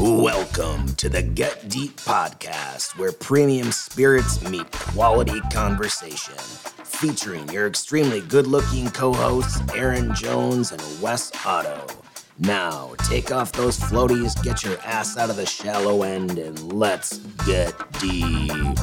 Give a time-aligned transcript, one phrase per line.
[0.00, 6.36] Welcome to the Get Deep podcast, where premium spirits meet quality conversation.
[6.84, 11.84] Featuring your extremely good looking co hosts, Aaron Jones and Wes Otto.
[12.38, 17.18] Now, take off those floaties, get your ass out of the shallow end, and let's
[17.44, 18.78] get deep.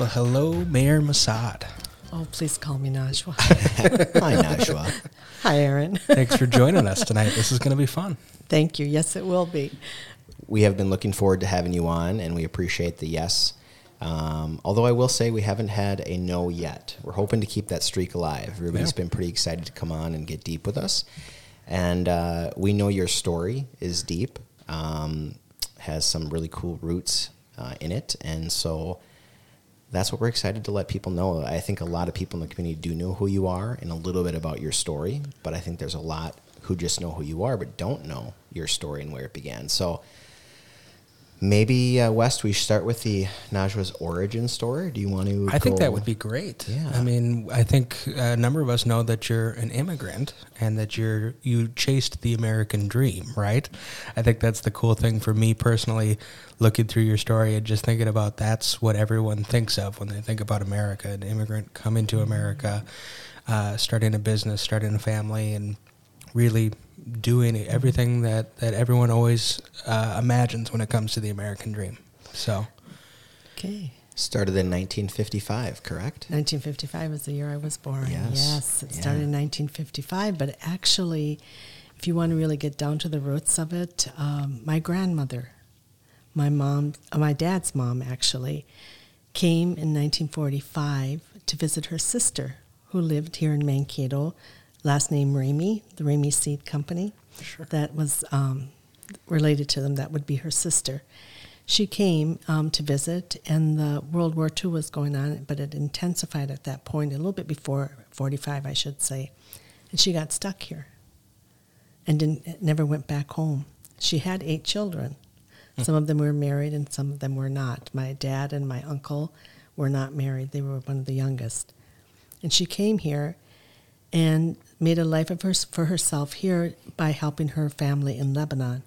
[0.00, 1.77] Well, hello, Mayor Massad.
[2.12, 3.34] Oh, please call me Najwa.
[4.20, 5.10] Hi, Najwa.
[5.42, 5.96] Hi, Aaron.
[5.96, 7.30] Thanks for joining us tonight.
[7.34, 8.16] This is going to be fun.
[8.48, 8.86] Thank you.
[8.86, 9.70] Yes, it will be.
[10.46, 13.52] we have been looking forward to having you on, and we appreciate the yes.
[14.00, 16.96] Um, although I will say we haven't had a no yet.
[17.02, 18.48] We're hoping to keep that streak alive.
[18.56, 18.96] Everybody's Yeah.
[18.96, 21.04] been pretty excited to come on and get deep with us,
[21.66, 24.38] and uh, we know your story is deep,
[24.68, 25.34] um,
[25.80, 29.00] has some really cool roots uh, in it, and so
[29.90, 31.42] that's what we're excited to let people know.
[31.42, 33.90] I think a lot of people in the community do know who you are and
[33.90, 37.10] a little bit about your story, but I think there's a lot who just know
[37.10, 39.68] who you are but don't know your story and where it began.
[39.68, 40.02] So
[41.40, 44.90] maybe uh, Wes, we start with the Najwa's origin story.
[44.90, 45.48] Do you want to?
[45.52, 46.68] I think that would be great.
[46.68, 46.90] Yeah.
[46.94, 50.96] I mean, I think a number of us know that you're an immigrant and that
[50.96, 53.68] you're you chased the American dream, right?
[54.16, 56.18] I think that's the cool thing for me personally,
[56.58, 60.20] looking through your story and just thinking about that's what everyone thinks of when they
[60.20, 61.08] think about America.
[61.08, 62.84] An immigrant coming to America,
[63.46, 65.76] uh, starting a business, starting a family, and
[66.34, 66.72] really
[67.20, 71.98] doing everything that, that everyone always uh, imagines when it comes to the American dream.
[72.32, 72.66] So,
[73.56, 73.92] Okay.
[74.14, 76.26] started in 1955, correct?
[76.30, 78.06] 1955 is the year I was born.
[78.10, 79.00] Yes, it yeah.
[79.00, 80.38] started in 1955.
[80.38, 81.38] But actually,
[81.96, 85.50] if you want to really get down to the roots of it, um, my grandmother,
[86.34, 88.64] my mom, uh, my dad's mom actually,
[89.34, 92.56] came in 1945 to visit her sister
[92.90, 94.34] who lived here in Mankato,
[94.84, 97.12] last name Ramey, the Ramey Seed Company.
[97.40, 97.66] Sure.
[97.66, 98.68] That was um,
[99.28, 99.96] related to them.
[99.96, 101.02] That would be her sister.
[101.66, 105.74] She came um, to visit, and the World War II was going on, but it
[105.74, 109.32] intensified at that point, a little bit before 45, I should say.
[109.90, 110.86] And she got stuck here
[112.06, 113.66] and didn't, never went back home.
[113.98, 115.16] She had eight children.
[115.76, 117.90] Some of them were married and some of them were not.
[117.92, 119.32] My dad and my uncle
[119.76, 121.72] were not married, they were one of the youngest.
[122.42, 123.36] And she came here
[124.12, 128.82] and made a life of her, for herself here by helping her family in Lebanon.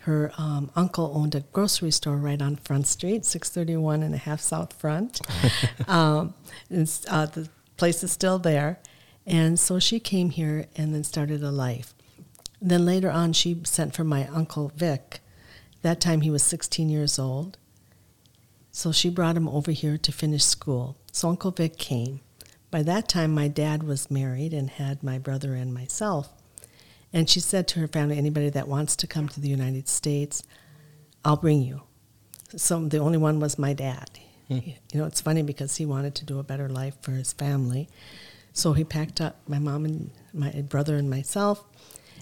[0.00, 4.40] Her um, uncle owned a grocery store right on Front Street, 631 and a half
[4.40, 5.20] South Front.
[5.88, 6.34] um,
[6.68, 8.80] and, uh, the place is still there.
[9.26, 11.94] And so she came here and then started a life.
[12.60, 15.20] Then later on, she sent for my uncle Vic.
[15.82, 17.56] That time he was 16 years old.
[18.72, 20.96] So she brought him over here to finish school.
[21.12, 22.20] So Uncle Vic came.
[22.72, 26.30] By that time, my dad was married and had my brother and myself.
[27.12, 30.42] And she said to her family, anybody that wants to come to the United States,
[31.22, 31.82] I'll bring you.
[32.56, 34.08] So the only one was my dad.
[34.48, 34.60] Hmm.
[34.64, 37.90] You know, it's funny because he wanted to do a better life for his family.
[38.54, 41.62] So he packed up my mom and my brother and myself,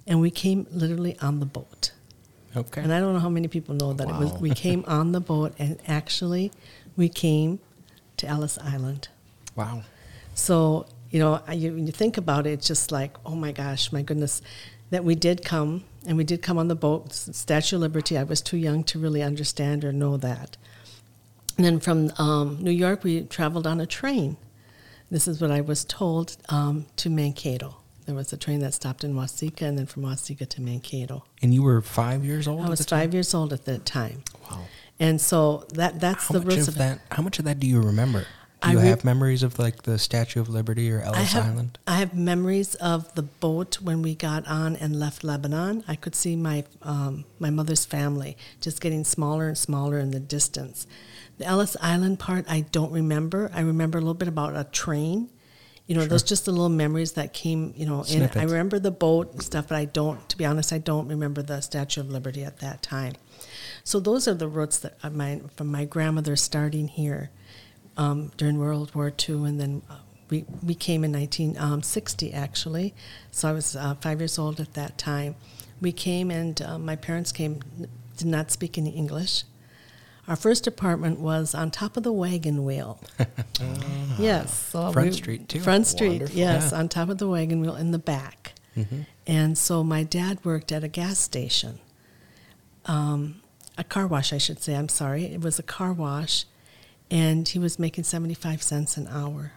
[0.04, 1.92] and we came literally on the boat.
[2.56, 2.80] okay.
[2.80, 4.32] And I don't know how many people know that it was.
[4.40, 6.50] We came on the boat, and actually,
[6.96, 7.60] we came
[8.16, 9.08] to Ellis Island.
[9.54, 9.84] wow.
[10.34, 13.50] So you know, I- you, when you think about it, it's just like, oh my
[13.52, 14.42] gosh, my goodness,
[14.90, 18.16] that we did come, and we did come on the boat, Statue of Liberty.
[18.16, 20.56] I was too young to really understand or know that.
[21.56, 24.36] And then from um, New York, we traveled on a train.
[25.10, 27.76] This is what I was told um, to Mankato.
[28.06, 31.24] There was a train that stopped in Waseca, and then from Waseca to Mankato.
[31.42, 32.60] And you were five years old.
[32.60, 33.00] I at was the time?
[33.00, 34.22] five years old at that time.
[34.48, 34.60] Wow.
[34.98, 37.00] And so that that's How the much roots of of that?
[37.10, 38.26] How much of that do you remember?
[38.62, 41.32] Do I you re- have memories of like the Statue of Liberty or I Ellis
[41.32, 41.78] have, Island?
[41.86, 45.82] I have memories of the boat when we got on and left Lebanon.
[45.88, 50.20] I could see my um, my mother's family just getting smaller and smaller in the
[50.20, 50.86] distance.
[51.38, 53.50] The Ellis Island part, I don't remember.
[53.54, 55.30] I remember a little bit about a train.
[55.86, 57.72] You know, those just the little memories that came.
[57.76, 58.30] You know, in.
[58.36, 60.28] I remember the boat and stuff, but I don't.
[60.28, 63.14] To be honest, I don't remember the Statue of Liberty at that time.
[63.84, 67.30] So those are the roots that of my from my grandmother starting here
[68.00, 69.96] um, during World War II, and then uh,
[70.30, 72.94] we we came in 1960 actually.
[73.30, 75.34] So I was uh, five years old at that time.
[75.80, 77.60] We came, and uh, my parents came,
[78.16, 79.44] did not speak any English.
[80.28, 83.00] Our first apartment was on top of the wagon wheel.
[84.18, 85.60] yes, so Front Street, too.
[85.60, 86.36] Front Street, Wonderful.
[86.38, 86.78] yes, Yeah.
[86.78, 88.52] on top of the wagon wheel in the back.
[89.26, 91.80] And so my dad worked at a gas station,
[92.86, 93.42] um,
[93.76, 94.74] a car wash, I should say.
[94.74, 96.46] I'm sorry, it was a car wash,
[97.10, 99.52] and he was making seventy five cents an hour.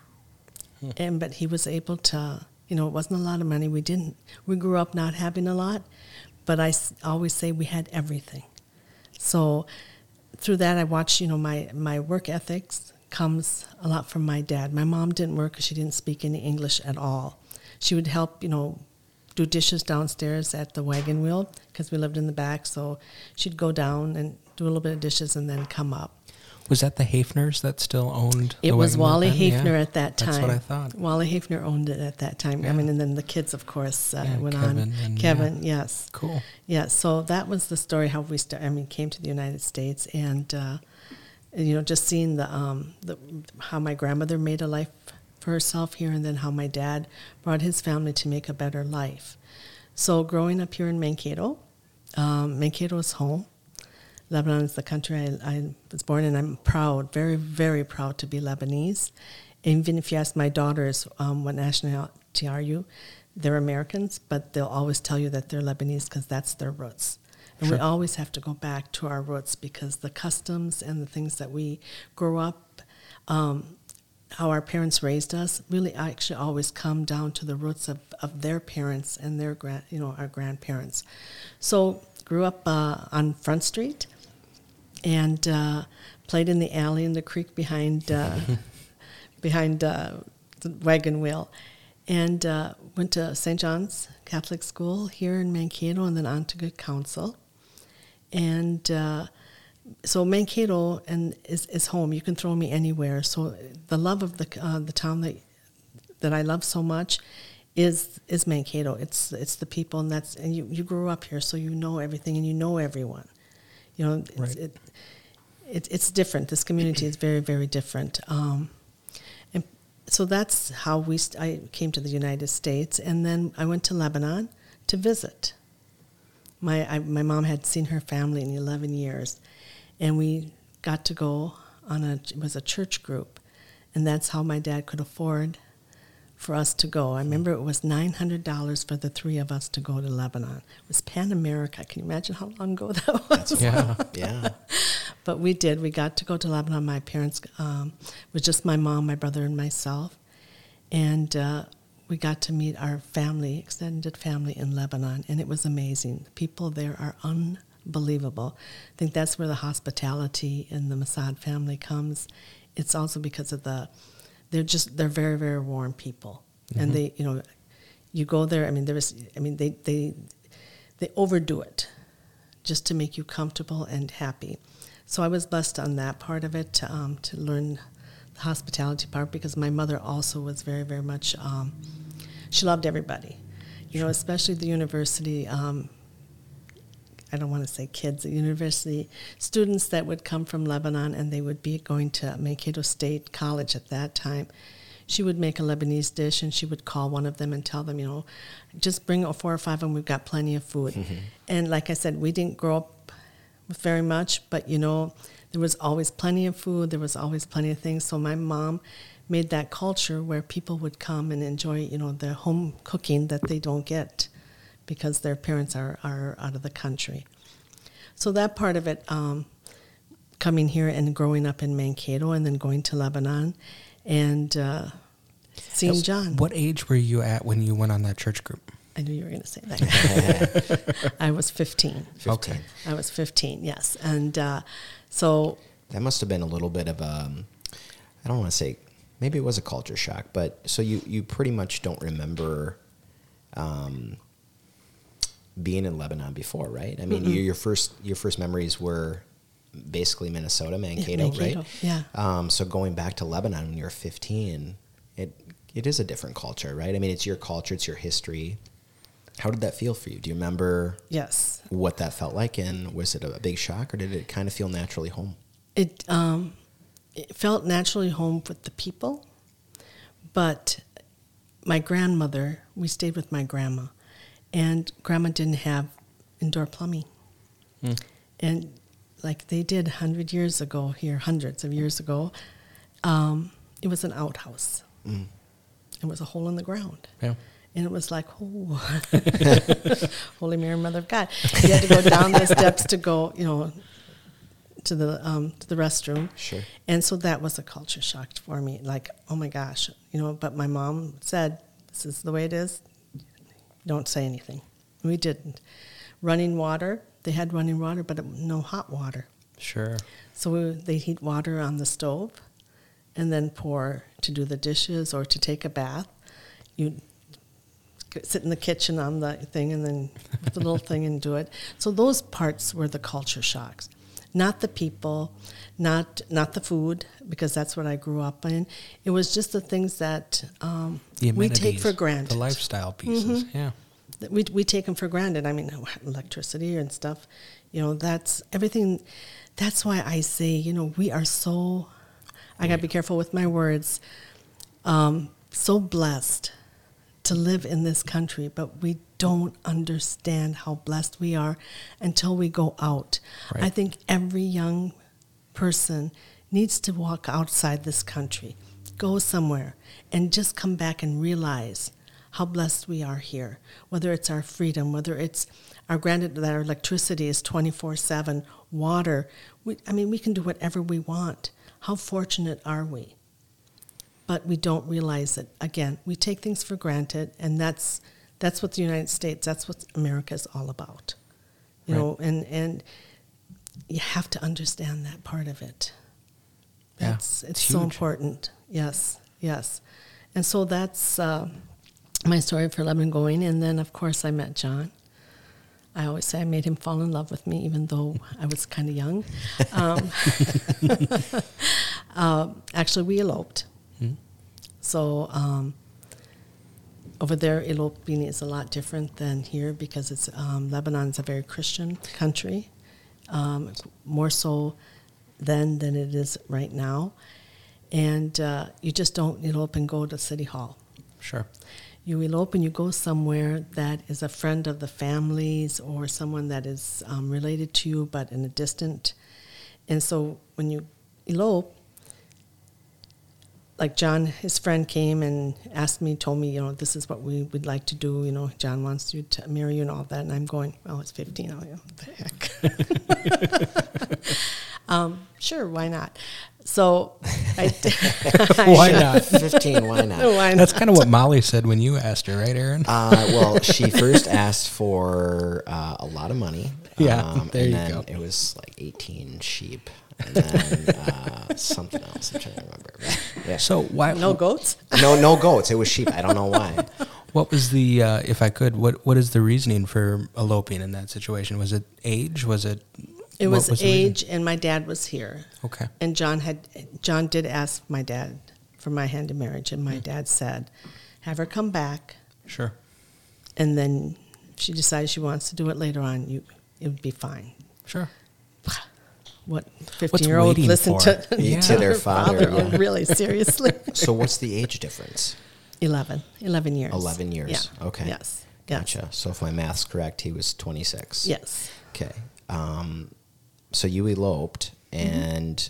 [0.79, 0.91] Hmm.
[0.97, 3.67] And but he was able to You know, it wasn't a lot of money.
[3.67, 4.15] We didn't.
[4.45, 5.83] We grew up not having a lot,
[6.45, 6.73] but I
[7.03, 8.43] always say we had everything.
[9.19, 9.65] So
[10.37, 11.21] through that, I watched.
[11.21, 14.73] You know, my my work ethics comes a lot from my dad.
[14.73, 17.39] My mom didn't work because she didn't speak any English at all.
[17.79, 18.41] She would help.
[18.43, 18.79] You know.
[19.35, 22.67] Do dishes downstairs at the wagon wheel because we lived in the back.
[22.67, 22.99] So
[23.35, 26.11] she'd go down and do a little bit of dishes and then come up.
[26.69, 28.55] Was that the Hafners that still owned?
[28.61, 29.29] It was Wally?
[29.29, 29.81] Hafner Yeah.
[29.81, 30.27] at that time.
[30.31, 30.95] That's what I thought.
[30.95, 32.65] Wally Hafner owned it at that time.
[32.65, 34.93] I mean, and then the kids, of course, uh, Yeah, went Kevin on.
[35.03, 36.41] and- Kevin, yes, Cool.
[36.65, 36.87] yeah.
[36.87, 38.63] So that was the story how we start.
[38.63, 40.77] I mean, came to the United States, and uh,
[41.55, 43.17] you know, just seeing the um, the
[43.59, 44.89] how my grandmother made a life
[45.39, 47.07] for herself here, and then how my dad
[47.43, 49.37] brought his family to make a better life.
[49.95, 51.59] So growing up here in Mankato,
[52.15, 53.45] um, Mankato is home.
[54.33, 56.35] Lebanon is the country I, I was born in.
[56.35, 59.11] I'm proud, very, very proud to be Lebanese.
[59.63, 62.83] Even if you ask my daughters um, what nationality are you,
[63.35, 67.19] they're Americans, but they'll always tell you that they're Lebanese because that's their roots.
[67.61, 71.05] And we always have to go back to our roots because the customs and the
[71.05, 71.79] things that we
[72.15, 72.81] grow up,
[73.27, 73.77] um,
[74.31, 78.41] how our parents raised us, really actually always come down to the roots of, of
[78.41, 81.03] their parents and their grand, you know, our grandparents.
[81.59, 84.07] So grew up uh, on Front Street
[85.03, 85.83] and uh,
[86.27, 88.39] played in the alley in the creek behind uh,
[89.41, 90.11] behind uh,
[90.61, 91.51] the wagon wheel,
[92.07, 93.59] and uh, went to St.
[93.59, 97.37] John's Catholic School here in Mankato, and then on to Good Counsel,
[98.31, 98.89] and.
[98.89, 99.27] Uh,
[100.05, 102.13] so Mankato and is, is home.
[102.13, 103.21] You can throw me anywhere.
[103.21, 103.53] So
[103.87, 105.35] the love of the uh, the town that
[106.21, 107.19] that I love so much
[107.75, 108.95] is is Mankato.
[108.95, 111.99] It's it's the people, and that's and you, you grew up here, so you know
[111.99, 113.27] everything and you know everyone.
[113.95, 114.55] You know, it's, Right.
[114.57, 114.77] it,
[115.69, 116.47] it it's different.
[116.49, 118.19] This community is very very different.
[118.27, 118.69] Um,
[119.53, 119.63] and
[120.07, 123.83] so that's how we st- I came to the United States, and then I went
[123.85, 124.49] to Lebanon
[124.87, 125.53] to visit.
[126.61, 129.39] My I, my mom had seen her family in eleven years,
[129.99, 131.53] and we got to go
[131.87, 133.39] on a it was a church group,
[133.93, 135.57] and that's how my dad could afford
[136.43, 137.13] for us to go.
[137.13, 140.07] I remember it was nine hundred dollars for the three of us to go to
[140.07, 140.57] Lebanon.
[140.57, 141.83] It was Pan America.
[141.85, 143.61] Can you imagine how long ago that was?
[143.61, 143.95] Yeah.
[144.13, 144.49] Yeah.
[145.23, 145.81] But we did.
[145.81, 146.85] We got to go to Lebanon.
[146.85, 147.93] My parents um,
[148.33, 150.17] was just my mom, my brother, and myself,
[150.91, 151.65] and uh,
[152.09, 156.21] we got to meet our family, extended family in Lebanon, and it was amazing.
[156.25, 158.57] The people there are unbelievable.
[158.57, 162.27] I think that's where the hospitality in the Massad family comes.
[162.75, 163.89] It's also because of the
[164.53, 166.43] they're just they're very very warm people,
[166.77, 167.41] and they you know
[168.11, 168.67] you go there.
[168.67, 170.13] I mean there is I mean they they
[170.99, 171.89] they overdo it
[172.63, 174.57] just to make you comfortable and happy.
[175.05, 177.79] So I was blessed on that part of it um, to learn
[178.35, 181.73] the hospitality part because my mother also was very, very much, um,
[182.49, 183.37] she loved everybody.
[183.89, 185.89] You know, especially the university, um,
[187.33, 189.09] I don't want to say kids, university
[189.39, 193.75] students that would come from Lebanon and they would be going to Mankato State College
[193.75, 194.47] at that time.
[195.07, 197.83] She would make a Lebanese dish and she would call one of them and tell
[197.83, 198.25] them, you know,
[198.77, 200.93] just bring four or five and we've got plenty of food.
[200.93, 201.15] Mm-hmm.
[201.47, 203.11] And like I said, we didn't grow up
[203.67, 205.13] with very much, but you know,
[205.51, 208.03] there was always plenty of food, there was always plenty of things.
[208.03, 208.79] So my mom
[209.27, 213.47] made that culture where people would come and enjoy, you know, the home cooking that
[213.47, 214.27] they don't get
[214.85, 217.25] because their parents are, are out of the country.
[218.15, 219.45] So that part of it, um,
[220.39, 223.55] coming here and growing up in Mankato and then going to Lebanon
[224.05, 224.87] and uh,
[225.53, 226.35] seeing John.
[226.35, 228.71] What age were you at when you went on that church group?
[228.97, 231.13] I knew you were going to say that.
[231.19, 232.05] I was 15.
[232.17, 232.33] 15.
[232.33, 232.59] Okay.
[232.85, 233.95] I was 15, yes.
[234.03, 234.61] And uh,
[235.09, 235.57] so,
[235.91, 237.31] That must have been a little bit of a,
[237.73, 238.77] I don't want to say,
[239.19, 242.77] maybe it was a culture shock, but so you, you pretty much don't remember
[243.55, 244.17] um,
[245.61, 246.99] being in Lebanon before, right?
[246.99, 249.23] I mean, your, your first your first memories were
[249.89, 251.67] basically Minnesota, Mankato, Mankato, right?
[251.81, 252.03] yeah.
[252.15, 254.75] Um, so going back to Lebanon when you were 15,
[255.17, 255.33] it
[255.75, 256.95] it is a different culture, right?
[256.95, 258.57] I mean, it's your culture, it's your history.
[259.39, 260.19] How did that feel for you?
[260.19, 263.97] Do you remember yes, what that felt like, and was it a big shock, or
[263.97, 265.35] did it kind of feel naturally home?
[265.75, 266.53] it, um,
[267.15, 269.25] it felt naturally home with the people.
[270.33, 270.79] But
[271.65, 273.87] my grandmother, we stayed with my grandma,
[274.53, 275.87] and grandma didn't have
[276.39, 277.05] indoor plumbing.
[278.39, 278.73] And
[279.23, 282.31] like they did 100 years ago here, hundreds of years ago,
[283.03, 284.83] um, it was an outhouse.
[286.01, 287.07] It was a hole in the ground.
[287.21, 287.35] Yeah.
[287.75, 288.79] And it was like, oh,
[290.39, 291.27] Holy Mary, Mother of God.
[291.63, 293.71] You had to go down the steps to go, you know,
[294.83, 296.29] to the um, to the restroom.
[296.35, 296.59] Sure.
[296.87, 298.79] And so that was a culture shock for me.
[298.83, 300.33] Like, oh my gosh, you know.
[300.33, 301.57] But my mom said
[301.89, 302.81] This is the way it is.
[303.85, 304.61] Don't say anything.
[305.03, 305.59] We didn't.
[306.21, 309.27] Running water, they had running water, but no hot water.
[309.57, 309.97] Sure.
[310.33, 312.31] So we, they heat water on the stove
[313.15, 316.07] and then pour to do the dishes or to take a bath.
[316.75, 316.95] You
[318.23, 320.09] sit in the kitchen on the thing and then
[320.43, 321.49] put the little thing and do it.
[321.77, 323.89] So those parts were the culture shocks,
[324.33, 325.33] not the people,
[325.77, 328.67] not not the food because that's what I grew up in.
[329.03, 332.29] It was just the things that um, The we take for granted.
[332.29, 333.45] The lifestyle pieces.
[333.53, 333.71] Yeah.
[334.29, 335.45] we we take them for granted.
[335.45, 335.71] I mean,
[336.05, 337.27] electricity and stuff.
[337.71, 339.01] You know, that's everything.
[339.55, 341.87] That's why I say, you know, we are so.
[342.59, 343.99] I got to be careful with my words.
[344.85, 346.51] Um, so blessed
[347.23, 351.57] to live in this country, but we don't understand how blessed we are
[351.99, 353.19] until we go out.
[353.53, 353.63] Right.
[353.63, 354.93] I think every young
[355.53, 356.11] person
[356.51, 358.55] needs to walk outside this country,
[358.97, 359.75] go somewhere,
[360.11, 361.91] and just come back and realize
[362.31, 363.59] how blessed we are here.
[363.89, 365.45] Whether it's our freedom, whether it's
[365.89, 369.29] our granted that our electricity is 24 7, water.
[369.63, 371.51] We, I mean, we can do whatever we want.
[371.81, 373.15] How fortunate are we?
[374.25, 375.49] But we don't realize it.
[375.59, 378.01] Again, we take things for granted, and that's
[378.39, 381.13] that's what the United States, that's what America is all about.
[381.85, 381.99] You Right.
[382.01, 382.83] know, and and
[383.87, 385.93] you have to understand that part of it.
[386.99, 388.51] Yeah, That's it's, it's so important.
[388.69, 389.81] Yes, yes,
[390.35, 391.49] and so that's uh,
[392.25, 393.43] my story for Lebanon going.
[393.43, 394.91] And then, of course, I met John.
[395.95, 398.65] I always say I made him fall in love with me, even though I was
[398.65, 399.23] kind of young.
[399.73, 400.11] Um,
[402.15, 403.65] um, actually, we eloped.
[403.99, 404.13] Hmm.
[404.81, 405.73] So um,
[407.21, 411.23] over there, eloping is a lot different than here because it's um, Lebanon is a
[411.23, 412.69] very Christian country,
[413.33, 413.73] um,
[414.05, 414.75] more so
[415.39, 417.11] then than it is right now.
[417.91, 420.77] And uh, you just don't elope and go to City Hall.
[421.19, 421.47] Sure.
[422.05, 426.47] You elope and you go somewhere that is a friend of the families or someone
[426.49, 429.13] that is um, related to you but in a distant.
[429.87, 430.87] And so when you
[431.25, 431.75] elope,
[433.77, 437.21] like John, his friend came and asked me, told me, you know, this is what
[437.21, 438.23] we would like to do.
[438.23, 440.19] You know, John wants you to marry you and all that.
[440.21, 441.51] And I'm going, well, it's 15.
[441.51, 442.11] Oh, yeah, what the
[444.09, 444.19] heck?
[444.87, 446.17] um, sure, why not?
[446.65, 447.13] So
[447.57, 447.67] I,
[448.65, 449.25] Why not?
[449.25, 450.19] 15, why not?
[450.19, 450.57] Why not?
[450.57, 452.85] That's kind of what Molly said when you asked her, right, Aaron?
[452.87, 456.71] Uh, well, she first asked for uh, a lot of money.
[456.97, 458.03] Yeah, um, there and you then go.
[458.07, 459.89] it was like 18 sheep.
[460.19, 462.33] And then uh, something else.
[462.33, 462.93] I'm trying to remember.
[463.47, 463.57] Yeah.
[463.57, 464.13] so why?
[464.13, 464.77] No goats?
[465.01, 465.71] No, no goats.
[465.71, 466.11] It was sheep.
[466.13, 466.85] I don't know why.
[467.33, 468.03] What was the?
[468.03, 471.57] Uh, if I could, what what is the reasoning for eloping in that situation?
[471.57, 472.45] Was it age?
[472.45, 472.83] Was it?
[473.39, 475.45] It what was, age, and my dad was here.
[475.65, 475.87] Okay.
[475.99, 476.67] And John had
[477.01, 478.39] John did ask my dad
[478.77, 480.69] for my hand in marriage, and my dad said,
[481.21, 482.73] "Have her come back, Sure.
[483.57, 484.15] and then
[484.53, 486.43] if she decides she wants to do it later on, you
[486.79, 487.53] it would be fine."
[487.87, 488.09] Sure.
[489.45, 491.59] What fifteen year old listen to, Yeah.
[491.61, 492.75] To their father, yeah.
[492.77, 493.71] really seriously?
[493.93, 495.35] So what's the age difference?
[495.81, 496.93] 11, 11 years.
[496.93, 497.69] 11 years.
[497.79, 497.87] Yeah.
[497.87, 498.07] Okay.
[498.07, 498.45] Yes.
[498.67, 499.09] Gotcha.
[499.11, 501.27] So if my math's correct, he was 26.
[501.27, 501.69] Yes.
[501.89, 502.11] Okay.
[502.49, 503.11] Um,
[503.73, 505.07] so you eloped, Mm-hmm.
[505.19, 505.69] and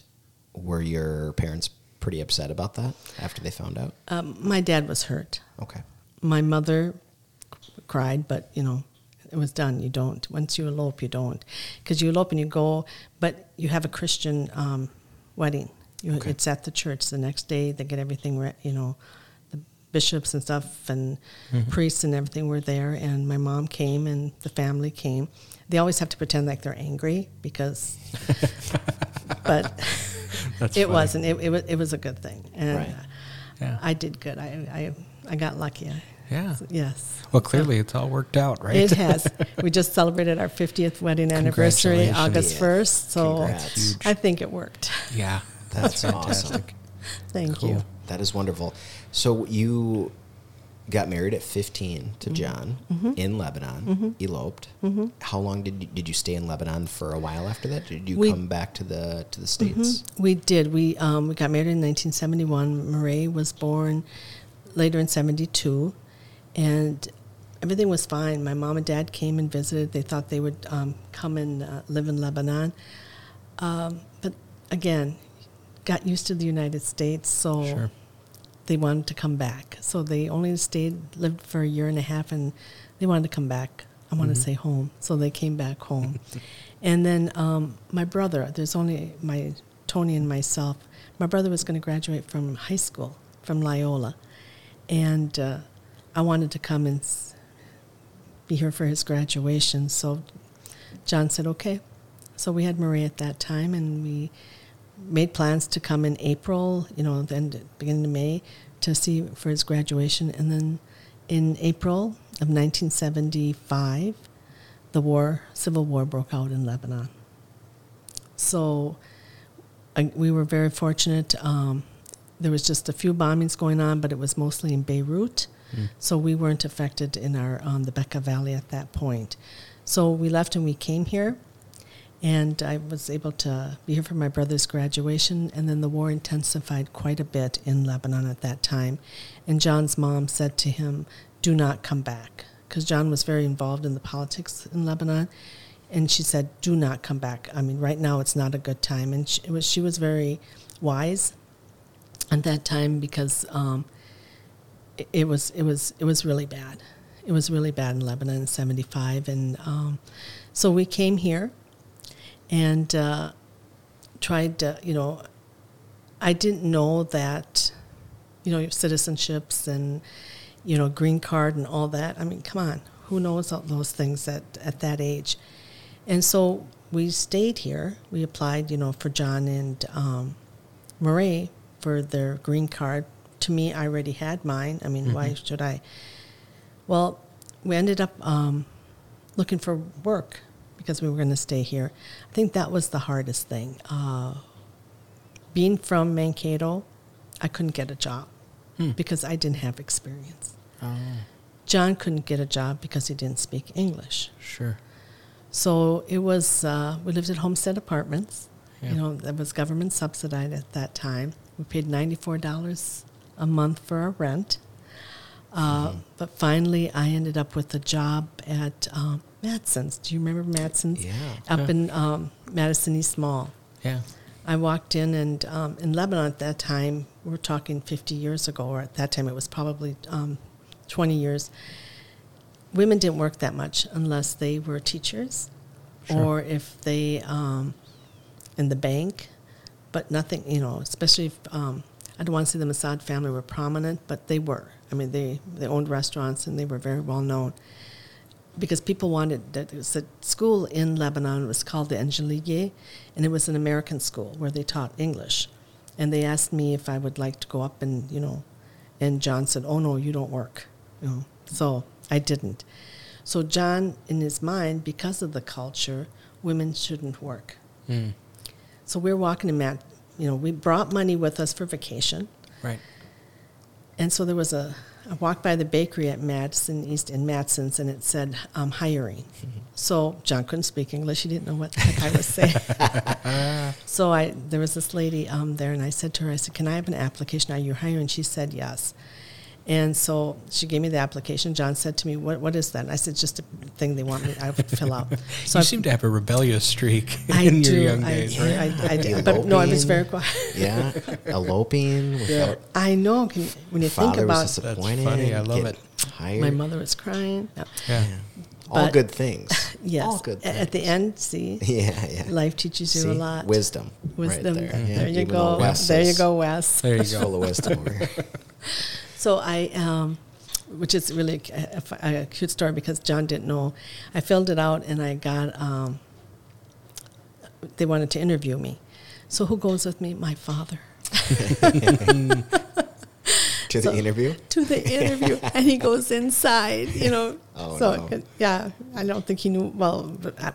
[0.53, 1.69] were your parents
[2.01, 3.93] pretty upset about that after they found out?
[4.09, 5.39] Um, my dad was hurt.
[5.61, 5.81] Okay.
[6.21, 6.93] my mother
[7.87, 8.83] cried, but you know,
[9.33, 9.81] it was done.
[9.81, 10.23] You don't.
[10.31, 11.43] Once you elope, you don't.
[11.83, 12.85] Because you elope and you go,
[13.19, 14.89] but you have a Christian um,
[15.35, 15.69] wedding.
[16.03, 16.29] You, Okay.
[16.31, 17.09] It's at the church.
[17.09, 18.95] The next day, they get everything, re- you know,
[19.51, 19.59] the
[19.91, 21.17] bishops and stuff and
[21.69, 22.91] priests and everything were there.
[22.91, 25.27] And my mom came and the family came.
[25.69, 27.97] They always have to pretend like they're angry because,
[29.43, 29.65] but
[30.59, 30.85] it funny.
[30.85, 31.25] wasn't.
[31.25, 32.49] It, it, was, it was a good thing.
[32.53, 32.95] And Right.
[33.61, 33.79] Yeah.
[33.81, 34.37] I did good.
[34.37, 35.89] I, I, I got lucky.
[36.29, 36.55] I, Yeah.
[36.69, 37.21] Yes.
[37.31, 38.75] Well, clearly it's all worked out, right?
[38.75, 39.27] It has.
[39.61, 43.09] we just celebrated our 50th wedding anniversary August 1st.
[43.09, 43.97] So Congrats.
[44.05, 44.91] I think it worked.
[45.15, 45.39] yeah.
[45.71, 46.21] That's awesome.
[46.61, 46.75] fantastic.
[47.29, 47.69] Thank Cool.
[47.69, 47.83] you.
[48.07, 48.73] That is wonderful.
[49.11, 50.11] So you
[50.89, 52.33] got married at 15 to Mm-hmm.
[52.35, 52.77] John
[53.17, 54.67] in Lebanon, eloped.
[55.21, 57.87] How long did you, did you stay in Lebanon for a while after that?
[57.87, 60.03] Did you We- come back to the to the states?
[60.19, 60.71] We did.
[60.73, 62.91] We um, we got married in 1971.
[62.91, 64.03] Marie was born
[64.75, 65.93] later in 72,
[66.55, 67.07] and
[67.61, 68.43] everything was fine.
[68.43, 69.91] My mom and dad came and visited.
[69.91, 72.73] They thought they would um, come and uh, live in Lebanon,
[73.59, 74.33] um, but
[74.71, 75.15] again,
[75.85, 77.91] got used to the United States, so Sure.
[78.67, 79.77] they wanted to come back.
[79.81, 82.53] So they only stayed, lived for a year and a half, and
[82.99, 83.85] they wanted to come back.
[84.11, 86.19] I want to say home, so they came back home.
[86.83, 89.53] and then um, my brother, there's only my
[89.87, 90.77] Tony and myself.
[91.17, 94.15] My brother was going to graduate from high school from Loyola,
[94.87, 95.57] and uh,
[96.15, 97.01] I wanted to come and
[98.47, 99.89] be here for his graduation.
[99.89, 100.23] So
[101.05, 101.79] John said, okay.
[102.35, 104.31] So we had Marie at that time, and we
[104.97, 108.41] made plans to come in April, you know, then beginning of May
[108.81, 110.29] to see for his graduation.
[110.31, 110.79] And then
[111.27, 114.15] in April of 1975,
[114.91, 117.09] the war, civil war, broke out in Lebanon.
[118.35, 118.97] So
[119.95, 121.33] I, we were very fortunate.
[121.43, 121.83] Um,
[122.39, 125.47] there was just a few bombings going on, but it was mostly in Beirut.
[125.99, 129.35] So we weren't affected in our um, the Bekaa Valley at that point.
[129.85, 131.37] So we left and we came here,
[132.21, 135.51] and I was able to be here for my brother's graduation.
[135.53, 138.99] And then the war intensified quite a bit in Lebanon at that time.
[139.45, 141.05] And John's mom said to him,
[141.41, 145.27] "Do not come back," because John was very involved in the politics in Lebanon.
[145.91, 147.49] And she said, "Do not come back.
[147.53, 150.39] I mean, right now it's not a good time." And she, was she was very
[150.81, 151.33] wise
[152.31, 153.85] at that time because um,
[155.11, 156.81] it, was it was it was really bad.
[157.25, 159.99] It was really bad in Lebanon in '75, and um,
[160.51, 161.51] so we came here
[162.49, 163.31] and uh,
[164.19, 165.21] tried to, you know,
[166.21, 167.71] I didn't know that,
[168.43, 170.01] you know, citizenships and
[170.65, 172.19] you know green card and all that.
[172.19, 175.37] I mean, come on, who knows all those things at at that age?
[176.05, 177.97] And so we stayed here.
[178.11, 180.35] We applied, you know, for John and um,
[180.99, 183.05] Marie for their green card.
[183.43, 184.79] To me, I already had mine.
[184.85, 185.81] I mean, why should I?
[186.87, 187.19] Well,
[187.63, 188.65] we ended up um,
[189.35, 190.41] looking for work
[190.77, 191.91] because we were going to stay here.
[192.29, 193.77] I think that was the hardest thing.
[193.89, 194.35] Uh,
[195.53, 196.83] being from Mankato,
[197.41, 198.27] I couldn't get a job
[198.95, 200.55] because I didn't have experience.
[201.65, 204.29] John couldn't get a job because he didn't speak English.
[204.39, 204.77] Sure.
[205.51, 208.49] So it was, uh, we lived at Homestead Apartments.
[208.81, 208.89] Yeah.
[208.89, 211.33] You know, that was government subsidized at that time.
[211.57, 213.03] We paid $94
[213.43, 214.57] a month for our rent.
[215.51, 219.97] Uh, But finally, I ended up with a job at um, Matson's.
[219.99, 221.03] Do you remember Matson's?
[221.05, 221.13] Yeah.
[221.49, 221.67] Up Yeah.
[221.73, 223.51] in um, Madison East Mall.
[223.83, 223.99] Yeah.
[224.47, 228.65] I walked in, and um, in Lebanon at that time, we're talking 50 years ago,
[228.65, 230.37] or at that time it was probably um,
[230.87, 231.51] 20 years.
[232.73, 235.49] Women didn't work that much unless they were teachers,
[236.05, 236.23] Sure.
[236.23, 237.73] or if they um,
[238.57, 239.27] in the bank,
[239.91, 240.43] but nothing.
[240.47, 241.83] You know, especially if um,
[242.23, 244.69] I don't want to say the Massad family were prominent, but they were.
[244.89, 247.51] I mean, they they owned restaurants and they were very well known
[248.57, 251.43] because people wanted that it was a school in Lebanon.
[251.43, 252.71] It was called the Angelique,
[253.17, 255.49] and it was an American school where they taught English.
[255.97, 258.45] And they asked me if I would like to go up and you know,
[259.01, 260.67] and John said, "Oh no, you don't work."
[261.01, 262.63] You know, so I didn't.
[263.25, 266.07] So John, in his mind, because of the culture,
[266.41, 267.57] women shouldn't work.
[267.89, 268.13] Mm.
[268.85, 269.83] So we're walking in Matt.
[270.17, 272.27] You know, we brought money with us for vacation.
[272.61, 272.79] Right.
[273.97, 274.75] And so there was a,
[275.09, 279.23] I walked by the bakery at Madison East in Matson's and it said um, hiring.
[279.75, 281.23] So John couldn't speak English.
[281.23, 283.73] He didn't know what the heck I was saying.
[283.85, 286.53] so I, there was this lady um, there and I said to her, I said,
[286.53, 287.53] can I have an application?
[287.53, 288.07] Are you hiring?
[288.07, 288.93] She said yes.
[289.65, 291.53] And so she gave me the application.
[291.53, 292.79] John said to me, what, what is that?
[292.81, 293.43] And I said, just a
[293.77, 295.07] thing they want me I would fill out.
[295.45, 297.73] So you I- seem to have a rebellious streak I in do.
[297.73, 298.73] your young I, days, right?
[298.81, 299.23] I, I did.
[299.25, 300.25] But no, I was very quiet.
[300.55, 300.91] Yeah,
[301.25, 303.27] eloping without I know.
[303.27, 305.03] Can, when you think about was disappointed.
[305.05, 305.79] funny, I love it.
[306.13, 306.41] Hired.
[306.41, 307.47] my mother was crying.
[307.55, 307.63] No.
[307.87, 308.05] yeah.
[308.69, 309.77] All good things.
[309.83, 310.05] Yes.
[310.05, 310.57] All good things.
[310.57, 312.23] At the end, see, Yeah, yeah.
[312.29, 313.09] life teaches you See?
[313.09, 313.45] a lot.
[313.45, 313.91] Wisdom.
[314.17, 314.55] Wisdom.
[314.55, 314.81] Right there.
[314.81, 315.57] Yeah, There you even go.
[315.59, 316.81] Wes There you go, Wes.
[316.81, 317.19] There you go.
[317.21, 318.09] full of wisdom over here.
[319.23, 320.17] So I, um,
[320.67, 323.73] which is really a, a, a cute story because John didn't know.
[324.13, 325.57] I filled it out and I got.
[325.57, 326.01] Um,
[327.77, 328.79] they wanted to interview me,
[329.29, 330.13] so who goes with me?
[330.13, 330.77] My father
[333.69, 334.35] to the interview.
[334.49, 336.89] to the interview, and he goes inside.
[336.93, 337.37] You know.
[337.55, 338.23] Oh, so no.
[338.39, 339.71] yeah, I don't think he knew.
[339.75, 340.51] Well, but uh,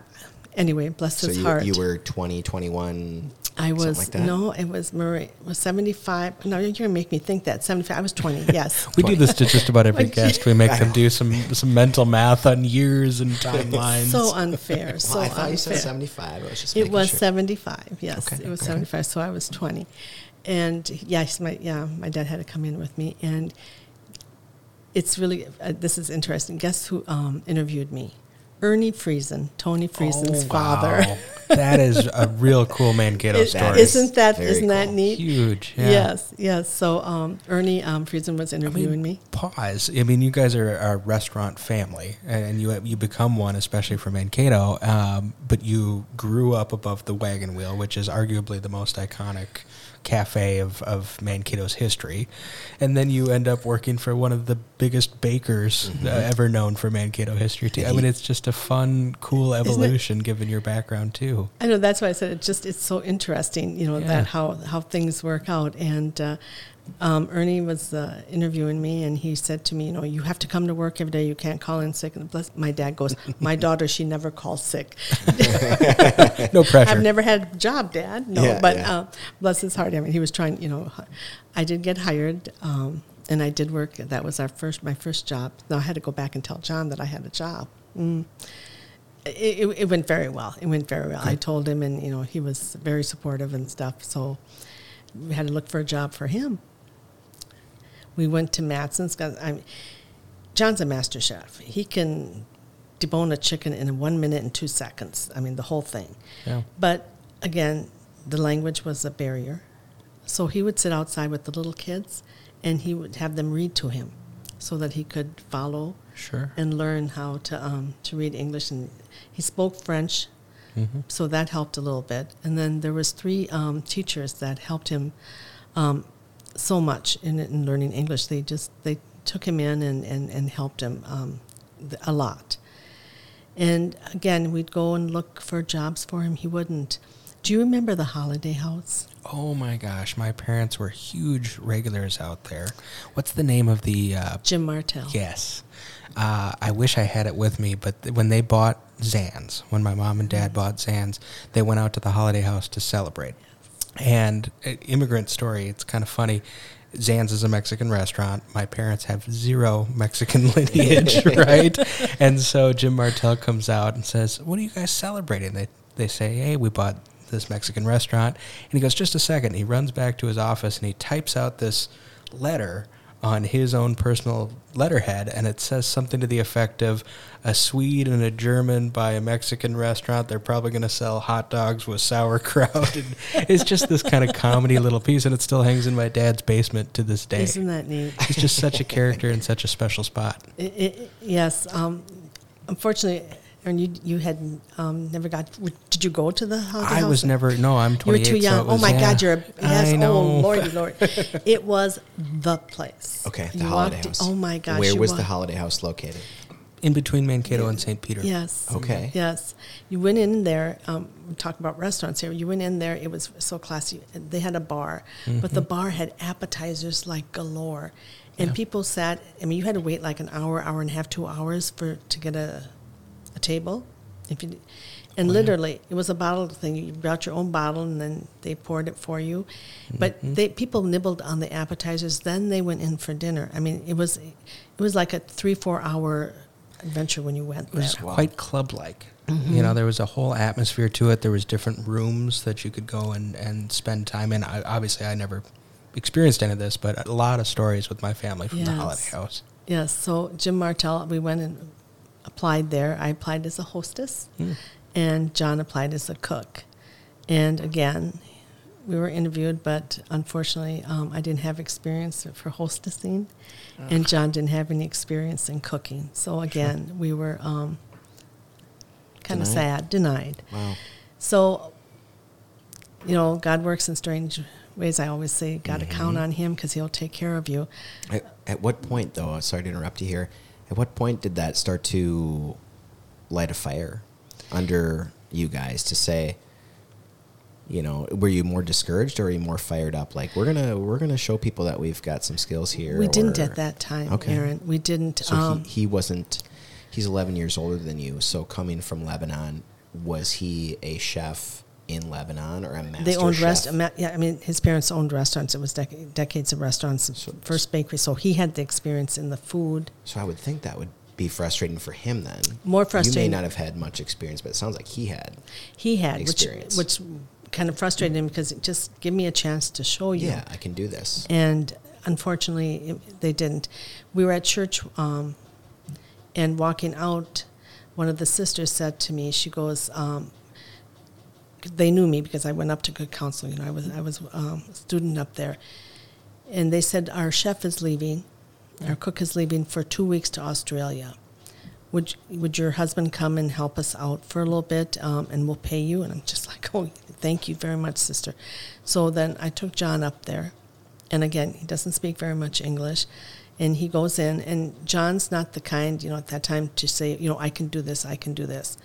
[0.58, 1.64] anyway, bless So his you, heart.
[1.64, 3.30] you were 20, 21.
[3.60, 4.20] I was like that?
[4.22, 5.24] no, it was Marie.
[5.24, 6.44] It was seventy five.
[6.46, 7.98] No, you're gonna make me think that seventy five.
[7.98, 8.44] I was twenty.
[8.52, 8.86] Yes.
[8.96, 10.46] We do this to just about every guest.
[10.46, 14.12] We make them do some some mental math on years and timelines.
[14.12, 15.00] so unfair.
[15.00, 16.44] So Well, I thought you said 75.
[16.44, 17.18] I was just It was sure.
[17.18, 18.32] 75, yes.
[18.32, 18.68] Okay, It was okay.
[18.68, 19.88] 75, so I was 20.
[20.44, 23.16] And yes, my, yeah, my dad had to come in with me.
[23.20, 23.52] And
[24.94, 26.58] it's really, uh, this is interesting.
[26.58, 28.14] Guess who um, interviewed me?
[28.62, 31.04] Ernie Friesen, Tony Friesen's Oh, father.
[31.06, 31.16] wow.
[31.48, 33.80] that is a real cool Mankato It- story.
[33.80, 35.18] isn't that, Very isn't that neat?
[35.18, 35.74] Huge.
[35.76, 35.90] Yeah.
[35.90, 36.68] Yes, yes.
[36.68, 39.20] So um, Ernie um, Friesen was I mean, interviewing me.
[39.30, 39.90] Pause.
[39.96, 44.10] I mean, you guys are a restaurant family, and you you become one, especially for
[44.10, 44.78] Mankato.
[44.82, 49.62] Um, but you grew up above the wagon wheel, which is arguably the most iconic
[50.02, 52.28] cafe of, of Mankato's history.
[52.80, 56.76] And then you end up working for one of the biggest bakers uh, ever known
[56.76, 57.84] for Mankato history, too.
[57.84, 61.48] I mean, it's just a fun, cool evolution given your background, too.
[61.60, 64.06] I know that's why I said it just it's so interesting, you know, Yeah.
[64.06, 65.74] that how how things work out.
[65.76, 66.36] And uh,
[67.00, 70.38] um, Ernie was uh, interviewing me, and he said to me, you know, you have
[70.40, 71.26] to come to work every day.
[71.26, 72.16] You can't call in sick.
[72.16, 74.94] And bless, my dad goes, my daughter, she never calls sick.
[76.52, 76.90] No pressure.
[76.90, 78.28] I've never had a job, Dad.
[78.28, 78.92] No, Yeah, but yeah.
[78.92, 79.06] Uh,
[79.40, 79.94] bless his heart.
[79.94, 80.60] I mean, he was trying.
[80.62, 80.92] You know,
[81.54, 83.94] I did get hired, um, and I did work.
[83.96, 85.52] That was our first, my first job.
[85.68, 87.68] Now I had to go back and tell John that I had a job.
[87.96, 88.24] Mm.
[89.26, 90.56] It, it, it went very well.
[90.60, 91.20] It went very well.
[91.22, 94.02] I told him, and you know, he was very supportive and stuff.
[94.04, 94.38] So
[95.14, 96.60] we had to look for a job for him.
[98.18, 99.16] We went to Matson's.
[99.20, 99.64] I mean,
[100.54, 101.58] John's a master chef.
[101.60, 102.44] He can
[103.00, 105.30] debone a chicken in one minute and two seconds.
[105.36, 106.16] I mean, the whole thing.
[106.44, 106.62] Yeah.
[106.80, 107.08] But
[107.42, 107.88] again,
[108.26, 109.62] the language was a barrier.
[110.26, 112.22] So he would sit outside with the little kids
[112.64, 114.10] and he would have them read to him
[114.58, 116.50] so that he could follow Sure.
[116.56, 118.72] and learn how to, um, to read English.
[118.72, 118.90] And
[119.32, 120.26] he spoke French,
[120.76, 121.00] Mm-hmm.
[121.08, 122.34] so that helped a little bit.
[122.44, 125.12] And then there was three um, teachers that helped him
[125.74, 126.04] um,
[126.56, 128.26] so much in, in learning English.
[128.26, 131.40] They just they took him in and, and, and helped him um,
[131.78, 132.56] th- a lot.
[133.56, 136.36] And again, we'd go and look for jobs for him.
[136.36, 136.98] He wouldn't.
[137.42, 139.08] Do you remember the Holiday House?
[139.32, 142.68] Oh my gosh, my parents were huge regulars out there.
[143.14, 145.08] What's the name of the uh, Jim Martell.
[145.12, 145.62] Yes.
[146.16, 149.82] Uh, I wish I had it with me, but th- when they bought Zans, when
[149.82, 151.18] my mom and dad bought Zans,
[151.52, 153.34] they went out to the holiday house to celebrate.
[154.00, 156.42] And uh, immigrant story, it's kind of funny.
[156.96, 158.42] Zan's is a Mexican restaurant.
[158.54, 161.76] My parents have zero Mexican lineage, right?
[162.20, 166.08] And so Jim Martell comes out and says, "What are you guys celebrating?" They they
[166.08, 166.96] say, "Hey, we bought
[167.30, 169.54] this Mexican restaurant." And he goes, "Just a second.
[169.54, 171.88] He runs back to his office and he types out this
[172.32, 172.86] letter
[173.22, 177.02] on his own personal letterhead, and it says something to the effect of
[177.42, 180.28] a Swede and a German buy a Mexican restaurant.
[180.28, 182.96] They're probably going to sell hot dogs with sauerkraut.
[183.34, 186.08] And it's just this kind of comedy little piece, and it still hangs in my
[186.08, 187.42] dad's basement to this day.
[187.42, 188.20] Isn't that neat?
[188.22, 190.42] He's just such a character in such a special spot.
[190.58, 191.66] I- I- yes.
[191.74, 192.02] Um,
[192.68, 193.26] unfortunately,
[193.68, 194.38] Aaron, you you had
[194.78, 195.50] um, never got.
[195.90, 196.96] Did you go to the Holiday house?
[196.96, 197.08] I House?
[197.10, 197.54] was never.
[197.56, 198.04] No, I'm 28.
[198.06, 198.24] You were 28.
[198.24, 198.70] too so it young.
[198.70, 199.00] oh my yeah.
[199.00, 199.92] God, you're a yes.
[199.92, 200.12] I know.
[200.14, 200.94] Oh lordy, lord!
[201.44, 203.24] it was the place.
[203.26, 204.20] Okay, the You Holiday walked House.
[204.22, 204.80] Oh my gosh!
[204.80, 206.16] Where was wa- the Holiday House located?
[206.80, 208.00] in between Mankato and St.
[208.00, 208.20] Peter.
[208.22, 208.72] Yes.
[208.72, 209.10] Okay.
[209.12, 209.56] Yes.
[209.88, 210.78] You went in there.
[210.86, 212.30] Um, we're about restaurants here.
[212.30, 212.94] You went in there.
[212.94, 214.00] It was so classy.
[214.14, 215.54] They had a bar, but Mm-hmm.
[215.56, 217.92] the bar had appetizers like galore,
[218.38, 219.20] and people sat.
[219.42, 221.70] I mean, you had to wait like an hour, hour and a half, two hours
[221.70, 222.68] for to get a
[223.36, 223.86] a table.
[224.30, 224.60] If you,
[225.16, 226.76] and literally, it was a bottle thing.
[226.76, 229.46] You brought your own bottle, and then they poured it for you.
[229.98, 230.34] But Mm-hmm.
[230.34, 232.20] they people nibbled on the appetizers.
[232.20, 233.50] Then they went in for dinner.
[233.54, 234.34] I mean, it was it
[234.78, 236.34] was like a three four hour
[236.80, 238.02] adventure when you went It was there.
[238.14, 239.06] quite club like.
[239.26, 239.54] Mm-hmm.
[239.54, 241.20] You know, there was a whole atmosphere to it.
[241.22, 244.42] There was different rooms that you could go and, and spend time in.
[244.44, 245.42] I, obviously, I never
[245.94, 249.10] experienced any of this, but a lot of stories with my family from the holiday
[249.10, 249.42] house.
[249.66, 251.70] Yes, so Jim Martell, we went and
[252.24, 252.96] applied there.
[253.00, 254.28] I applied as a hostess,
[254.94, 256.64] and John applied as a cook.
[257.28, 258.18] And again,
[258.86, 263.26] we were interviewed, but unfortunately, um, I didn't have experience for hostessing,
[263.78, 266.10] and John didn't have any experience in cooking.
[266.12, 267.78] So again, we were um,
[269.24, 270.42] kind of sad, denied.
[270.52, 270.74] Wow.
[271.18, 271.72] So,
[273.06, 274.40] you know, God works in strange
[274.76, 274.98] ways.
[274.98, 276.22] I always say, got to count Mm-hmm.
[276.24, 277.68] on Him because He'll take care of you.
[278.10, 280.30] At, at what point, though, sorry to interrupt you here,
[280.70, 282.56] at what point did that start to
[283.30, 284.02] light a fire
[284.52, 286.36] under you guys to say,
[287.68, 290.14] you know, were you more discouraged or were you more fired up?
[290.14, 292.98] Like we're gonna we're gonna show people that we've got some skills here.
[292.98, 294.34] We didn't at that time, Okay.
[294.34, 294.60] Aaron.
[294.66, 295.18] We didn't.
[295.20, 296.42] So um, he, he wasn't.
[296.90, 298.20] He's 11 years older than you.
[298.20, 303.36] So coming from Lebanon, was he a chef in Lebanon or a master they owned
[303.36, 303.66] chef?
[303.66, 303.92] rest.
[303.96, 305.54] Yeah, I mean, his parents owned restaurants.
[305.54, 307.10] It was dec- decades of restaurants.
[307.18, 309.90] So- First bakery, so he had the experience in the food.
[310.04, 312.42] So I would think that would be frustrating for him then.
[312.64, 313.24] More frustrating.
[313.24, 315.36] You may not have had much experience, but it sounds like he had.
[315.76, 316.76] He had, which Experience.
[316.76, 317.00] which
[317.50, 320.28] kind of frustrated him because it just give me a chance to show you.
[320.28, 321.26] Yeah, I can do this.
[321.30, 321.74] And
[322.04, 323.68] unfortunately, it, they didn't.
[324.14, 325.34] We were at church, um,
[326.36, 327.44] and walking out,
[327.96, 330.30] one of the sisters said to me, she goes, um,
[331.62, 333.48] they knew me because I went up to good counsel.
[333.48, 335.56] You know, I was I was um, a student up there,
[336.50, 338.24] and they said our chef is leaving,
[338.86, 341.14] our cook is leaving for two weeks to Australia.
[341.90, 345.46] would would your husband come and help us out for a little bit, um, and
[345.46, 346.90] we'll pay you?" And I'm just like, "Oh,
[347.20, 348.34] thank you very much, sister."
[348.84, 350.52] So then I took John up there,
[351.10, 353.06] and again, he doesn't speak very much English,
[353.58, 356.86] and he goes in, and John's not the kind, you know, at that time to
[356.86, 358.76] say, you know, I can do this, I can do this.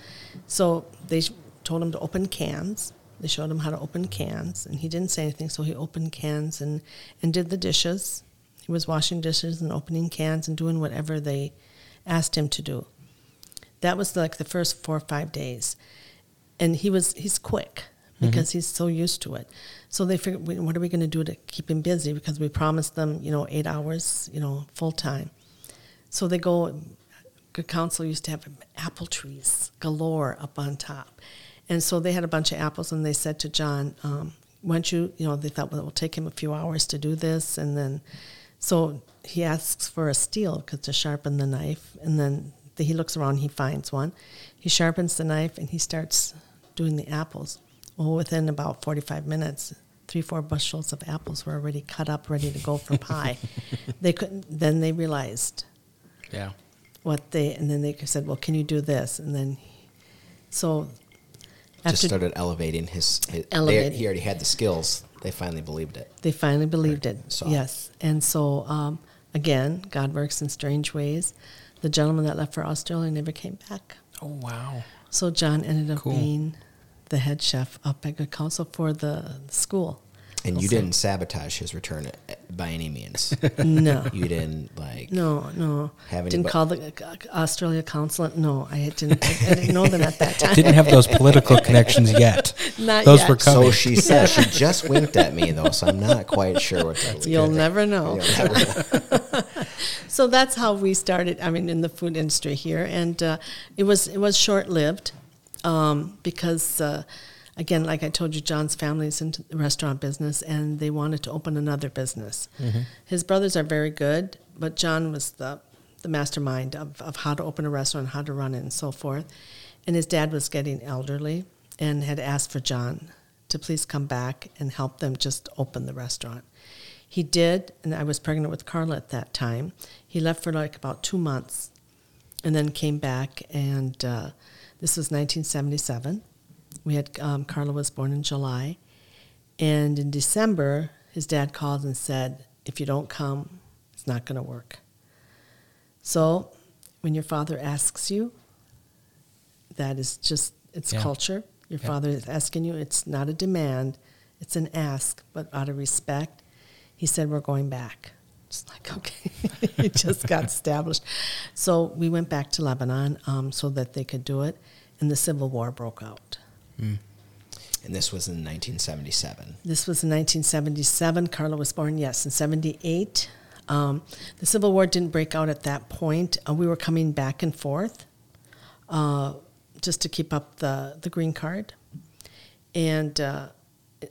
[0.48, 1.22] So they
[1.64, 2.94] told him to open cans.
[3.20, 6.12] They showed him how to open cans, and he didn't say anything, so he opened
[6.12, 6.82] cans and
[7.22, 8.24] and did the dishes.
[8.66, 11.54] He was washing dishes and opening cans and doing whatever they
[12.06, 12.88] asked him to do.
[13.82, 15.76] That was like the first four or five days,
[16.60, 17.84] and he was he's quick
[18.16, 18.28] mm-hmm.
[18.28, 19.48] because he's so used to it.
[19.90, 22.14] So they figured, what are we going to do to keep him busy?
[22.14, 25.30] Because we promised them, you know, eight hours, you know, full time.
[26.10, 26.80] So they go.
[27.54, 28.48] Good Counsel used to have
[28.78, 31.22] apple trees galore up on top,
[31.70, 34.76] and so they had a bunch of apples, and they said to John, um, "Why
[34.76, 36.98] don't you, you know?" They thought, well, it will take him a few hours to
[36.98, 38.02] do this, and then,
[38.60, 42.94] so he asks for a steel because to sharpen the knife, and then the, he
[42.94, 44.12] looks around, he finds one,
[44.60, 46.34] he sharpens the knife, and he starts
[46.76, 47.60] doing the apples.
[47.98, 49.74] Well, within about forty-five minutes,
[50.08, 53.38] three, four bushels of apples were already cut up, ready to go for pie.
[54.02, 54.46] they couldn't.
[54.50, 55.64] Then they realized
[56.32, 56.52] Yeah.
[57.04, 59.58] what they and then they said, "Well, can you do this?" And then
[60.50, 60.88] so
[61.92, 63.20] Just started elevating his.
[63.30, 65.04] his they, he already had the skills.
[65.22, 66.12] They finally believed it.
[66.22, 67.32] they finally believed it.
[67.32, 69.00] Saw yes, and so um,
[69.34, 71.34] again, God works in strange ways.
[71.82, 73.98] The gentleman that left for Australia never came back.
[74.22, 74.84] Oh wow.
[75.10, 76.14] So John ended up Cool.
[76.14, 76.56] being
[77.10, 80.02] the head chef up at Good Counsel for the school.
[80.46, 83.34] And you Also- didn't sabotage his return uh, by any means.
[83.64, 84.06] No.
[84.12, 85.12] you didn't like.
[85.12, 85.92] No, no.
[86.10, 88.36] Have didn't anybo- call the uh, Australia consulate.
[88.38, 89.24] No, I didn't.
[89.26, 90.54] I, I didn't know them at that time.
[90.54, 92.54] Didn't have those political connections yet.
[92.78, 93.30] Not those yet.
[93.30, 93.64] were coming.
[93.68, 96.98] So she said she just winked at me though, so I'm not quite sure what
[96.98, 97.28] that was.
[97.28, 98.16] You'll never know.
[98.16, 99.46] You'll never-
[100.08, 101.40] So that's how we started.
[101.42, 103.38] I mean, in the food industry here, and uh,
[103.78, 105.12] it was it was short lived
[105.64, 107.04] um, because, uh,
[107.58, 111.24] again, like I told you, John's family is into the restaurant business, and they wanted
[111.24, 112.50] to open another business.
[113.06, 115.62] His brothers are very good, but John was the
[116.04, 118.92] the mastermind of, of how to open a restaurant, how to run it, and so
[118.92, 119.26] forth.
[119.88, 121.46] And his dad was getting elderly
[121.80, 123.10] and had asked for John
[123.50, 126.44] to please come back and help them just open the restaurant.
[127.08, 129.72] He did, and I was pregnant with Carla at that time.
[130.06, 131.72] He left for like about two months
[132.44, 134.32] and then came back, and uh,
[134.82, 136.22] this was 1977.
[136.86, 138.78] We had um, Carla was born in July,
[139.60, 143.60] and in December, his dad called and said, "If you don't come,
[143.94, 144.80] it's not going to work."
[146.02, 146.52] So,
[147.02, 148.34] when your father asks you,
[149.76, 151.02] that is just it's Yeah.
[151.02, 151.44] culture.
[151.70, 151.88] Your Yeah.
[151.88, 152.76] father is asking you.
[152.76, 153.98] It's not a demand;
[154.42, 156.44] it's an ask, but out of respect.
[156.96, 158.12] He said, "We're going back."
[158.50, 159.32] Just like okay,
[159.78, 161.04] it just got established.
[161.56, 164.58] So we went back to Lebanon um, so that they could do it,
[165.00, 166.38] and the civil war broke out.
[167.86, 169.56] And this was in 1977.
[169.66, 171.28] This was in 1977.
[171.28, 173.30] Carla was born, yes, in 78.
[173.68, 174.02] Um,
[174.40, 176.38] the Civil War didn't break out at that point.
[176.48, 178.06] Uh, we were coming back and forth
[178.90, 179.34] uh,
[179.82, 181.74] just to keep up the, the green card.
[182.74, 183.50] And uh,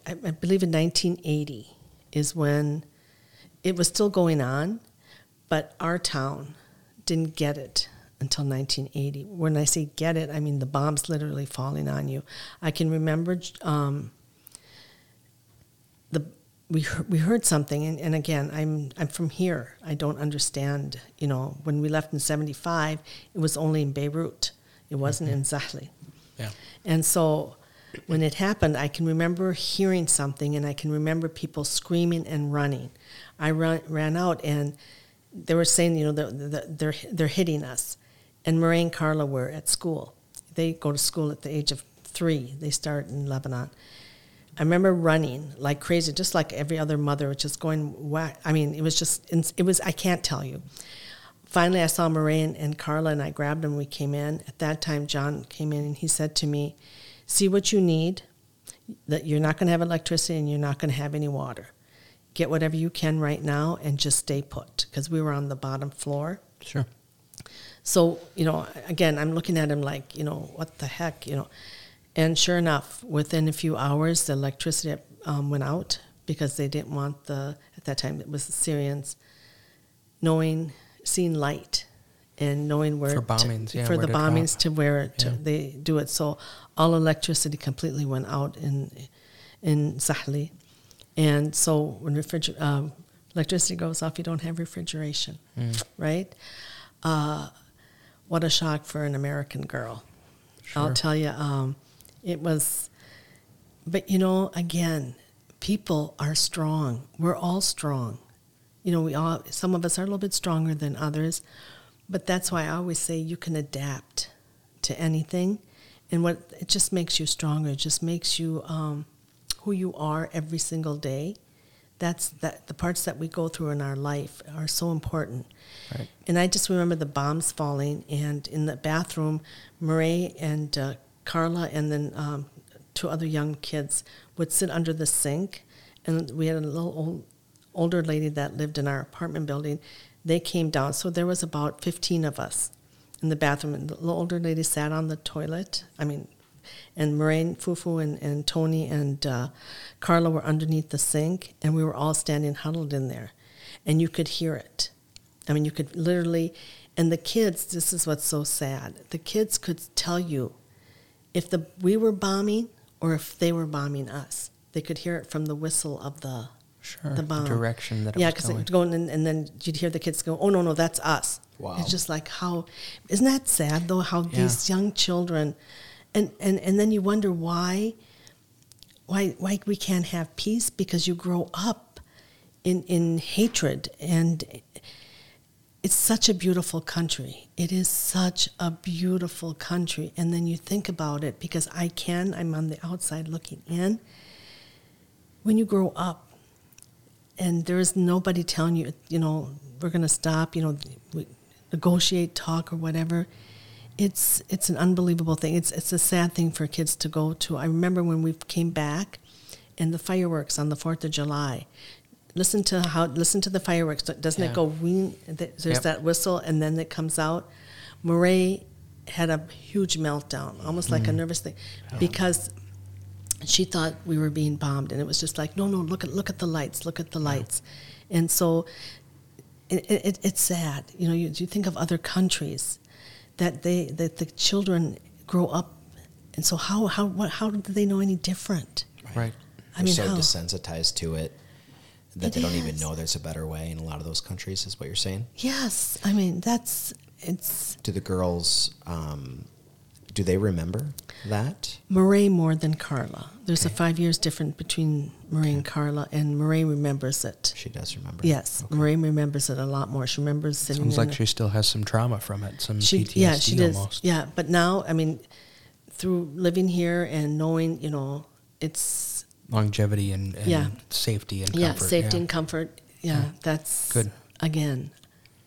[0.07, 1.69] I, I believe in 1980
[2.13, 2.85] is when
[3.65, 4.81] it was still going on,
[5.49, 6.55] but our town
[7.07, 7.89] didn't get it
[8.23, 9.25] until 1980.
[9.25, 12.23] When I say get it, I mean the bombs literally falling on you.
[12.63, 14.13] I can remember um,
[16.11, 16.25] the
[16.71, 19.77] we heard, we heard something, and, and again, I'm I'm from here.
[19.85, 21.01] I don't understand.
[21.19, 23.01] You know, when we left in '75,
[23.35, 24.53] it was only in Beirut.
[24.89, 25.89] It wasn't in Zahle.
[26.39, 26.51] yeah.
[26.85, 27.57] And so
[28.07, 32.53] when it happened, I can remember hearing something and I can remember people screaming and
[32.53, 32.91] running.
[33.39, 34.77] I run, ran out and
[35.33, 37.97] they were saying, you know, the, the, they're, they're hitting us.
[38.45, 40.15] And Marie and Carla were at school.
[40.55, 42.55] They go to school at the age of three.
[42.59, 43.71] They start in Lebanon.
[44.59, 48.39] I remember running like crazy, just like every other mother, just going whack.
[48.45, 50.63] I mean, it was just, it was, I can't tell you
[51.53, 53.77] finally I saw Marie and Carla and I grabbed them.
[53.77, 54.43] We came in.
[54.49, 56.77] At that time, John came in and he said to me,
[57.27, 58.23] See what you need,
[59.07, 61.69] that you're not going to have electricity and you're not going to have any water.
[62.35, 65.57] Get whatever you can right now and just stay put because we were on the
[65.57, 66.41] bottom floor.
[66.61, 66.87] Sure.
[67.83, 71.35] So, you know, again, I'm looking at him like, you know, what the heck, you
[71.37, 71.49] know.
[72.14, 76.95] And sure enough, within a few hours, the electricity um, went out because they didn't
[76.95, 79.16] want the, at that time, it was the Syrians,
[80.21, 80.73] knowing,
[81.05, 81.87] seeing light
[82.38, 85.37] and knowing where For to- bombings, yeah, for the to bombings to where to, Yeah.
[85.42, 86.09] they do it.
[86.09, 86.38] So
[86.77, 88.90] all electricity completely went out in
[89.62, 90.51] in Zahle,
[91.16, 92.92] and so when refriger- um,
[93.37, 95.83] electricity goes off, you don't have refrigeration, Mm.
[95.99, 96.35] right?
[97.05, 97.51] Uh,
[98.33, 100.05] what a shock for an American girl.
[100.75, 101.77] I'll tell you, um,
[102.25, 102.88] it was.
[103.87, 105.16] But you know, again,
[105.61, 107.07] people are strong.
[107.18, 108.21] We're all strong.
[108.85, 109.42] You know, we all.
[109.51, 111.42] Some of us are a little bit stronger than others,
[112.09, 114.31] but that's why I always say you can adapt
[114.81, 115.59] to anything,
[116.11, 117.68] and what it just makes you stronger.
[117.68, 119.05] It just makes you um,
[119.64, 121.37] who you are every single day.
[121.99, 125.45] That's that the parts that we go through in our life are so important.
[125.99, 126.09] Right.
[126.27, 129.41] And I just remember the bombs falling, and in the bathroom,
[129.81, 132.47] Marie and uh, Carla, and then um,
[132.95, 134.05] two other young kids
[134.37, 135.65] would sit under the sink,
[136.05, 137.25] and we had a little old,
[137.75, 139.79] older lady that lived in our apartment building.
[140.25, 142.71] They came down, so there was about fifteen of us
[143.23, 145.85] in the bathroom, and the little older lady sat on the toilet.
[145.99, 146.29] I mean,
[146.95, 149.49] and Moraine, Fufu, and, and Tony and uh,
[150.01, 153.33] Carla were underneath the sink, and we were all standing huddled in there,
[153.85, 154.91] and you could hear it.
[155.49, 156.55] I mean, you could literally,
[156.97, 157.67] and the kids.
[157.67, 159.01] This is what's so sad.
[159.11, 160.55] The kids could tell you
[161.35, 162.69] if the we were bombing
[163.01, 164.51] or if they were bombing us.
[164.73, 166.49] They could hear it from the whistle of the
[166.85, 167.15] Sure.
[167.15, 170.01] the bomb direction that it yeah, because it's going, and, and then you'd hear the
[170.01, 171.77] kids go, "Oh no, no, that's us." Wow.
[171.79, 172.65] It's just like how,
[173.09, 174.01] isn't that sad though?
[174.01, 174.43] How Yeah.
[174.43, 175.55] these young children,
[176.13, 177.95] and and and then you wonder why,
[179.07, 182.01] why why we can't have peace because you grow up
[182.65, 184.45] in in hatred and.
[185.83, 187.49] It's such a beautiful country.
[187.57, 190.12] It is such a beautiful country.
[190.16, 193.99] And then you think about it because I can, I'm on the outside looking in.
[195.42, 196.29] When you grow up,
[197.37, 200.79] and there is nobody telling you, you know, we're going to stop, you know,
[201.73, 203.27] negotiate, talk, or whatever.
[203.99, 205.55] It's it's an unbelievable thing.
[205.55, 207.57] It's it's a sad thing for kids to go to.
[207.57, 209.18] I remember when we came back,
[209.77, 211.66] and the fireworks on the Fourth of July.
[212.35, 214.03] Listen to how listen to the fireworks.
[214.03, 214.51] Doesn't Yeah.
[214.51, 214.64] it go?
[214.64, 215.83] Wing, there's Yep.
[215.83, 217.51] that whistle, and then it comes out.
[218.03, 218.64] Marie
[219.09, 221.16] had a huge meltdown, almost like a mm.
[221.16, 221.55] nervous thing,
[221.99, 222.51] because
[223.45, 226.12] she thought we were being bombed, and it was just like, no, no, look at
[226.14, 227.61] look at the lights, look at the lights,
[228.11, 228.64] and so
[229.68, 230.85] it, it, it's sad.
[230.99, 232.79] You know, you, you think of other countries
[233.38, 235.75] that they that the children grow up,
[236.35, 238.85] and so how how what how do they know any different?
[239.14, 239.33] Right.
[239.75, 240.16] I They're mean, so how?
[240.16, 241.38] desensitized to it
[242.16, 244.20] that It they don't even know there's a better way in a lot of those
[244.20, 244.66] countries.
[244.66, 245.27] Is what you're saying?
[245.37, 248.75] Yes, I mean that's it's Do the girls?
[248.87, 249.44] Um,
[250.14, 250.88] do they remember
[251.27, 251.79] that?
[251.88, 253.31] Marie more than Carla.
[253.46, 253.72] There's Okay.
[253.72, 257.55] a five years difference between Marie and Carla, and Marie remembers it.
[257.57, 258.27] She does remember.
[258.27, 258.75] Yes, Okay.
[258.77, 260.07] Marie remembers it a lot more.
[260.07, 260.83] She remembers sitting.
[260.85, 263.57] Sounds like the- she still has some trauma from it, some She, PTSD yeah, she
[263.57, 263.75] does.
[263.77, 264.05] almost.
[264.05, 265.20] Yeah, but now, I mean,
[265.90, 268.27] through living here and knowing, you know,
[268.61, 268.81] it's
[269.53, 270.67] Longevity and, and Yeah.
[270.91, 271.61] safety and comfort.
[271.61, 271.85] yeah, comfort.
[271.88, 272.81] safety and comfort.
[273.03, 273.29] Yeah, Yeah.
[273.43, 274.11] that's Good.
[274.41, 274.91] Again,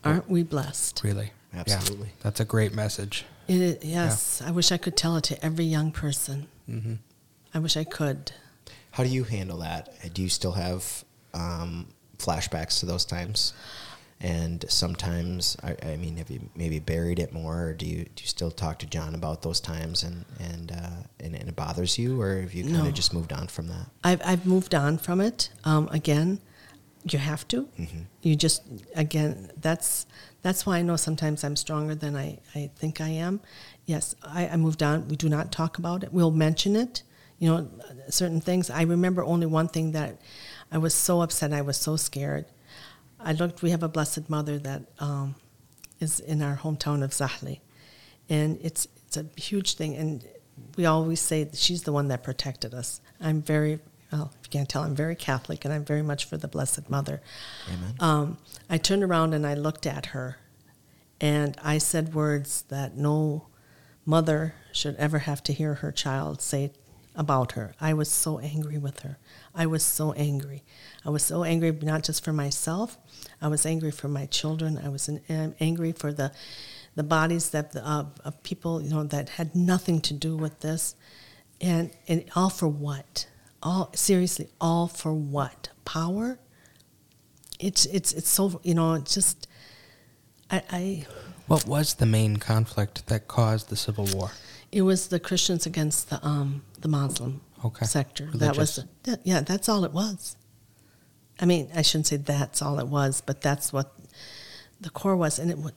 [0.04, 1.02] aren't we blessed?
[1.04, 1.32] Really.
[1.54, 1.60] Yeah.
[1.62, 2.10] Absolutely.
[2.22, 3.26] That's a great message.
[3.48, 6.48] It is, yes, I wish I could tell it to every young person.
[6.68, 6.96] hmm
[7.54, 8.32] I wish I could.
[8.92, 10.14] How do you handle that?
[10.14, 11.88] Do you still have um,
[12.18, 13.54] flashbacks to those times?
[14.22, 18.22] And sometimes, I, I mean, have you maybe buried it more, or do you do
[18.24, 22.00] you still talk to John about those times, and and uh, and, and it bothers
[22.00, 22.88] you, or have you kind No.
[22.88, 23.88] of just moved on from that?
[24.06, 25.50] I've I've moved on from it.
[25.66, 26.40] Um, again,
[27.04, 27.68] you have to.
[28.22, 28.64] You just
[28.96, 30.06] again that's
[30.42, 33.42] that's why I know sometimes I'm stronger than I, I think I am.
[33.86, 35.08] Yes, I, I moved on.
[35.10, 36.14] We do not talk about it.
[36.14, 37.04] We'll mention it.
[37.38, 37.70] You know,
[38.10, 38.70] certain things.
[38.70, 40.22] I remember only one thing that
[40.72, 41.52] I was so upset.
[41.52, 42.46] I was so scared.
[43.26, 43.62] I looked.
[43.62, 45.36] We have a Blessed Mother that um,
[46.00, 47.60] is in our hometown of Zahle,
[48.30, 49.96] and it's it's a huge thing.
[49.96, 50.24] And
[50.78, 53.02] we always say that she's the one that protected us.
[53.20, 53.80] I'm very
[54.12, 54.32] well.
[54.40, 57.22] If you can't tell, I'm very Catholic, and I'm very much for the Blessed Mother.
[57.68, 57.96] Amen.
[58.00, 58.38] Um,
[58.70, 60.38] I turned around and I looked at her,
[61.20, 63.48] and I said words that no
[64.06, 66.72] mother should ever have to hear her child say
[67.16, 67.74] about her.
[67.80, 69.18] I was so angry with her.
[69.54, 70.64] I was so angry.
[71.06, 72.98] I was so angry not just for myself.
[73.46, 74.80] I was angry for my children.
[74.84, 76.32] I was an, um, angry for the
[76.96, 80.62] the bodies that the, uh, of people you know that had nothing to do with
[80.62, 80.96] this,
[81.62, 83.28] and and all for what?
[83.62, 85.70] All seriously, all for what?
[85.86, 86.40] Power?
[87.60, 89.48] It's it's it's so you know it's just
[90.50, 91.06] I, I
[91.48, 94.32] What was the main conflict that caused the Civil War?
[94.72, 97.86] it was the Christians against the um the Muslim Okay.
[97.86, 98.26] sector.
[98.34, 98.86] That was Religious.
[99.04, 100.36] that, yeah, that's all it was.
[101.40, 103.94] I mean, I shouldn't say that's all it was, but that's what
[104.80, 105.40] the core was.
[105.40, 105.72] And it wa-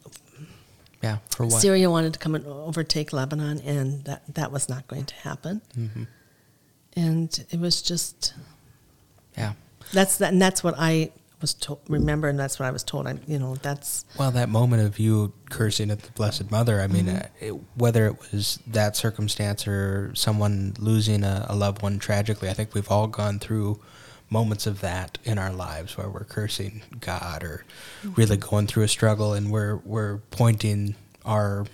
[1.03, 1.61] Yeah, for what?
[1.61, 5.61] Syria wanted to come and overtake Lebanon, and that that was not going to happen.
[5.75, 6.05] hmm
[6.97, 8.35] And it was just
[9.37, 9.53] Yeah.
[9.93, 11.79] that's that, and that's what I was told.
[11.89, 13.07] Remember, and that's what I was told.
[13.07, 16.89] I, you know, that's Well, that moment of you cursing at the Blessed Mother, I
[16.89, 17.17] mean, Mm-hmm.
[17.17, 22.49] uh, it, whether it was that circumstance or someone losing a, a loved one tragically,
[22.49, 23.79] I think we've all gone through
[24.31, 27.65] moments of that in our lives where we're cursing God or
[28.17, 31.67] really going through a struggle and we're, we're pointing our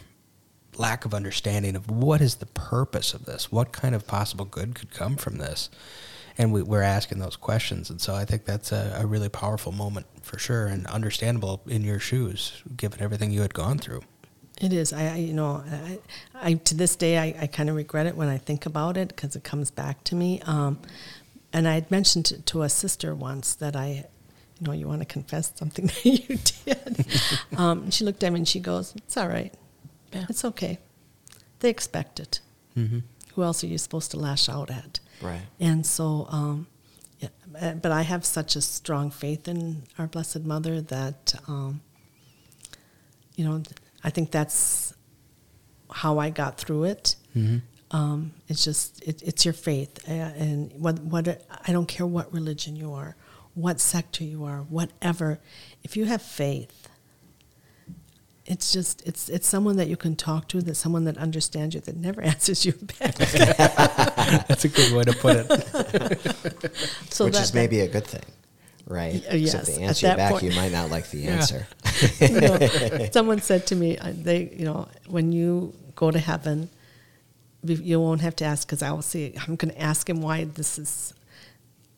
[0.76, 3.50] lack of understanding of what is the purpose of this?
[3.50, 5.70] What kind of possible good could come from this?
[6.36, 7.90] And we, we're asking those questions.
[7.90, 11.84] And so I think that's a, a really powerful moment for sure and understandable in
[11.84, 14.02] your shoes, given everything you had gone through.
[14.60, 14.92] It is.
[14.92, 15.98] I, I you know, I,
[16.34, 19.08] I to this day, I, I kind of regret it when I think about it
[19.08, 20.40] because it comes back to me.
[20.42, 20.78] Um,
[21.54, 24.06] and I had mentioned to, to a sister once that I,
[24.58, 27.06] you know, you want to confess something that you did.
[27.56, 29.54] um, she looked at me and she goes, "It's all right.
[30.12, 30.26] Yeah.
[30.28, 30.78] It's okay.
[31.60, 32.40] They expect it.
[32.76, 32.98] Mm-hmm.
[33.34, 35.42] Who else are you supposed to lash out at?" Right.
[35.60, 36.66] And so, um,
[37.20, 37.28] yeah,
[37.60, 41.80] uh, but I have such a strong faith in our Blessed Mother that, um,
[43.36, 43.62] you know,
[44.02, 44.92] I think that's
[45.88, 47.14] how I got through it.
[47.36, 47.58] Mm-hmm.
[47.94, 51.28] Um, it's just it, it's your faith, uh, and what what
[51.68, 53.14] I don't care what religion you are,
[53.54, 55.38] what sector you are, whatever.
[55.84, 56.88] If you have faith,
[58.46, 61.80] it's just it's it's someone that you can talk to, that someone that understands you,
[61.82, 63.14] that never answers you back.
[64.48, 65.46] That's a good way to put it.
[67.10, 68.24] So Which that, is that- maybe a good thing,
[68.88, 69.22] right?
[69.30, 71.30] Y- yes, Except they answer you back, point- you might not like the Yeah.
[71.36, 71.66] answer.
[72.18, 76.58] you know, someone said to me, uh, they, you know, when you go to heaven,
[76.64, 76.70] be-
[77.64, 79.34] you won't have to ask because I will see.
[79.46, 81.14] I'm going to ask him why this is.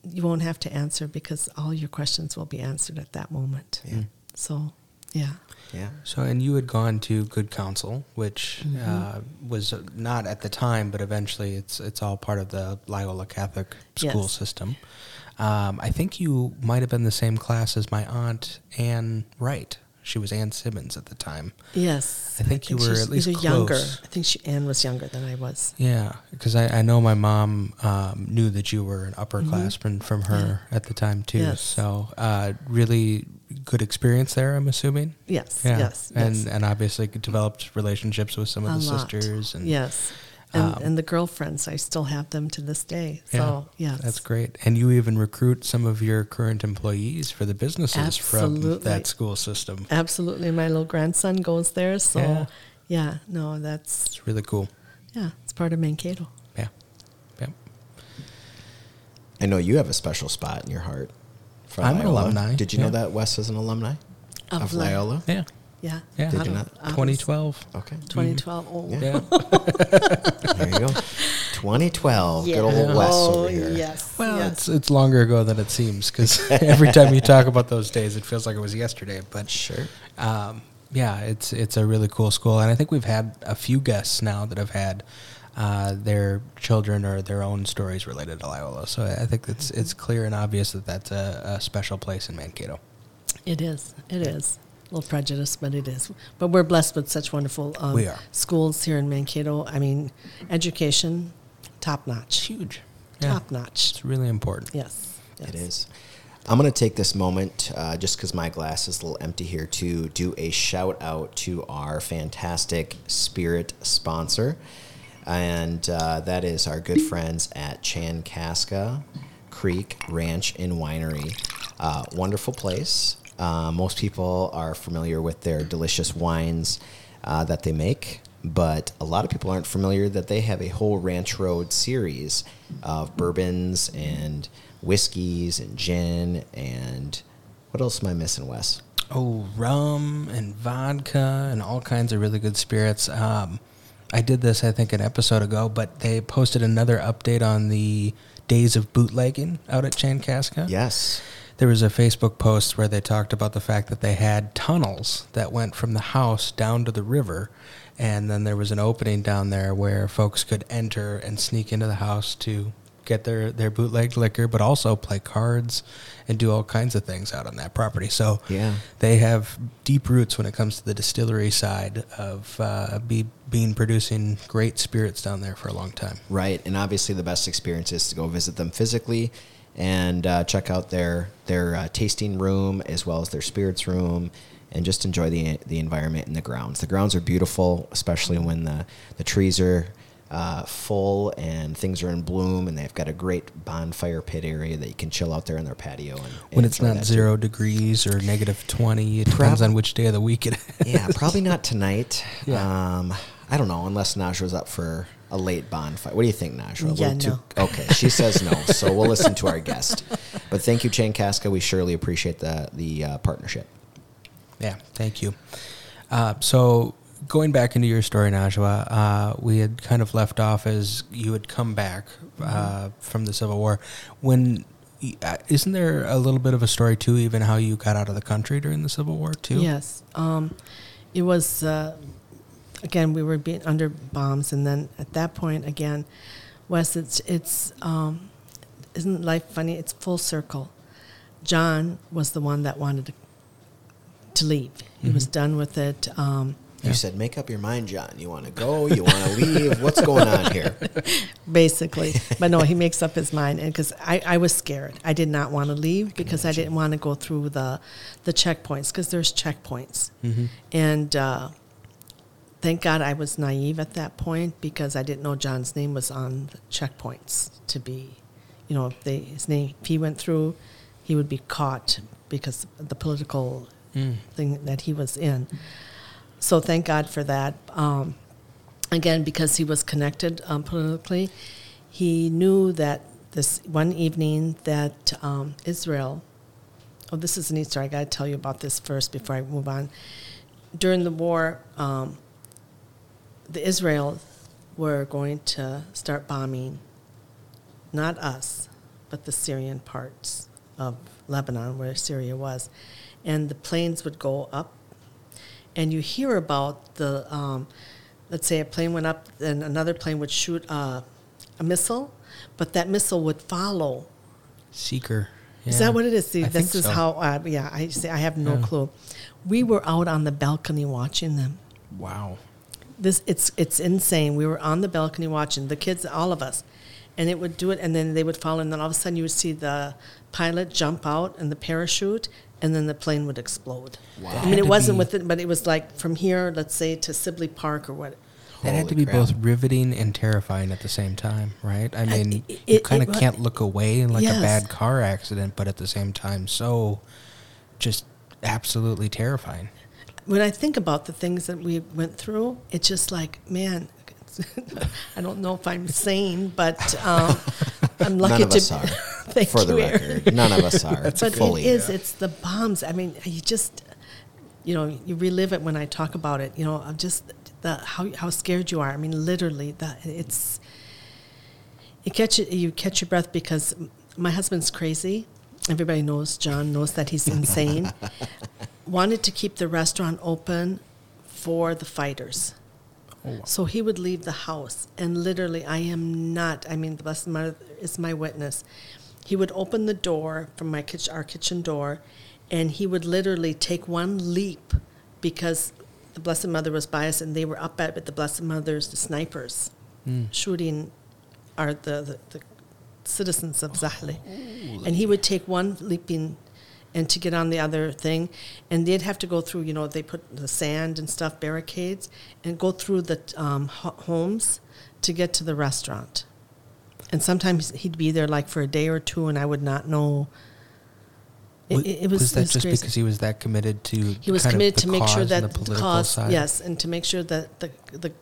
[0.08, 3.82] You won't have to answer because all your questions will be answered at that moment.
[3.84, 4.02] Yeah.
[4.34, 4.72] So,
[5.12, 5.30] yeah.
[5.72, 5.88] Yeah.
[6.04, 8.78] So, and you had gone to Good Counsel, which Mm-hmm.
[8.88, 13.26] uh, was not at the time, but eventually it's it's all part of the Loyola
[13.26, 14.32] Catholic school Yes.
[14.32, 14.76] system.
[15.38, 19.76] Um, I think you might have been the same class as my aunt Anne Wright.
[20.07, 21.52] She was Ann Simmons at the time.
[21.74, 22.36] Yes.
[22.38, 23.74] I think you were at least younger.
[23.74, 25.74] I think she, Anne was younger than I was.
[25.78, 30.22] Yeah, because I, I know my mom um, knew that you were an upperclassman from
[30.22, 31.38] her at the time too.
[31.38, 31.46] Mm-hmm.
[31.48, 31.61] Yes.
[31.61, 33.26] So uh, really
[33.64, 34.54] good experience there.
[34.54, 35.16] I'm assuming.
[35.26, 35.62] Yes.
[35.64, 35.78] Yeah.
[35.78, 36.12] Yes.
[36.14, 36.46] and yes.
[36.46, 39.00] and obviously developed relationships with some of a the lot.
[39.00, 39.57] sisters.
[39.57, 40.12] And yes.
[40.57, 43.22] And, um, and the girlfriends, I still have them to this day.
[43.30, 44.00] So, yes.
[44.02, 44.57] that's great.
[44.64, 49.36] And you even recruit some of your current employees for the businesses from that school
[49.36, 49.86] system.
[49.90, 50.50] Absolutely.
[50.50, 51.98] My little grandson goes there.
[51.98, 52.46] So, Yeah.
[52.88, 54.68] yeah, no, that's, It's really cool.
[55.12, 56.28] yeah, it's part of Mankato.
[56.57, 56.68] Yeah,
[57.40, 57.46] yeah.
[59.40, 61.11] I know you have a special spot in your heart.
[61.66, 62.22] For I'm an Loyola.
[62.22, 63.94] alumni, Did you know that Wes is an alumni
[64.50, 65.22] Of of, Loyola?
[65.26, 65.44] Yeah,
[65.87, 66.01] Yeah.
[66.18, 66.30] yeah.
[66.30, 66.68] Did you don't- not?
[66.82, 67.66] I was 2012.
[67.76, 67.97] Okay.
[68.09, 68.66] 2012.
[68.70, 68.99] Oh, Yeah.
[69.01, 69.20] Yeah.
[70.57, 70.89] There you go.
[70.89, 72.49] 2012.
[72.49, 72.55] Yeah.
[72.57, 73.70] Good old Wes oh, over here.
[73.70, 74.18] yes.
[74.18, 74.53] Well, yes.
[74.53, 78.16] it's it's longer ago than it seems because every time you talk about those days,
[78.16, 79.20] it feels like it was yesterday.
[79.30, 79.84] But Sure.
[80.18, 80.62] um,
[80.93, 84.22] yeah, it's it's a really cool school, and I think we've had a few guests
[84.22, 85.03] now that have had
[85.57, 88.87] uh, their children or their own stories related to Loyola.
[88.87, 92.37] So I think it's it's clear and obvious that that's a, a special place in
[92.37, 92.78] Mankato.
[93.45, 93.95] It is.
[94.09, 94.59] It is.
[94.91, 96.11] A little prejudice, but it is.
[96.39, 98.18] But we're blessed with such wonderful um, We are.
[98.30, 99.64] schools here in Mankato.
[99.66, 100.12] I mean,
[100.49, 101.32] education,
[101.80, 102.43] top notch.
[102.43, 102.80] huge.
[103.20, 103.91] Yeah, Top notch.
[103.93, 104.70] it's really important.
[104.74, 105.18] Yes.
[105.41, 105.49] yes.
[105.49, 105.87] It is.
[106.49, 109.43] I'm going to take this moment, uh, just because my glass is a little empty
[109.45, 114.57] here, to do a shout out to our fantastic spirit sponsor.
[115.26, 119.03] And uh, that is our good friends at Chankaska
[119.51, 121.34] Creek Ranch and Winery.
[121.80, 123.16] Uh, wonderful place.
[123.39, 126.80] Uh, most people are familiar with their delicious wines
[127.24, 130.68] uh, that they make, but a lot of people aren't familiar that they have a
[130.68, 132.45] whole Ranch Road series
[132.82, 134.49] of bourbons and
[134.82, 137.22] whiskeys and gin and
[137.72, 138.80] what else am I missing, Wes?
[139.11, 143.09] Oh, rum and vodka and all kinds of really good spirits.
[143.09, 143.61] Um,
[144.12, 148.14] I did this, I think, an episode ago, but they posted another update on the
[148.49, 150.68] days of bootlegging out at Chankaska.
[150.68, 151.20] Yes.
[151.59, 155.26] There was a Facebook post where they talked about the fact that they had tunnels
[155.32, 157.50] that went from the house down to the river,
[157.98, 161.86] and then there was an opening down there where folks could enter and sneak into
[161.86, 162.72] the house to
[163.07, 165.82] get their, their bootlegged liquor, but also play cards
[166.28, 168.09] and do all kinds of things out on that property.
[168.09, 168.74] So Yeah.
[168.98, 173.74] they have deep roots when it comes to the distillery side of uh, be, being
[173.74, 176.18] producing great spirits down there for a long time.
[176.28, 179.30] Right, and obviously the best experience is to go visit them physically
[179.76, 184.30] and uh, check out their their uh, tasting room as well as their spirits room,
[184.72, 186.80] and just enjoy the the environment and the grounds.
[186.80, 189.88] The grounds are beautiful, especially when the the trees are
[190.30, 194.76] uh, full and things are in bloom, and they've got a great bonfire pit area
[194.76, 196.16] that you can chill out there in their patio.
[196.16, 200.14] And, when it's not zero degrees or negative 20, it depends on which day of
[200.14, 200.94] the week it is.
[200.94, 202.24] Yeah, probably not tonight.
[202.46, 202.98] Yeah.
[202.98, 203.14] Um,
[203.50, 206.14] I don't know, unless Najwa's up for a late bonfire.
[206.14, 206.92] What do you think, Najwa?
[206.92, 210.04] A Yeah, little okay, she says no, so we'll listen to our guest.
[210.50, 211.50] But thank you, Chankaska.
[211.50, 213.66] We surely appreciate the the uh, partnership.
[214.60, 215.34] Yeah, thank you.
[216.10, 216.94] Uh, so
[217.28, 221.32] going back into your story, Najwa, uh, we had kind of left off as you
[221.32, 222.06] had come back
[222.40, 223.80] uh, from the Civil War.
[224.20, 224.64] When
[225.22, 228.08] uh, isn't there a little bit of a story too, even how you got out
[228.08, 229.60] of the country during the Civil War too?
[229.60, 230.02] Yes.
[230.14, 230.54] Um,
[231.14, 231.96] it was, uh,
[232.82, 234.52] again, we were being under bombs.
[234.52, 236.04] And then at that point, again,
[236.68, 238.30] Wes, it's, it's um,
[238.94, 239.76] isn't life funny?
[239.76, 240.70] It's full circle.
[241.44, 243.12] John was the one that wanted to,
[244.34, 244.72] to leave.
[245.00, 246.08] He was done with it.
[246.18, 248.10] Um, You said, "Make up your mind, John.
[248.16, 248.86] You want to go?
[248.86, 249.80] You want to leave?
[249.80, 250.74] What's going on here?"
[251.50, 252.14] basically.
[252.40, 255.28] but no, he makes up his mind, and because I, I was scared, I did
[255.28, 257.80] not want to leave because I didn't want to go through the
[258.24, 260.10] the checkpoints because there's checkpoints,
[260.72, 261.50] and uh,
[262.66, 266.10] thank God I was naive at that point because I didn't know John's name was
[266.10, 268.16] on the checkpoints to be,
[268.66, 270.56] you know, if they, his name if he went through,
[271.04, 273.68] he would be caught because of the political
[274.34, 275.46] thing that he was in.
[276.40, 277.54] So thank God for that.
[277.70, 278.16] Um,
[278.90, 281.30] again, because he was connected um, politically,
[281.88, 286.20] he knew that this one evening that um, Israel.
[287.12, 287.80] Oh, this is an Easter.
[287.80, 289.88] I got to tell you about this first before I move on.
[290.76, 292.18] During the war, um,
[293.49, 294.18] the Israel
[294.76, 296.78] were going to start bombing,
[297.92, 298.68] not us,
[299.11, 300.97] but the Syrian parts of
[301.28, 302.68] Lebanon, where Syria was,
[303.24, 304.72] and the planes would go up
[305.74, 307.66] and you hear about the, um,
[308.30, 311.03] let's say a plane went up, and another plane would shoot uh,
[311.59, 312.12] a missile,
[312.57, 314.07] but that missile would follow.
[314.70, 315.28] Seeker.
[315.66, 316.28] Is that what it is?
[316.28, 316.90] See, I this is so.
[316.92, 317.11] how.
[317.12, 318.62] Uh, yeah, I say I have no Yeah.
[318.62, 318.88] clue.
[319.44, 321.59] We were out on the balcony watching them.
[321.99, 322.38] Wow.
[322.99, 324.36] This it's it's insane.
[324.36, 326.64] We were on the balcony watching the kids, all of us,
[327.18, 328.94] and it would do it, and then they would fall, and then all of a
[328.94, 329.94] sudden you would see the
[330.32, 332.28] pilot jump out and the parachute,
[332.62, 333.99] and then the plane would explode.
[334.20, 334.40] Wow.
[334.42, 336.97] I mean, it wasn't be- with it, but it was like from here, let's say,
[336.97, 338.16] to Sibley Park or what.
[338.62, 339.14] That had to be crap.
[339.16, 341.94] both riveting and terrifying at the same time, right?
[341.94, 344.38] I mean, it- you kind of can't look away in like Yes.
[344.38, 347.01] a bad car accident, but at the same time, so
[347.78, 348.07] just
[348.42, 349.68] absolutely terrifying.
[350.26, 353.88] When I think about the things that we went through, it's just like, man,
[355.16, 357.36] I don't know if I'm sane, but um,
[358.00, 358.56] I'm lucky None of to.
[358.56, 358.86] us are,
[359.32, 360.08] Thank for the you, Aaron.
[360.18, 360.34] record.
[360.34, 361.00] None of us are.
[361.02, 361.64] but fully.
[361.64, 361.88] it is.
[361.88, 362.82] It's the bombs.
[362.82, 363.84] I mean, you just,
[364.64, 366.52] you know, you relive it when I talk about it.
[366.58, 368.90] You know, I'm just the how how scared you are.
[368.90, 370.60] I mean, literally, that it's.
[372.04, 372.50] You catch it.
[372.52, 373.74] You catch your breath because
[374.16, 375.26] my husband's crazy.
[375.68, 376.36] Everybody knows.
[376.36, 377.92] John knows that he's insane.
[378.87, 380.80] Wanted to keep the restaurant open
[381.24, 382.55] for the fighters.
[383.24, 386.64] Oh, so he would leave the house, and literally, I am not.
[386.70, 388.62] I mean, the Blessed Mother is my witness.
[389.24, 392.01] He would open the door from my kitchen, our kitchen door,
[392.51, 394.72] and he would literally take one leap
[395.20, 395.72] because
[396.14, 398.97] the Blessed Mother was biased, and they were up at with the Blessed Mother's the
[398.97, 399.72] snipers
[400.05, 400.26] hmm.
[400.30, 400.93] shooting
[401.59, 402.45] our the, the, the
[403.05, 404.16] citizens of oh, Zahle,
[404.87, 406.37] and he would take one leaping
[406.97, 408.28] and to get on the other thing,
[408.70, 409.61] and they'd have to go through.
[409.62, 412.09] You know, they put the sand and stuff barricades,
[412.42, 414.61] and go through the um, homes
[415.03, 416.24] to get to the restaurant.
[417.12, 419.86] And sometimes he'd be there like for a day or two, and I would not
[419.86, 420.26] know.
[421.68, 422.80] It, it, it was, that it was just crazy.
[422.82, 423.97] because he was that committed to?
[424.20, 426.32] He was kind of committed to make sure that the the cause, side?
[426.32, 428.12] yes, and to make sure that the the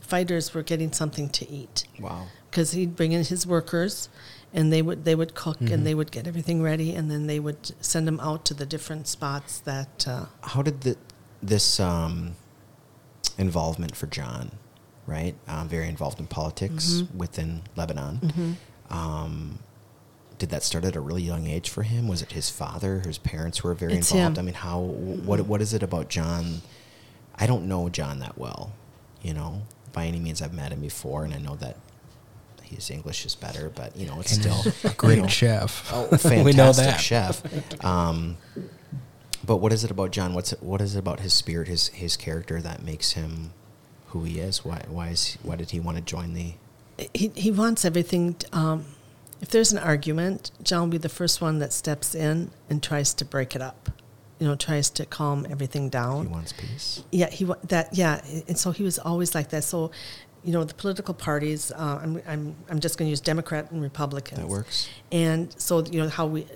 [0.00, 2.26] fighters were getting something to eat Wow.
[2.50, 4.08] because he'd bring in his workers,
[4.54, 5.74] and they would they would cook Mm-hmm.
[5.74, 8.66] and they would get everything ready, and then they would send them out to the
[8.66, 10.06] different spots that.
[10.08, 10.96] Uh, How did the,
[11.42, 12.34] this um,
[13.38, 14.50] involvement for John,
[15.06, 15.34] right?
[15.48, 17.18] Um, very involved in politics Mm-hmm.
[17.18, 18.56] within Lebanon.
[18.90, 19.58] Um,
[20.38, 22.08] did that start at a really young age for him?
[22.08, 24.36] Was it his father, his parents were very It's involved?
[24.38, 24.42] him.
[24.42, 24.80] I mean, how?
[24.80, 25.40] What?
[25.46, 26.62] What is it about John?
[27.34, 28.72] I don't know John that well,
[29.22, 29.62] you know.
[29.92, 31.76] By any means, I've met him before, and I know that
[32.68, 33.70] his English is better.
[33.74, 35.90] But you know, it's And still a great you know, chef.
[35.94, 37.00] Oh, fantastic we know that.
[37.00, 37.84] chef.
[37.84, 38.36] Um,
[39.44, 40.34] but what is it about John?
[40.34, 43.52] What's it, what is it about his spirit, his his character that makes him
[44.08, 44.64] who he is?
[44.64, 46.54] Why why is why did he want to join the?
[47.14, 48.34] he he wants everything.
[48.34, 48.86] t- Um,
[49.40, 53.12] if there's an argument, John will be the first one that steps in and tries
[53.14, 53.90] to break it up.
[54.38, 56.26] You know, tries to calm everything down.
[56.26, 57.02] He wants peace.
[57.12, 59.64] Yeah, he wa- that yeah, and so he was always like that.
[59.64, 59.90] So
[60.46, 61.72] you know, the political parties.
[61.72, 64.38] Uh, I'm, I'm, I'm just going to use Democrat and Republicans.
[64.38, 64.88] That works.
[65.10, 66.46] And so, you know, how we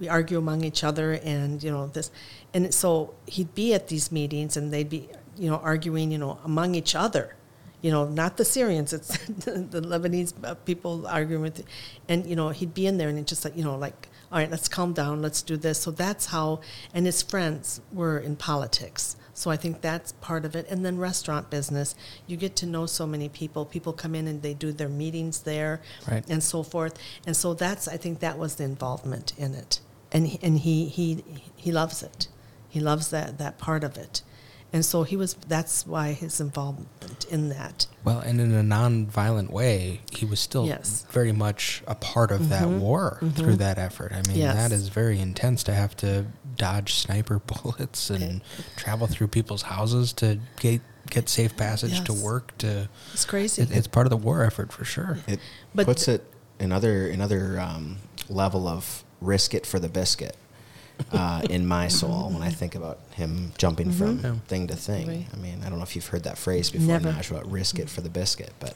[0.00, 2.10] we argue among each other, and you know this,
[2.54, 6.38] and so he'd be at these meetings, and they'd be, you know, arguing, you know,
[6.44, 7.34] among each other.
[7.82, 11.64] You know, not the Syrians; it's the Lebanese uh, people arguing with,
[12.08, 14.38] and you know, he'd be in there, and it's just like, you know, like, all
[14.38, 15.80] right, let's calm down, let's do this.
[15.80, 16.60] So that's how,
[16.94, 19.16] and his friends were in politics.
[19.38, 20.66] So I think that's part of it.
[20.68, 21.94] And then restaurant business,
[22.26, 23.64] you get to know so many people.
[23.64, 25.80] People come in and they do their meetings there
[26.10, 26.24] Right.
[26.28, 26.98] and so forth.
[27.24, 29.80] And so that's, I think that was the involvement in it.
[30.10, 31.22] And, he- and he, he,
[31.54, 32.26] he loves it.
[32.68, 34.22] He loves that, that part of it.
[34.72, 37.86] And so he was, that's why his involvement in that.
[38.04, 41.06] Well, and in a non-violent way, he was still Yes.
[41.10, 42.80] very much a part of that mm-hmm.
[42.80, 43.30] war mm-hmm.
[43.30, 44.12] through that effort.
[44.12, 44.56] I mean, Yes.
[44.56, 46.26] that is very intense to have to
[46.58, 48.42] dodge sniper bullets and
[48.76, 50.80] travel through people's houses to get
[51.10, 52.56] get safe passage to work.
[52.58, 53.62] To It's crazy.
[53.62, 55.18] it, it's part of the war effort for sure.
[55.26, 55.40] It
[55.74, 56.24] But puts th- it
[56.60, 57.96] another another um,
[58.28, 60.36] level of risk it for the biscuit
[61.12, 64.34] uh, in my soul when I think about him jumping from Yeah.
[64.48, 65.06] thing to thing.
[65.08, 65.26] Right.
[65.32, 67.10] I mean, I don't know if you've heard that phrase before, Never.
[67.12, 68.74] Najwa, risk it for the biscuit, but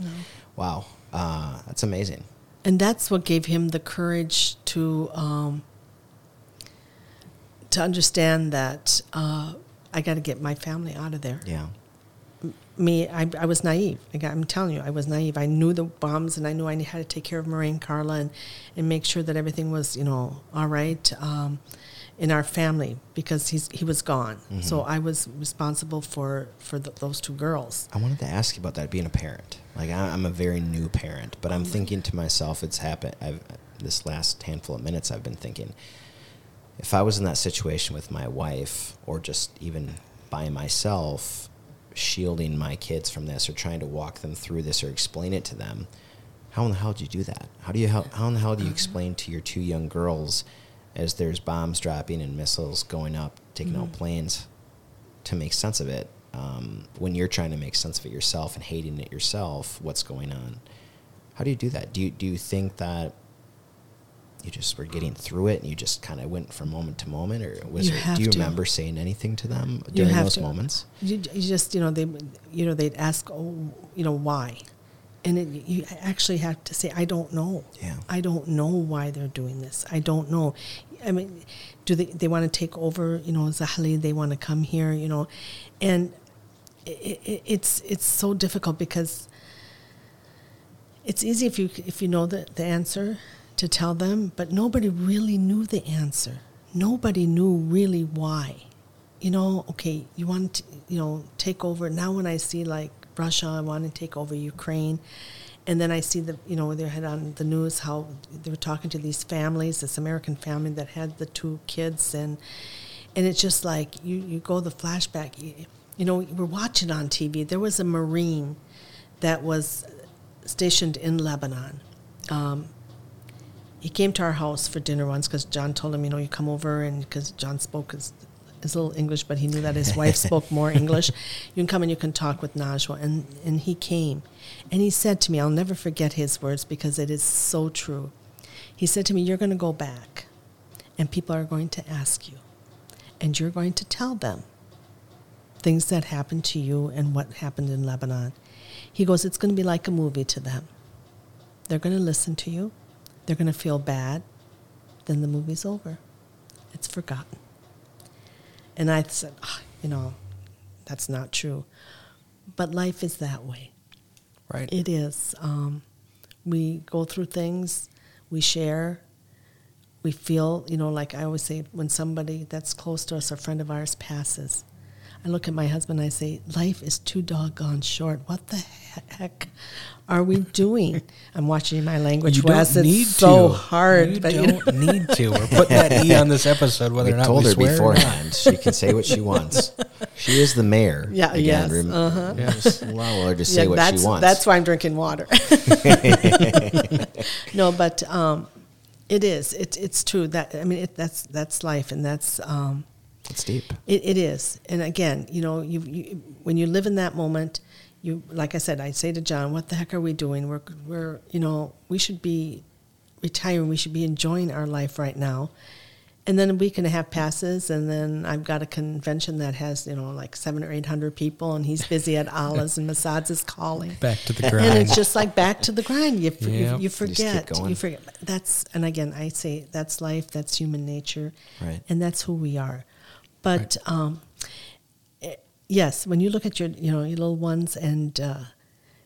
[0.57, 2.25] wow, uh, that's amazing.
[2.65, 5.63] and that's what gave him the courage to um,
[7.73, 9.55] to understand that uh,
[9.93, 11.41] I got to get my family out of there.
[11.47, 11.67] Yeah.
[12.77, 13.99] Me, I, I was naive.
[14.15, 15.37] I got, I'm telling you, I was naive.
[15.37, 17.81] I knew the bombs, and I knew I had to take care of Marie and
[17.81, 18.31] Carla, and,
[18.77, 21.61] and make sure that everything was, you know, all right um,
[22.19, 24.39] in our family because he's he was gone.
[24.61, 27.89] So I was responsible for for th those two girls.
[27.93, 29.59] I wanted to ask you about that being a parent.
[29.77, 33.17] Like I, I'm a very new parent, but I'm thinking to myself, it's happened.
[33.21, 33.41] I've
[33.83, 35.75] this last handful of minutes, I've been thinking,
[36.79, 39.95] if I was in that situation with my wife, or just even
[40.31, 41.49] by myself,
[41.95, 45.45] shielding my kids from this, or trying to walk them through this, or explain it
[45.45, 45.87] to them,
[46.51, 47.49] how in the hell do you do that?
[47.63, 49.89] How do you how, how in the hell do you explain to your two young
[49.89, 50.45] girls,
[50.95, 54.47] as there's bombs dropping and missiles going up, taking out planes,
[55.25, 58.55] to make sense of it um, when you're trying to make sense of it yourself
[58.55, 60.61] and hating it yourself what's going on?
[61.35, 61.93] How do you do that?
[61.93, 63.15] Do you do you think that
[64.45, 67.09] you just were getting through it and you just kind of went from moment to
[67.09, 68.39] moment or was You have do you to.
[68.39, 70.41] remember saying anything to them during those to.
[70.41, 72.07] moments You, you just, you know, they,
[72.53, 74.59] you know, they'd ask, oh, you know, why,
[75.25, 77.65] and it, you actually have to say, I don't know.
[77.81, 77.95] Yeah.
[78.09, 79.85] I don't know why they're doing this.
[79.91, 80.55] I don't know.
[81.05, 81.43] I mean,
[81.85, 83.21] do they they want to take over?
[83.25, 84.93] You know, Zahle, they want to come here.
[84.93, 85.29] You know,
[85.81, 86.13] and
[86.87, 89.29] it, it, it's it's so difficult because
[91.05, 93.19] it's easy if you if you know the, the answer
[93.57, 96.39] to tell them, but nobody really knew the answer.
[96.75, 98.65] Nobody knew really why.
[99.21, 101.89] You know, okay, you want to, you know, take over.
[101.89, 104.99] Now when I see like Russia, I want to take over Ukraine.
[105.67, 108.09] And then I see the, you know, they had on the news how
[108.43, 112.37] they were talking to these families, this American family that had the two kids, and
[113.15, 115.41] and it's just like you, you go the flashback.
[115.41, 117.47] You, you know, we're watching on TV.
[117.47, 118.57] There was a Marine
[119.21, 119.87] that was
[120.47, 121.81] stationed in Lebanon.
[122.29, 122.69] Um,
[123.83, 126.29] he came to our house for dinner once because John told him, you know, you
[126.29, 128.13] come over and because John spoke his,
[128.63, 131.11] his little English, but he knew that his wife spoke more English.
[131.49, 133.03] You can come and you can talk with Najwa.
[133.03, 134.23] And, and he came.
[134.71, 138.13] And he said to me, I'll never forget his words because it is so true.
[138.75, 140.27] He said to me, You're going to go back
[140.97, 142.39] and people are going to ask you
[143.21, 144.45] and you're going to tell them
[145.59, 148.33] things that happened to you and what happened in Lebanon.
[148.93, 150.69] He goes, It's going to be like a movie to them.
[151.69, 152.71] They're going to listen to you,
[153.27, 154.23] they're going to feel bad,
[155.07, 155.99] then the movie's over.
[156.75, 157.39] It's forgotten.
[158.77, 160.15] And I said, "Ah, You know,
[160.85, 161.65] that's not true.
[162.57, 163.73] But life is that way.
[164.53, 164.69] Right.
[164.73, 165.35] It is.
[165.41, 165.83] Um,
[166.45, 167.89] we go through things,
[168.31, 169.01] we share,
[170.03, 173.37] we feel, you know, like I always say, when somebody that's close to us, a
[173.37, 174.65] friend of ours, passes,
[175.25, 178.21] I look at my husband and I say, life is too doggone short.
[178.27, 179.47] What the heck
[180.09, 181.01] are we doing?
[181.35, 182.75] I'm watching my language, you Wes.
[182.75, 183.55] don't It's need so to.
[183.55, 184.15] hard.
[184.15, 184.93] You but don't you know.
[184.95, 185.29] need to.
[185.31, 187.71] We're putting that E on this episode, whether we or not told we her swear.
[187.73, 189.73] beforehand she can say what she wants
[190.17, 192.35] she is the mayor Yeah, yes, rem- uh-huh.
[192.35, 195.27] just allow her to say Yeah, what that's, she wants That's why I'm drinking water.
[197.55, 198.49] no, but um,
[199.09, 199.53] it is.
[199.53, 202.85] It, it's true that I mean it, that's that's life, and that's um,
[203.33, 204.61] it's deep it, it is.
[204.69, 207.61] And again, you know, you, you when you live in that moment,
[208.03, 210.49] you like I said, I say to John, "What the heck are we doing?
[210.49, 212.63] We're we're you know we should be
[213.23, 213.69] retiring.
[213.69, 215.51] We should be enjoying our life right now."
[216.25, 219.55] and then a week and a half passes, and then I've got a convention that
[219.57, 222.87] has you know like seven or eight hundred people, and he's busy at Olives and
[222.87, 223.95] Massad's is calling.
[223.99, 224.67] Back to the grind.
[224.67, 226.21] And it's just like back to the grind.
[226.21, 226.43] You, Yep.
[226.43, 227.47] you, you forget.
[227.47, 227.71] going.
[227.71, 228.01] You forget.
[228.23, 230.31] That's and again, I say that's life.
[230.31, 231.81] That's human nature, Right.
[231.89, 232.85] and that's who we are.
[233.43, 234.21] But um,
[235.21, 235.37] eh,
[235.69, 238.45] yes, when you look at your you know your little ones, and uh,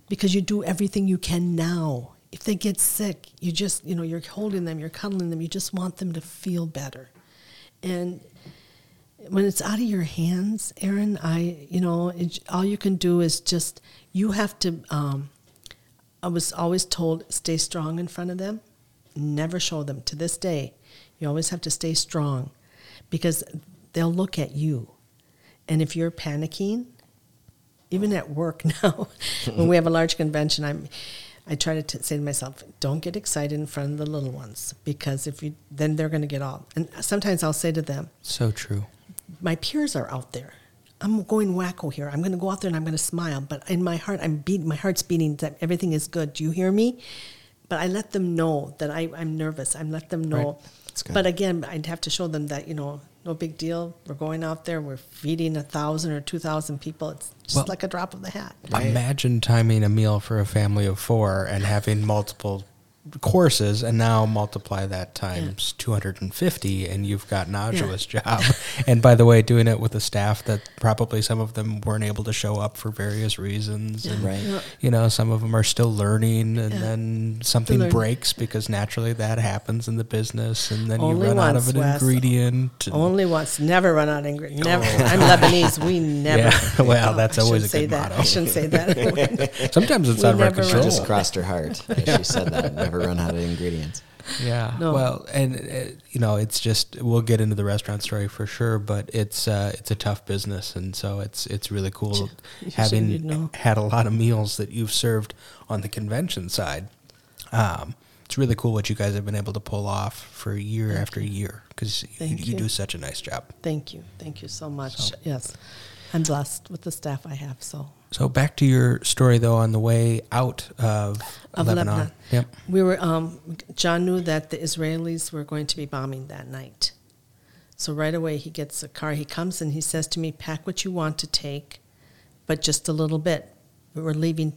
[0.08, 2.12] because you do everything you can now.
[2.32, 5.40] If they get sick, you just you know you're holding them, you're cuddling them.
[5.40, 7.08] You just want them to feel better,
[7.82, 8.20] and
[9.28, 13.20] when it's out of your hands, Aaron, I, you know, it, all you can do
[13.20, 13.80] is just,
[14.12, 15.30] you have to, um,
[16.22, 18.60] I was always told, stay strong in front of them,
[19.14, 20.02] never show them.
[20.02, 20.74] To this day,
[21.18, 22.50] you always have to stay strong
[23.10, 23.42] because
[23.96, 24.90] they'll look at you.
[25.66, 26.84] And if you're panicking,
[27.90, 29.08] even at work now,
[29.54, 30.90] when we have a large convention, I'm,
[31.46, 34.30] I try to t- say to myself, don't get excited in front of the little
[34.30, 36.66] ones because if you, then they're going to get all.
[36.76, 38.84] And sometimes I'll say to them, so true.
[39.40, 40.52] my peers are out there.
[41.00, 42.10] I'm going wacko here.
[42.12, 44.20] I'm going to go out there and I'm going to smile, but in my heart,
[44.22, 44.60] I'm beat.
[44.60, 46.34] My heart's beating that everything is good.
[46.34, 47.02] Do you hear me?
[47.70, 49.74] But I let them know that I, I'm nervous.
[49.74, 50.58] I let them know.
[50.58, 51.14] Right.
[51.14, 53.94] But again, I'd have to show them that you know, no big deal.
[54.06, 54.80] We're going out there.
[54.80, 57.10] We're feeding a thousand or two thousand people.
[57.10, 58.54] It's just Well- like a drop of the hat.
[58.72, 62.64] Imagine timing a meal for a family of four and having multiple
[63.20, 68.42] courses, and now multiply that times 250, and you've got an arduous job.
[68.86, 72.04] and by the way, doing it with a staff that probably some of them weren't
[72.04, 74.06] able to show up for various reasons.
[74.06, 74.62] And, Right.
[74.80, 76.80] You know, some of them are still learning, and Yeah.
[76.80, 77.92] then something learning.
[77.92, 81.68] breaks because naturally that happens in the business, and then Only you run out of
[81.68, 82.00] an Wes.
[82.02, 82.88] ingredient.
[82.90, 84.66] Only once, never run out of ingredients.
[84.66, 84.84] Never.
[84.84, 85.04] Oh.
[85.06, 85.84] I'm Lebanese.
[85.84, 86.42] We never.
[86.42, 88.10] Yeah, well, that's I always shouldn't a say good that.
[88.10, 88.20] motto.
[88.20, 89.72] I shouldn't say that.
[89.72, 90.82] Sometimes it's We out of our never run control.
[90.84, 92.74] just crossed her heart as she said that.
[92.74, 94.02] Never run out of ingredients.
[94.42, 94.76] Yeah.
[94.80, 94.92] No.
[94.92, 98.78] Well, and uh, you know, it's just we'll get into the restaurant story for sure,
[98.78, 102.30] but it's uh, it's a tough business, and so it's it's really cool
[102.60, 105.34] You having had a lot of meals that you've served
[105.68, 106.88] on the convention side.
[107.52, 107.94] Um,
[108.24, 111.20] it's really cool what you guys have been able to pull off for year after
[111.20, 112.54] year because you, you you.
[112.56, 113.44] do such a nice job.
[113.62, 114.02] Thank you.
[114.18, 114.96] Thank you so much.
[114.96, 115.56] So- Yes.
[116.12, 117.62] I'm blessed with the staff I have.
[117.62, 121.20] So So back to your story though, on the way out of,
[121.52, 121.86] Of Lebanon.
[121.86, 122.12] Lebanon.
[122.32, 122.56] Yep.
[122.66, 122.98] we were.
[122.98, 123.38] Um,
[123.74, 126.92] John knew that the Israelis were going to be bombing that night.
[127.76, 129.12] So right away he gets a car.
[129.12, 131.80] He comes and he says to me, "Pack what you want to take,
[132.46, 133.54] but just a little bit."
[133.94, 134.54] We were leaving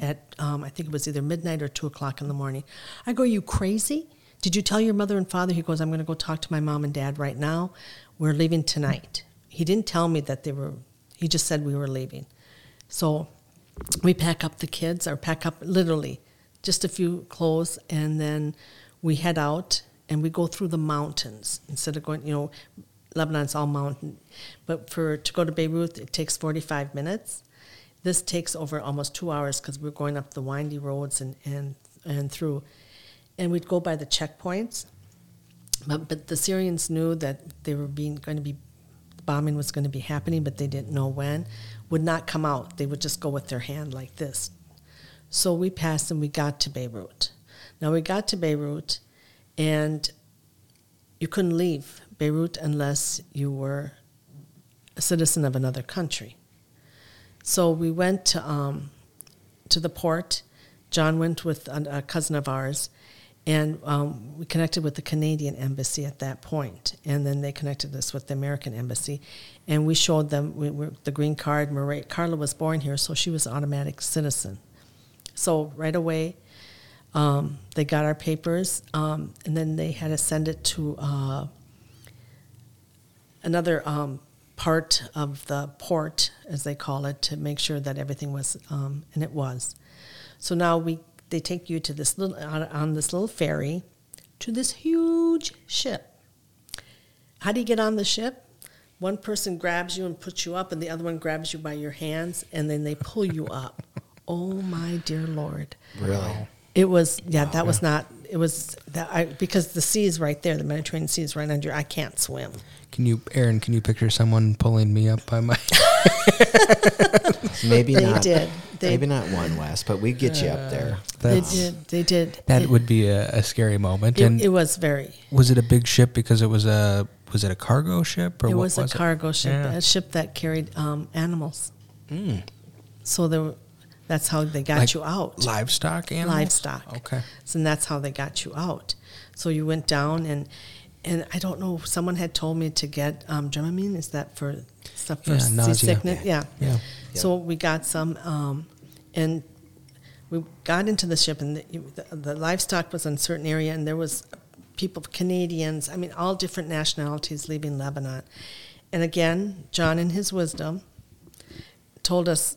[0.00, 2.64] at um, I think it was either midnight or two o'clock in the morning.
[3.06, 4.08] I go, Are "You crazy?
[4.42, 6.52] Did you tell your mother and father?" He goes, "I'm going to go talk to
[6.52, 7.70] my mom and dad right now.
[8.18, 10.72] We're leaving tonight." He didn't tell me that they were.
[11.16, 12.26] He just said we were leaving.
[12.88, 13.28] So
[14.02, 16.20] we pack up the kids, or pack up literally
[16.62, 18.54] just a few clothes, and then
[19.02, 22.26] we head out and we go through the mountains instead of going.
[22.26, 22.50] You know,
[23.14, 24.18] Lebanon's all mountain,
[24.66, 27.42] but for to go to Beirut, it takes forty five minutes.
[28.02, 31.74] This takes over almost two hours because we're going up the windy roads and and
[32.04, 32.62] and through,
[33.36, 34.86] and we'd go by the checkpoints.
[35.86, 38.56] But, but the Syrians knew that they were being going to be
[39.28, 41.46] bombing was going to be happening, but they didn't know when.
[41.90, 42.78] Would not come out.
[42.78, 44.50] They would just go with their hand like this.
[45.28, 47.32] So we passed and we got to Beirut.
[47.78, 49.00] Now we got to Beirut,
[49.58, 50.10] and
[51.20, 53.92] you couldn't leave Beirut unless you were
[54.96, 56.38] a citizen of another country.
[57.42, 58.88] So we went to, um,
[59.68, 60.40] to the port.
[60.90, 62.88] John went with a, a cousin of ours,
[63.48, 67.96] and um, we connected with the Canadian embassy at that point, and then they connected
[67.96, 69.22] us with the American embassy,
[69.66, 71.72] and we showed them we, the green card.
[71.72, 74.58] Maria, Carla was born here, so she was an automatic citizen.
[75.34, 76.36] So right away,
[77.14, 81.46] um, they got our papers, um, and then they had to send it to uh,
[83.42, 84.20] another um,
[84.56, 89.04] part of the port, as they call it, to make sure that everything was, um,
[89.14, 89.74] and it was.
[90.38, 90.98] So now we
[91.30, 93.82] they take you to this little on, on this little ferry
[94.40, 96.14] to this huge ship.
[97.40, 98.44] How do you get on the ship?
[98.98, 101.74] One person grabs you and puts you up, and the other one grabs you by
[101.74, 103.82] your hands, and then they pull you up.
[104.28, 105.76] oh my dear Lord!
[106.00, 106.48] Really?
[106.74, 108.06] It was yeah, that was not.
[108.28, 110.56] It was that I because the sea is right there.
[110.56, 111.72] The Mediterranean Sea is right under.
[111.72, 112.52] I can't swim.
[112.90, 113.60] Can you, Aaron?
[113.60, 115.56] Can you picture someone pulling me up by my?
[117.64, 118.22] Maybe They not.
[118.22, 118.48] did.
[118.78, 120.98] They- maybe not one Wes, but we'd get you up there.
[121.18, 121.84] They That's- did.
[121.88, 122.40] They did.
[122.46, 124.20] That it, would be a, a scary moment.
[124.20, 125.10] It, and it was very.
[125.32, 128.48] was it a big ship because it was a was it a cargo ship or
[128.50, 129.72] It what was, was a cargo ship, Yeah.
[129.72, 131.72] a ship that carried um, animals.
[132.08, 132.44] Mm.
[133.02, 133.54] So there, were-
[134.06, 135.44] that's how they got Like you out.
[135.44, 136.34] Livestock animals.
[136.38, 136.96] Livestock.
[136.98, 137.20] Okay.
[137.44, 138.94] So and that's how they got you out.
[139.34, 140.48] So you went down and
[141.04, 141.78] and I don't know.
[141.84, 143.96] Someone had told me to get um, Dramamine.
[143.96, 144.64] Is that for
[145.08, 145.38] stuff for Yeah,
[145.72, 146.24] seasickness?
[146.24, 146.44] Yeah.
[146.60, 146.78] Yeah.
[147.14, 148.66] So we got some, um,
[149.14, 149.42] and
[150.30, 151.64] we got into the ship, and the,
[151.96, 154.26] the, the livestock was in a certain area, and there was
[154.76, 155.88] people, Canadians.
[155.88, 158.22] I mean, all different nationalities leaving Lebanon.
[158.92, 160.82] And again, John, in his wisdom,
[162.02, 162.56] told us,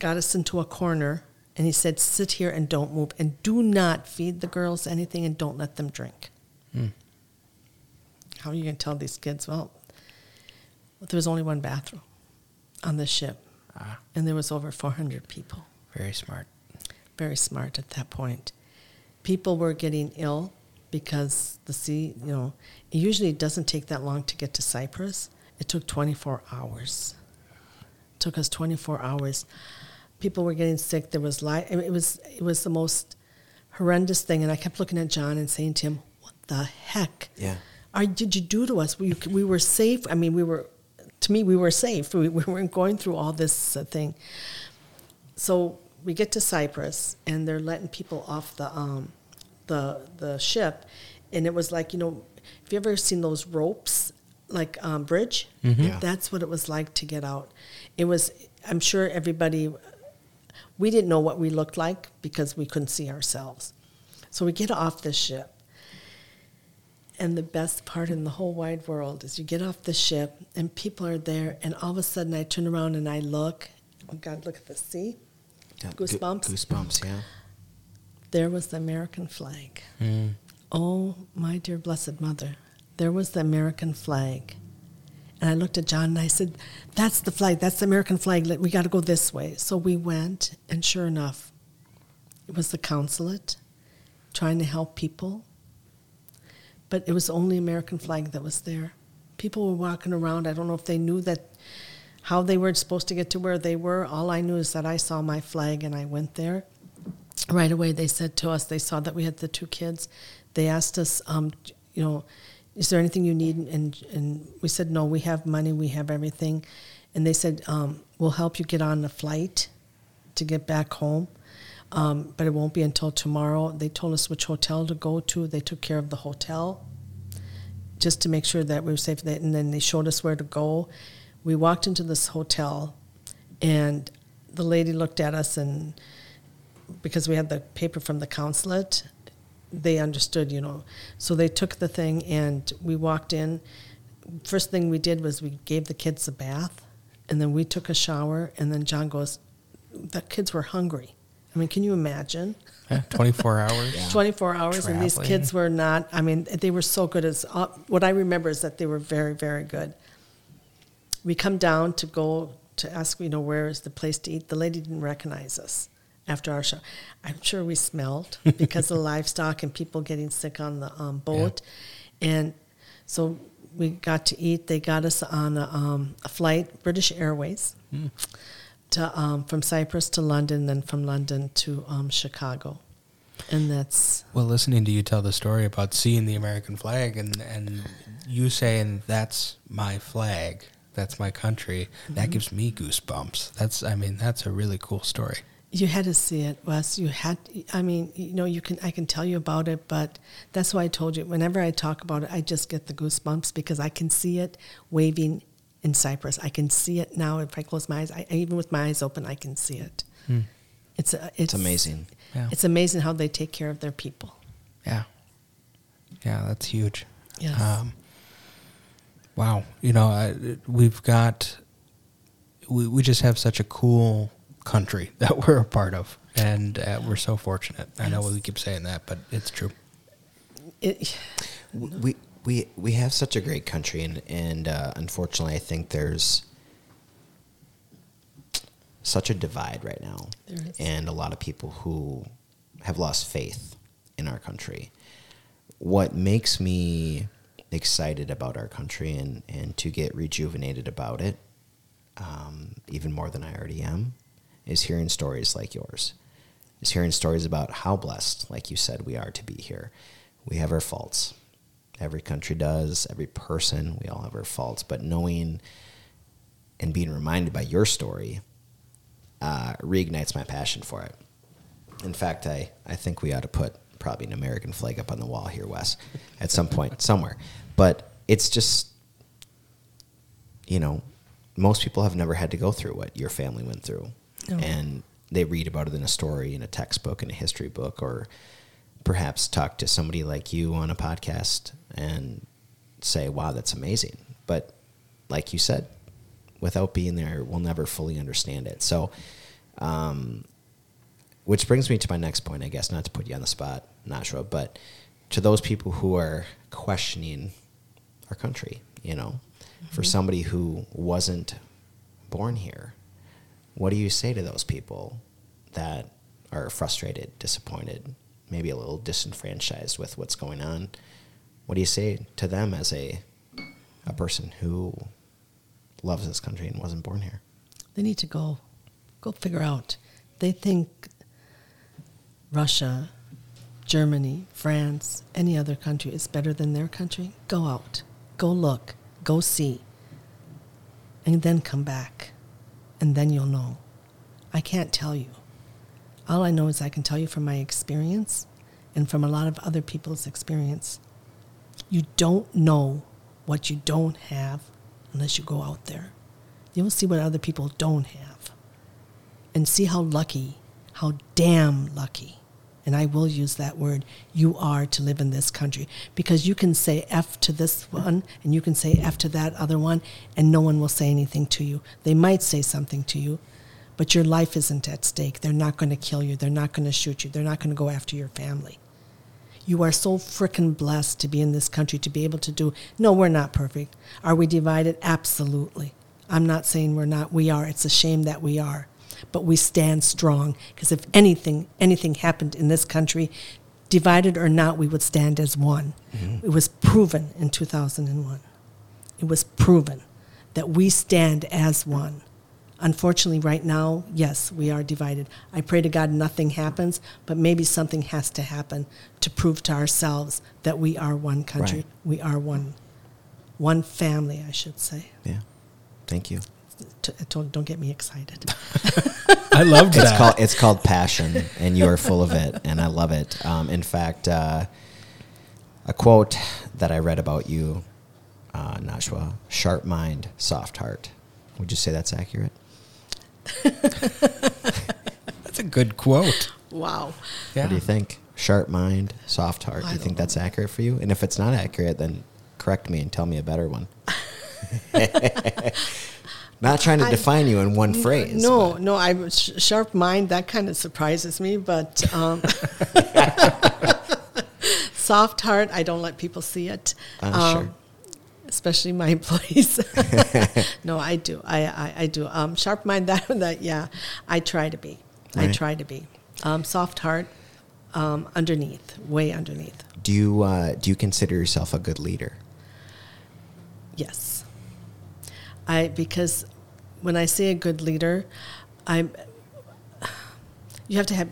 [0.00, 1.22] got us into a corner,
[1.56, 5.24] and he said, "Sit here and don't move, and do not feed the girls anything,
[5.24, 6.30] and don't let them drink."
[8.40, 9.46] How are you going to tell these kids?
[9.46, 9.70] Well,
[11.08, 12.02] there was only one bathroom
[12.84, 13.38] on the ship,
[13.76, 15.64] Ah, and there was over 400 people.
[15.96, 16.46] very smart.
[17.18, 18.52] Very smart at that point.
[19.22, 20.52] People were getting ill
[20.90, 22.52] because the sea, you know,
[22.90, 25.30] it usually doesn't take that long to get to Cyprus.
[25.58, 27.14] It took 24 hours.
[28.14, 29.44] It took us 24 hours.
[30.18, 31.10] People were getting sick.
[31.10, 33.16] There was li- it was it was the most
[33.72, 37.28] horrendous thing, and I kept looking at John and saying to him, "What the heck?
[37.36, 37.56] Yeah.
[37.94, 38.98] Are, did you do to us?
[38.98, 40.06] We, we were safe.
[40.08, 40.66] I mean, we were,
[41.22, 42.14] to me, we were safe.
[42.22, 44.14] We, we weren't going through all this uh, thing.
[45.36, 49.12] So we get to Cyprus, and they're letting people off the, um,
[49.66, 50.84] the, the ship.
[51.32, 52.22] And it was like, you know,
[52.64, 54.12] have you ever seen those ropes,
[54.48, 55.48] like um, bridge?
[55.62, 55.98] Yeah.
[56.00, 57.50] That's what it was like to get out.
[57.96, 58.30] It was,
[58.68, 59.72] I'm sure everybody,
[60.78, 63.72] we didn't know what we looked like because we couldn't see ourselves.
[64.30, 65.51] So we get off the ship.
[67.18, 70.40] And the best part in the whole wide world is you get off the ship
[70.56, 73.68] and people are there, and all of a sudden I turn around and I look.
[74.10, 75.18] Oh God, look at the sea.
[75.82, 76.50] Yeah, Goosebumps.
[76.50, 77.20] Goosebumps, yeah.
[78.30, 79.82] There was the American flag.
[80.00, 80.34] Mm.
[80.70, 82.56] Oh, my dear blessed mother.
[82.96, 84.56] There was the American flag.
[85.40, 86.56] And I looked at John and I said,
[86.94, 87.58] That's the flag.
[87.58, 88.46] That's the American flag.
[88.46, 89.54] We got to go this way.
[89.56, 91.52] So we went, and sure enough,
[92.48, 93.56] it was the consulate
[94.32, 95.44] trying to help people.
[96.92, 98.92] But it was the only American flag that was there.
[99.38, 100.46] People were walking around.
[100.46, 101.46] I don't know if they knew that
[102.20, 104.04] how they were supposed to get to where they were.
[104.04, 106.64] All I knew is that I saw my flag and I went there.
[107.50, 110.10] Right away, they said to us, they saw that we had the two kids.
[110.52, 111.52] They asked us, um,
[111.94, 112.24] you know,
[112.76, 113.56] is there anything you need?
[113.56, 116.62] And, and we said, no, we have money, we have everything.
[117.14, 119.70] And they said, um, we'll help you get on a flight
[120.34, 121.28] to get back home,
[121.92, 123.70] um, but it won't be until tomorrow.
[123.70, 125.46] They told us which hotel to go to.
[125.46, 126.84] They took care of the hotel
[127.98, 129.22] just to make sure that we were safe.
[129.22, 130.88] And then they showed us where to go.
[131.44, 132.96] We walked into this hotel,
[133.60, 134.10] and
[134.52, 135.92] the lady looked at us, and
[137.02, 139.04] because we had the paper from the consulate,
[139.70, 140.84] they understood, you know.
[141.18, 143.60] So they took the thing, and we walked in.
[144.44, 146.86] First thing we did was we gave the kids a bath,
[147.28, 149.40] and then we took a shower, and then John goes,
[149.92, 151.16] The kids were hungry.
[151.54, 152.54] I mean, can you imagine?
[152.90, 154.12] Yeah, 24 hours.
[154.12, 157.24] 24 hours, and these kids were not, I mean, they were so good.
[157.24, 159.94] As uh, What I remember is that they were very, very good.
[161.24, 164.48] We come down to go to ask, you know, where is the place to eat.
[164.48, 165.88] The lady didn't recognize us
[166.26, 166.78] after our show.
[167.22, 171.60] I'm sure we smelled because of livestock and people getting sick on the um, boat.
[172.20, 172.54] And
[173.06, 173.38] so
[173.76, 174.66] we got to eat.
[174.66, 177.76] They got us on a, um, a flight, British Airways,
[178.92, 182.78] to um, from Cyprus to London, then from London to um, Chicago.
[183.50, 187.40] And that's Well, listening to you tell the story about seeing the American flag and,
[187.40, 187.82] and
[188.28, 190.64] you saying that's my flag,
[190.94, 193.52] that's my country, that gives me goosebumps.
[193.54, 195.38] That's, I mean, that's a really cool story.
[195.74, 196.98] You had to see it, Wes.
[196.98, 197.38] You had.
[197.72, 198.78] I mean, you know, you can.
[198.82, 200.18] I can tell you about it, but
[200.52, 201.24] that's why I told you.
[201.24, 204.58] Whenever I talk about it, I just get the goosebumps because I can see it
[204.90, 205.42] waving
[205.82, 206.38] in Cyprus.
[206.42, 207.38] I can see it now.
[207.38, 210.04] If I close my eyes, I, even with my eyes open, I can see it.
[210.96, 212.06] It's a, it's, It's amazing.
[212.34, 212.48] Yeah.
[212.52, 214.36] It's amazing how they take care of their people.
[214.86, 215.04] Yeah.
[216.24, 217.06] Yeah, that's huge.
[217.40, 217.60] Yes.
[217.60, 217.92] Um,
[219.36, 219.64] wow.
[219.80, 220.34] You know, I,
[220.66, 221.56] we've got,
[222.68, 224.30] we, we just have such a cool
[224.64, 226.18] country that we're a part of.
[226.34, 227.88] And uh, we're so fortunate.
[227.98, 229.70] I know we keep saying that, but it's true.
[230.80, 231.18] It,
[231.74, 236.44] we we we have such a great country, and and uh, unfortunately, I think there's
[239.02, 240.28] such a divide right now,
[240.78, 242.24] and a lot of people who
[242.82, 243.76] have lost faith
[244.18, 244.90] in our country.
[245.78, 247.28] What makes me
[247.70, 251.38] excited about our country and and to get rejuvenated about it,
[252.16, 254.14] um, even more than I already am,
[254.66, 256.14] is hearing stories like yours.
[256.80, 259.92] Is hearing stories about how blessed, like you said, we are to be here.
[260.44, 261.34] We have our faults.
[262.02, 263.06] Every country does.
[263.08, 264.82] Every person, we all have our faults.
[264.82, 265.60] But knowing
[266.80, 268.40] and being reminded by your story
[269.40, 271.14] uh, reignites my passion for it.
[272.04, 275.20] In fact, I, I think we ought to put probably an American flag up on
[275.20, 275.96] the wall here, Wes,
[276.40, 277.36] at some point somewhere.
[277.76, 278.88] But it's just,
[280.66, 281.02] you know,
[281.56, 284.08] most people have never had to go through what your family went through,
[284.60, 288.02] and they read about it in a story, in a textbook, in a history book,
[288.02, 288.26] or
[289.04, 292.46] perhaps talk to somebody like you on a podcast and
[293.00, 294.16] say, "Wow, that's amazing."
[294.46, 294.72] But
[295.28, 295.86] like you said,
[296.60, 298.82] without being there, we'll never fully understand it.
[298.82, 299.10] So,
[299.78, 300.44] um,
[301.44, 303.46] which brings me to my next point, I guess, not to put you on the
[303.46, 304.78] spot, Najwa, but
[305.30, 307.52] to those people who are questioning
[308.30, 309.40] our country, you know,
[309.90, 311.56] for somebody who wasn't
[312.30, 312.94] born here,
[313.74, 315.18] what do you say to those people
[315.72, 316.06] that
[316.52, 318.14] are frustrated, disappointed,
[318.50, 320.90] maybe a little disenfranchised with what's going on?
[321.66, 323.20] What do you say to them as a
[324.04, 324.92] a person who
[326.02, 327.40] loves this country and wasn't born here?
[327.94, 328.58] They need to go,
[329.20, 329.96] go figure out.
[330.40, 331.08] They think
[332.52, 333.10] Russia,
[333.84, 337.32] Germany, France, any other country is better than their country.
[337.48, 338.02] Go out,
[338.38, 339.82] go look, go see,
[341.24, 342.32] and then come back,
[343.00, 343.78] and then you'll know.
[344.52, 345.30] I can't tell you.
[346.28, 348.46] All I know is I can tell you from my experience
[348.94, 351.00] and from a lot of other people's experience.
[351.92, 353.02] You don't know
[353.44, 354.62] what you don't have
[355.12, 356.12] unless you go out there.
[356.72, 358.50] You'll see what other people don't have
[359.54, 360.56] and see how lucky,
[360.94, 362.38] how damn lucky,
[362.86, 365.86] and I will use that word, you are to live in this country.
[366.14, 369.52] Because you can say F to this one and you can say F to that
[369.56, 370.00] other one,
[370.34, 371.82] and no one will say anything to you.
[372.04, 373.38] They might say something to you,
[373.98, 375.40] but your life isn't at stake.
[375.40, 377.68] They're not going to kill you, they're not going to shoot you, they're not going
[377.68, 378.78] to go after your family.
[379.64, 382.72] You are so frickin' blessed to be in this country, to be able to do.
[382.98, 383.94] No, we're not perfect.
[384.24, 384.98] Are we divided?
[385.02, 385.94] Absolutely.
[386.28, 387.32] I'm not saying we're not.
[387.32, 387.66] We are.
[387.66, 388.88] It's a shame that we are.
[389.30, 393.30] But we stand strong because if anything, anything happened in this country,
[393.88, 395.92] divided or not, we would stand as one.
[396.16, 396.46] Mm-hmm.
[396.46, 398.40] It was proven in 2001.
[399.20, 400.02] It was proven
[400.54, 402.22] that we stand as one.
[402.82, 405.28] Unfortunately, right now, yes, we are divided.
[405.52, 408.86] I pray to God nothing happens, but maybe something has to happen
[409.20, 411.78] to prove to ourselves that we are one country.
[411.78, 411.86] Right.
[412.04, 412.74] We are one,
[413.56, 415.06] one family, I should say.
[415.22, 415.40] Yeah.
[416.08, 416.40] Thank you.
[417.02, 418.52] T- don't, don't get me excited.
[419.52, 420.18] I loved It's that.
[420.18, 423.44] called it's called passion, and you are full of it, and I love it.
[423.46, 424.64] Um, in fact, uh,
[425.86, 426.36] a quote
[426.78, 427.84] that I read about you,
[428.54, 431.10] uh, Najwa: "Sharp mind, soft heart."
[431.58, 432.50] Would you say that's accurate?
[435.44, 436.52] That's a good quote.
[436.70, 437.14] wow.
[437.54, 437.62] Yeah.
[437.64, 438.18] What do you think?
[438.34, 439.84] Sharp mind, soft heart.
[439.84, 440.98] Do you think don't that's accurate for you?
[441.00, 442.24] And if it's not accurate, then
[442.58, 443.86] correct me and tell me a better one.
[446.60, 448.42] not trying to I- define you in one phrase.
[448.42, 450.28] No, but- no, I sh- sharp mind.
[450.30, 452.42] That kind of surprises me, but um,
[454.94, 455.68] soft heart.
[455.72, 457.70] I don't let people see it, Um, Uh, sure.
[458.52, 459.80] Especially my employees.
[460.84, 461.40] no, I do.
[461.44, 462.28] I, I, I do.
[462.30, 463.06] Um, sharp mind.
[463.12, 463.88] That that yeah.
[464.28, 464.98] I try to be.
[465.34, 466.06] I try to be.
[466.44, 467.26] Um, soft heart.
[467.94, 469.82] Um, underneath, way underneath.
[470.02, 472.32] Do you uh, do you consider yourself a good leader?
[473.96, 474.44] Yes.
[475.66, 476.46] I because
[477.02, 478.24] when I say a good leader,
[478.86, 479.10] I'm
[480.88, 481.28] you have to have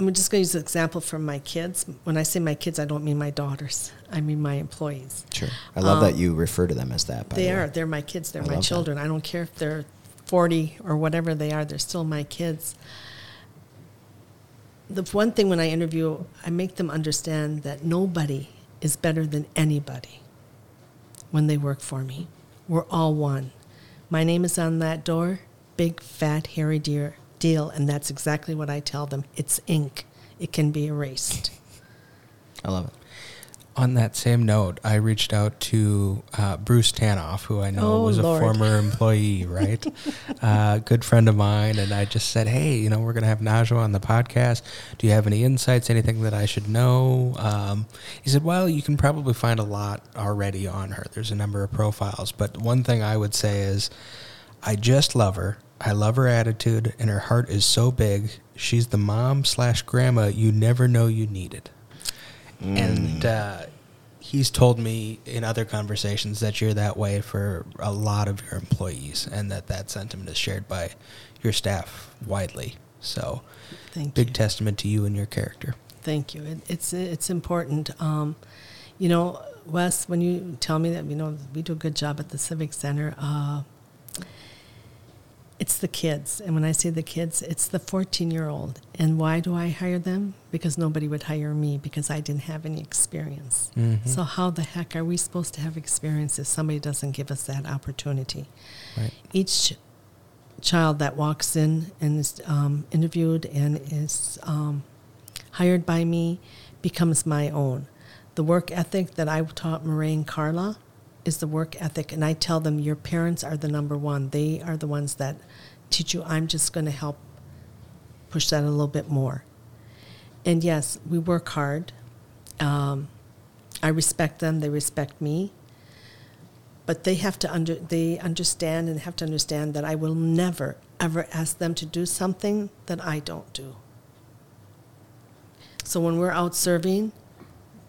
[0.00, 1.84] I'm just going to use an example from my kids.
[2.04, 3.92] When I say my kids, I don't mean my daughters.
[4.10, 5.26] I mean my employees.
[5.30, 5.50] Sure.
[5.76, 7.20] I love that you refer to them as that.
[7.20, 7.54] Um, They the way.
[7.56, 7.68] are.
[7.68, 8.32] They're my kids.
[8.32, 8.66] They're I my love that.
[8.66, 8.96] children.
[8.96, 9.84] I don't care if they're
[10.24, 11.66] 40 or whatever they are.
[11.66, 12.74] They're still my kids.
[14.88, 18.48] The one thing when I interview, I make them understand that nobody
[18.80, 20.22] is better than anybody
[21.30, 22.26] when they work for me.
[22.68, 23.52] We're all one.
[24.08, 25.40] My name is on that door,
[25.76, 29.24] big, fat, hairy deer deal, and that's exactly what I tell them.
[29.34, 30.06] It's ink.
[30.38, 31.50] It can be erased.
[32.64, 32.92] I love it.
[33.76, 38.02] On that same note, I reached out to uh, Bruce Tanoff, who I know Oh,
[38.02, 38.42] was Lord.
[38.42, 39.82] a former employee, right?
[40.42, 41.78] uh, good friend of mine.
[41.78, 44.62] And I just said, hey, you know, we're going to have Najwa on the podcast.
[44.98, 47.34] Do you have any insights, anything that I should know?
[47.38, 47.86] Um,
[48.22, 51.06] he said, well, you can probably find a lot already on her.
[51.12, 52.32] There's a number of profiles.
[52.32, 53.88] But one thing I would say is,
[54.62, 55.58] I just love her.
[55.80, 58.30] I love her attitude, and her heart is so big.
[58.54, 61.70] She's the mom slash grandma you never know you needed.
[62.62, 63.62] And uh,
[64.18, 68.60] he's told me in other conversations that you're that way for a lot of your
[68.60, 70.90] employees, and that that sentiment is shared by
[71.42, 72.74] your staff widely.
[73.00, 73.40] So,
[73.92, 74.34] Thank big you.
[74.34, 75.74] testament to you and your character.
[76.02, 76.42] Thank you.
[76.42, 77.90] It, it's it's important.
[78.00, 78.36] Um,
[78.98, 82.20] you know, Wes, when you tell me that you know we do a good job
[82.20, 83.62] at the Civic Center, uh,
[85.60, 86.40] It's the kids.
[86.40, 88.80] And when I say the kids, it's the 14 year old.
[88.98, 90.32] And why do I hire them?
[90.50, 93.70] Because nobody would hire me because I didn't have any experience.
[93.76, 94.08] Mhm.
[94.08, 97.42] So, how the heck are we supposed to have experience if somebody doesn't give us
[97.42, 98.46] that opportunity?
[98.96, 99.12] Right.
[99.34, 99.76] Each
[100.62, 104.82] child that walks in and is um, interviewed and is um,
[105.52, 106.40] hired by me
[106.80, 107.86] becomes my own.
[108.34, 110.78] The work ethic that I taught Marie and Carla
[111.24, 114.30] is the work ethic, and I tell them your parents are the number one.
[114.30, 115.36] They are the ones that
[115.90, 116.22] teach you.
[116.24, 117.18] I'm just going to help
[118.30, 119.44] push that a little bit more.
[120.44, 121.92] And yes, we work hard.
[122.58, 123.08] Um,
[123.82, 124.60] I respect them.
[124.60, 125.52] They respect me.
[126.86, 130.76] But they have to under they understand and have to understand that I will never
[130.98, 133.76] ever ask them to do something that I don't do.
[135.84, 137.12] So when we're out serving,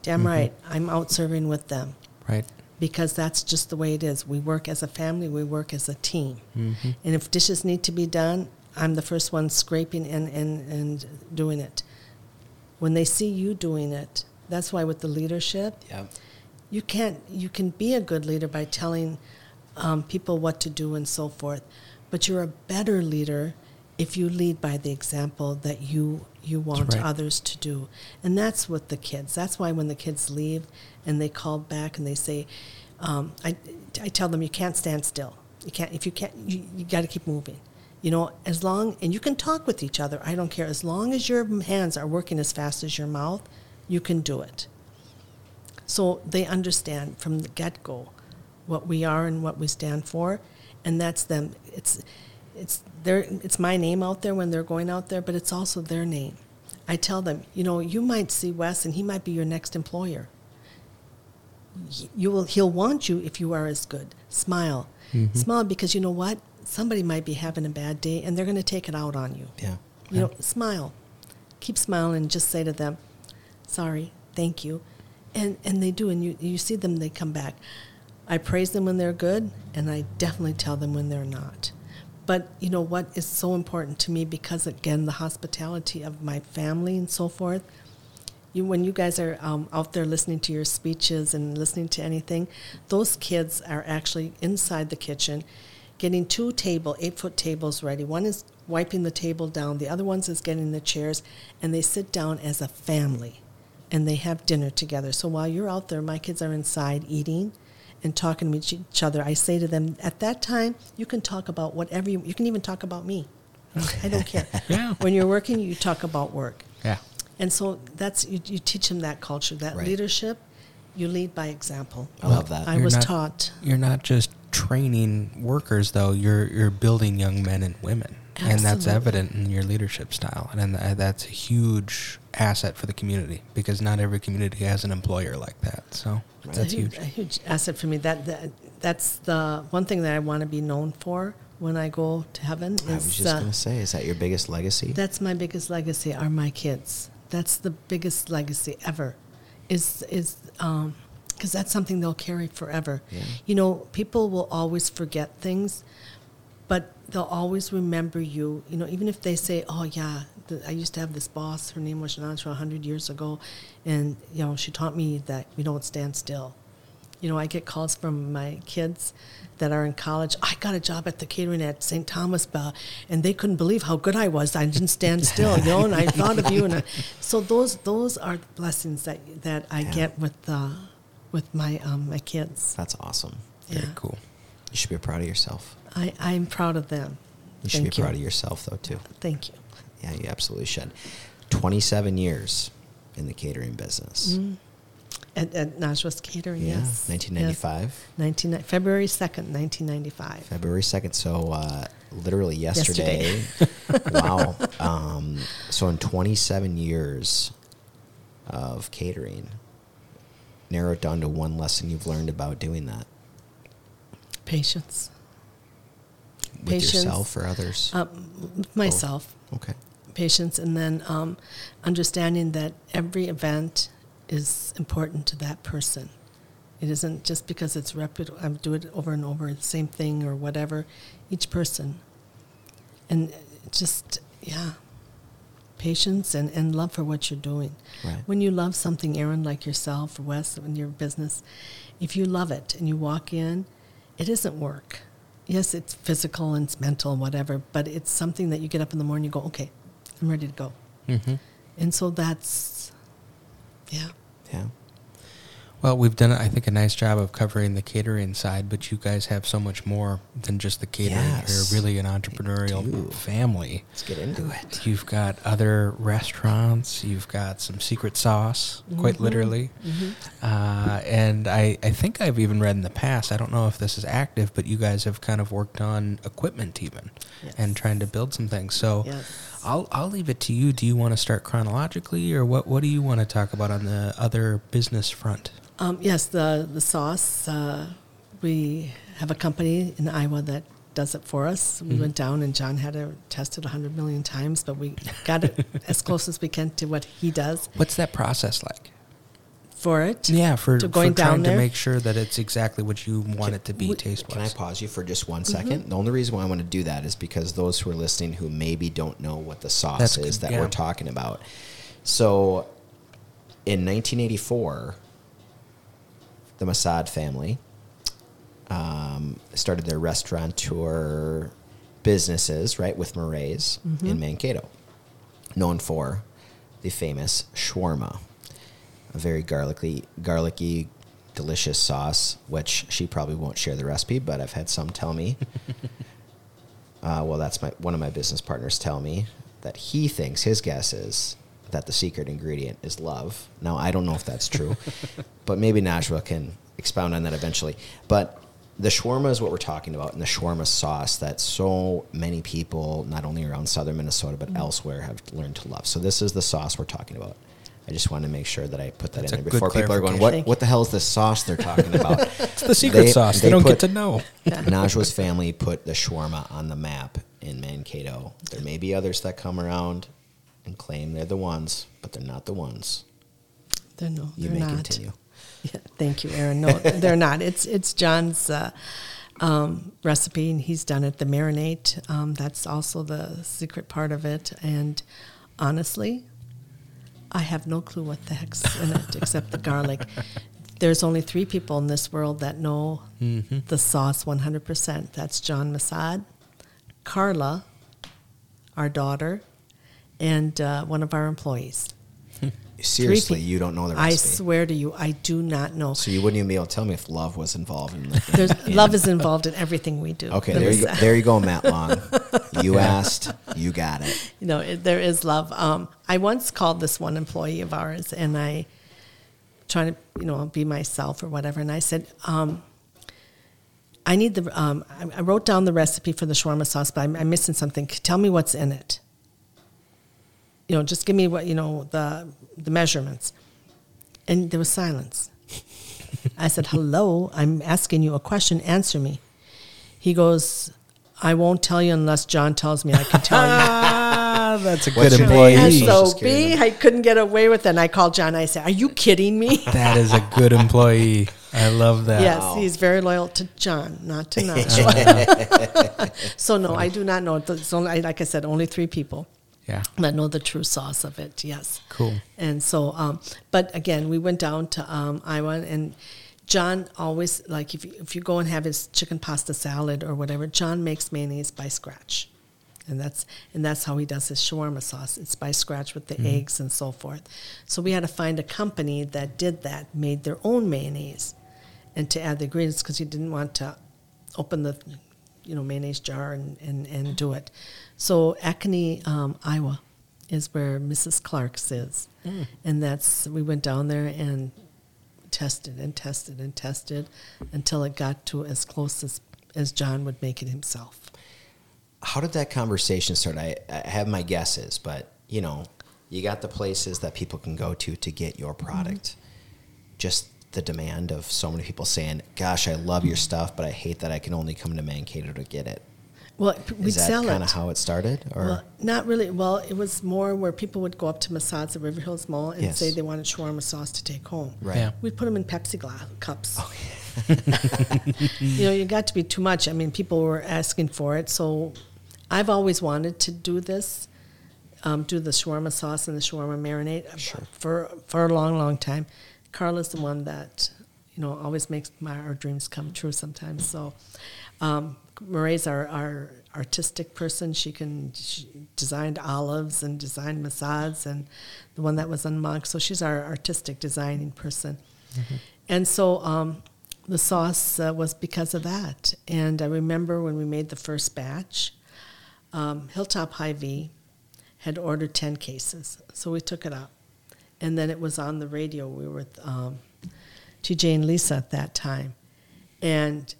[0.01, 0.27] damn Mhm.
[0.27, 1.95] right, I'm out serving with them
[2.27, 2.45] Right.
[2.81, 4.27] Because that's just the way it is.
[4.27, 6.37] We work as a family, we work as a team.
[6.57, 6.89] Mm-hmm.
[7.05, 11.05] And if dishes need to be done, I'm the first one scraping and, and, and
[11.33, 11.83] doing it.
[12.79, 16.05] When they see you doing it, that's why with the leadership, Yeah.
[16.71, 19.17] you can't you can be a good leader by telling
[19.77, 21.63] um, people what to do and so forth
[22.09, 23.53] but you're a better leader
[23.97, 27.03] if you lead by the example that you you want right.
[27.03, 27.87] others to do.
[28.23, 30.65] And that's what the kids that's why when the kids leave
[31.05, 32.47] and they call back and they say
[32.99, 33.55] um, I,
[34.01, 35.35] I tell them you can't stand still.
[35.65, 37.59] You can't if you can't you, you got to keep moving.
[38.01, 40.65] You know as long and you can talk with each other i don't care.
[40.65, 43.47] As long as your hands are working as fast as your mouth
[43.87, 44.67] you can do it.
[45.85, 48.09] So they understand from the get go
[48.65, 50.39] what we are and what we stand for,
[50.85, 51.51] and that's them.
[51.73, 52.01] It's
[52.55, 55.81] it's their it's my name out there when they're going out there, but it's also
[55.81, 56.35] their name.
[56.87, 59.75] I tell them, you know, you might see Wes, and he might be your next
[59.75, 60.27] employer.
[62.15, 64.13] You will he'll want you if you are as good.
[64.29, 65.35] Smile, Mhm.
[65.35, 68.57] smile because you know what somebody might be having a bad day, and they're going
[68.57, 69.47] to take it out on you.
[69.61, 69.77] Yeah.
[70.09, 70.93] You know, smile.
[71.59, 72.97] Keep smiling and just say to them,
[73.67, 74.81] sorry, thank you.
[75.33, 77.55] And and they do and you, you see them they come back.
[78.27, 81.71] I praise them when they're good and I definitely tell them when they're not.
[82.25, 86.39] But you know what is so important to me because again the hospitality of my
[86.39, 87.63] family and so forth.
[88.53, 92.03] You, when you guys are um, out there listening to your speeches and listening to
[92.03, 92.49] anything,
[92.89, 95.45] those kids are actually inside the kitchen,
[95.97, 98.03] getting two table, eight foot tables ready.
[98.03, 101.23] One is wiping the table down, the other one's is getting the chairs,
[101.61, 103.39] and they sit down as a family,
[103.89, 105.13] and they have dinner together.
[105.13, 107.53] So while you're out there, my kids are inside eating
[108.03, 109.21] and talking with each other.
[109.23, 112.47] I say to them, at that time, you can talk about whatever you, you can
[112.47, 113.27] even talk about me.
[114.03, 114.47] I don't care.
[114.67, 114.93] Yeah.
[115.01, 116.63] When you're working, you talk about work.
[116.83, 116.97] Yeah.
[117.39, 119.87] And so that's you, you teach them that culture, that Right.
[119.87, 120.37] leadership.
[120.95, 122.09] You lead by example.
[122.21, 122.67] I love that.
[122.67, 123.51] I You're was not- taught.
[123.63, 126.11] You're not just training workers though.
[126.11, 130.77] You're you're building young men and women, and that's evident in your leadership style, and
[130.77, 135.35] th- that's a huge asset for the community because not every community has an employer
[135.37, 135.83] like that.
[135.93, 136.97] So It's a that's huge, huge.
[137.01, 137.97] a huge asset for me.
[137.97, 141.89] That, that that's the one thing that I want to be known for when I
[141.89, 142.75] go to heaven.
[142.75, 144.91] Is, I was just uh, going to say, is that your biggest legacy?
[144.93, 147.09] That's my biggest legacy are my kids.
[147.29, 149.15] That's the biggest legacy ever.
[149.69, 150.95] Is is um
[151.27, 153.01] because that's something they'll carry forever.
[153.09, 153.21] Yeah.
[153.45, 155.83] You know, people will always forget things,
[156.67, 158.63] but they'll always remember you.
[158.69, 160.23] You know, even if they say, "Oh yeah,
[160.59, 161.71] the, I used to have this boss.
[161.71, 163.39] Her name was Janatra, hundred years ago,
[163.85, 166.53] and you know, she taught me that we don't stand still."
[167.21, 169.13] You know, I get calls from my kids
[169.59, 170.35] that are in college.
[170.41, 172.07] I got a job at the catering at St.
[172.07, 172.73] Thomas Bell,
[173.09, 174.55] and they couldn't believe how good I was.
[174.55, 175.85] I didn't stand still, you know.
[175.85, 176.83] And I thought of you, and I,
[177.19, 179.91] so those those are blessings that that I Yeah.
[179.93, 180.71] get with uh,
[181.31, 182.73] with my um, my kids.
[182.75, 183.35] That's awesome.
[183.69, 183.91] Very Yeah.
[183.93, 184.17] cool.
[184.71, 185.75] You should be proud of yourself.
[185.95, 187.17] I I'm proud of them.
[187.61, 188.03] You should Thank be you.
[188.03, 188.99] proud of yourself, though, too.
[189.19, 189.53] Thank you.
[190.03, 190.91] Yeah, you absolutely should.
[191.49, 192.71] 27 years
[193.15, 194.37] in the catering business.
[194.37, 194.57] Mm.
[195.35, 197.07] At, at Najwa's Catering, Yeah, yes.
[197.07, 197.81] 1995.
[197.83, 198.01] Yes.
[198.17, 200.43] 19, February 2nd, 1995.
[200.43, 201.13] February 2nd.
[201.15, 203.37] So, uh, literally yesterday.
[203.59, 204.01] Yesterday.
[204.11, 204.55] wow.
[204.79, 205.37] Um,
[205.69, 207.51] so, in 27 years
[208.47, 209.49] of catering,
[210.69, 213.05] narrow it down to one lesson you've learned about doing that
[214.45, 215.11] Patience.
[216.59, 216.93] with Patience.
[216.93, 217.91] yourself or others.
[217.93, 219.33] Um, myself.
[219.55, 219.73] okay.
[220.11, 221.37] Patience and then um,
[221.83, 223.89] understanding that every event
[224.29, 226.09] is important to that person.
[226.79, 230.23] It isn't just because it's reputable, I do it over and over, the same thing
[230.23, 230.85] or whatever,
[231.29, 231.99] each person.
[233.09, 233.33] And
[233.71, 234.71] just, yeah,
[235.77, 237.75] patience and, and love for what you're doing.
[238.03, 238.23] Right.
[238.25, 241.43] When you love something, Aaron, like yourself or Wes, in your business,
[241.99, 243.65] if you love it and you walk in,
[244.17, 245.01] it isn't work.
[245.47, 248.99] yes, it's physical and it's mental, whatever, but it's something that you get up in
[248.99, 249.69] the morning, you go, okay,
[250.21, 250.73] I'm ready to go.
[251.07, 251.35] Mm-hmm.
[251.77, 252.91] And so that's,
[253.89, 254.09] yeah.
[254.53, 254.65] Yeah.
[255.81, 258.99] Well, we've done, I think, a nice job of covering the catering side, but you
[258.99, 261.17] guys have so much more than just the catering.
[261.17, 263.83] Yes, You're really an entrepreneurial family.
[263.89, 264.85] Let's get into it.
[264.85, 267.03] You've got other restaurants.
[267.03, 269.71] You've got some secret sauce, quite literally.
[270.43, 273.79] Uh, and I, I think I've even read in the past, I don't know if
[273.79, 277.09] this is active, but you guys have kind of worked on equipment even
[277.43, 277.55] Yes.
[277.57, 278.75] and trying to build some things.
[278.75, 279.25] So Yes.
[279.63, 280.73] I'll, I'll leave it to you.
[280.73, 283.71] Do you want to start chronologically or what, what do you want to talk about
[283.71, 285.51] on the other business front?
[285.79, 287.87] Um, yes, the, the sauce, uh,
[288.41, 290.63] we have a company in Iowa that
[290.93, 291.81] does it for us.
[291.81, 294.95] We went down and John had to test it tested 100 million times, but we
[295.25, 298.90] got it as close as we can to what he does What's that process like?
[299.81, 300.29] For it.
[300.29, 303.21] Yeah, for, to for going trying down to make sure that it's exactly what you
[303.21, 305.89] want it to be we- taste Can I pause you for just one second?
[305.89, 308.33] The only reason why I want to do that is because those who are listening
[308.33, 310.59] who maybe don't know what the sauce That's is good, that yeah.
[310.61, 311.41] we're talking about.
[312.03, 312.67] So,
[313.65, 314.95] in 1984,
[316.59, 317.57] the Massad family
[318.69, 321.49] um, started their restaurateur
[322.03, 324.69] businesses, right, with Murray's in Mankato,
[325.55, 326.23] known for
[326.83, 328.19] the famous shawarma,
[329.13, 330.87] a very garlicky, garlicky,
[331.35, 335.37] delicious sauce, which she probably won't share the recipe, but I've had some tell me.
[337.03, 339.27] uh, well, that's my one of my business partners tell me
[339.61, 341.35] that he thinks his guess is
[341.71, 343.47] that the secret ingredient is love.
[343.61, 344.75] Now I don't know if that's true,
[345.45, 347.75] but maybe Najwa can expound on that eventually.
[348.07, 348.41] But
[348.79, 353.05] the shawarma is what we're talking about, and the shawarma sauce that so many people,
[353.09, 355.85] not only around southern Minnesota but elsewhere, have learned to love.
[355.85, 357.37] So this is the sauce we're talking about.
[357.87, 359.93] I just want to make sure that I put that That's in there before people
[359.93, 360.45] are going, "What?
[360.45, 363.41] What the hell is this sauce they're talking about?" It's the secret sauce.
[363.41, 364.21] They, don't put- get to know.
[364.45, 368.33] Najwa's family put the shawarma on the map in Mankato.
[368.51, 370.07] There may be others that come around
[370.65, 373.03] and claim they're the ones, but they're not the ones.
[373.97, 374.69] They're no, You they're may not.
[374.75, 375.11] continue.
[375.63, 376.61] Yeah, thank you, Aaron.
[376.61, 377.43] No, they're not.
[377.43, 378.71] It's it's John's uh,
[379.41, 381.19] um, recipe, and he's done it.
[381.19, 384.53] The marinade, um, that's also the secret part of it.
[384.63, 385.01] And
[385.59, 386.25] honestly,
[387.31, 390.01] I have no clue what the heck's in it except the garlic.
[390.79, 393.03] There's only three people in this world that know
[393.67, 395.13] the sauce 100%.
[395.13, 396.25] That's John Massad,
[397.03, 397.63] Carla,
[398.75, 399.41] our daughter,
[400.19, 401.93] and uh, one of our employees.
[402.81, 404.13] Seriously, you don't know the recipe.
[404.13, 405.93] I swear to you, I do not know.
[405.93, 408.23] so you wouldn't even be able to tell me if love was involved in the
[408.35, 410.29] There's, love is involved in everything we do.
[410.31, 410.93] Okay, There you go.
[410.95, 412.01] There you go, Matt Long.
[412.61, 414.33] You asked, you got it.
[414.41, 415.51] you know, it, there is love.
[415.53, 418.65] Um, I once called this one employee of ours, and I
[419.69, 422.61] trying to, you know, be myself or whatever, and I said, um,
[424.05, 427.01] "I need the." Um, I, I wrote down the recipe for the shawarma sauce, but
[427.01, 427.87] I'm, I'm missing something.
[427.87, 428.99] Tell me what's in it.
[430.67, 433.33] You know, just give me what you know the the measurements.
[434.27, 435.29] And there was silence.
[436.37, 438.61] I said, "Hello, I'm asking you a question.
[438.61, 439.19] Answer me."
[439.97, 440.71] He goes,
[441.21, 444.91] "I won't tell you unless John tells me I can tell you." Ah, that's a
[444.91, 445.55] good employee.
[445.55, 445.65] name?
[445.65, 447.69] And Social so security I couldn't get away with it.
[447.69, 448.35] And I called John.
[448.35, 451.27] I said, "Are you kidding me?" that is a good employee.
[451.53, 452.21] I love that.
[452.21, 456.11] yes, he's very loyal to John, not to Najwa.
[456.37, 457.35] so no, I do not know.
[457.37, 459.27] It's only, like I said, only three people
[459.71, 459.83] Yeah.
[459.99, 461.43] that know the true sauce of it.
[461.43, 461.81] Yes.
[461.89, 462.15] Cool.
[462.37, 463.21] And so, um,
[463.51, 465.95] but again, we went down to um, Iowa, and
[466.45, 470.13] John always like if you, if you go and have his chicken pasta salad or
[470.13, 472.29] whatever, John makes mayonnaise by scratch,
[472.87, 475.17] and that's and that's how he does his shawarma sauce.
[475.17, 477.23] It's by scratch with the eggs and so forth.
[477.65, 481.33] So we had to find a company that did that, made their own mayonnaise,
[481.95, 483.77] and to add the ingredients because he didn't want to
[484.37, 484.77] open the
[485.43, 487.51] you know mayonnaise jar and, and, and do it.
[488.01, 489.79] So Ankeny, um, Iowa,
[490.27, 491.21] is where Mrs.
[491.21, 492.09] Clark's is,
[492.65, 494.51] and that's we went down there and
[495.29, 497.09] tested and tested and tested
[497.51, 499.21] until it got to as close as
[499.55, 501.11] as John would make it himself.
[502.01, 503.37] How did that conversation start?
[503.37, 505.65] I, I have my guesses, but you know,
[506.09, 509.15] you got the places that people can go to to get your product.
[509.99, 513.69] Just the demand of so many people saying, "Gosh, I love your stuff, but I
[513.69, 515.83] hate that I can only come to Mankato to get it."
[516.41, 517.45] Well, we'd Is that sell kind it.
[517.45, 519.29] of how it started, or Well, not really.
[519.29, 522.49] Well, it was more where people would go up to Massad's at River Hills Mall
[522.49, 522.79] and Yes.
[522.79, 524.51] say they wanted shawarma sauce to take home.
[524.59, 524.75] right?
[524.77, 524.91] Yeah.
[525.03, 526.57] We'd put them in Pepsi glass cups.
[528.39, 529.67] you know, you got to be too much.
[529.67, 531.73] I mean, people were asking for it, so
[532.31, 534.07] I've always wanted to do this,
[534.83, 537.05] um, do the shawarma sauce and the shawarma marinade
[537.51, 539.05] for for a long, long time.
[539.51, 540.71] Carla's the one that
[541.13, 543.63] you know always makes my our dreams come true sometimes.
[543.67, 543.93] So.
[544.59, 544.95] Um,
[545.27, 547.53] Marie's our, our artistic person.
[547.53, 551.27] She can she designed olives and designed Massads and
[551.75, 552.65] the one that was on Monk.
[552.65, 554.77] So she's our artistic designing person.
[555.69, 556.63] And so um,
[557.07, 559.13] the sauce uh, was because of that.
[559.27, 561.73] And I remember when we made the first batch,
[562.53, 563.91] um, Hilltop Hy-Vee
[564.59, 566.01] had ordered 10 cases.
[566.13, 566.91] So we took it up.
[567.59, 568.87] And then it was on the radio.
[568.87, 569.79] We were with um,
[570.63, 572.15] TJ and Lisa at that time.
[572.81, 573.33] And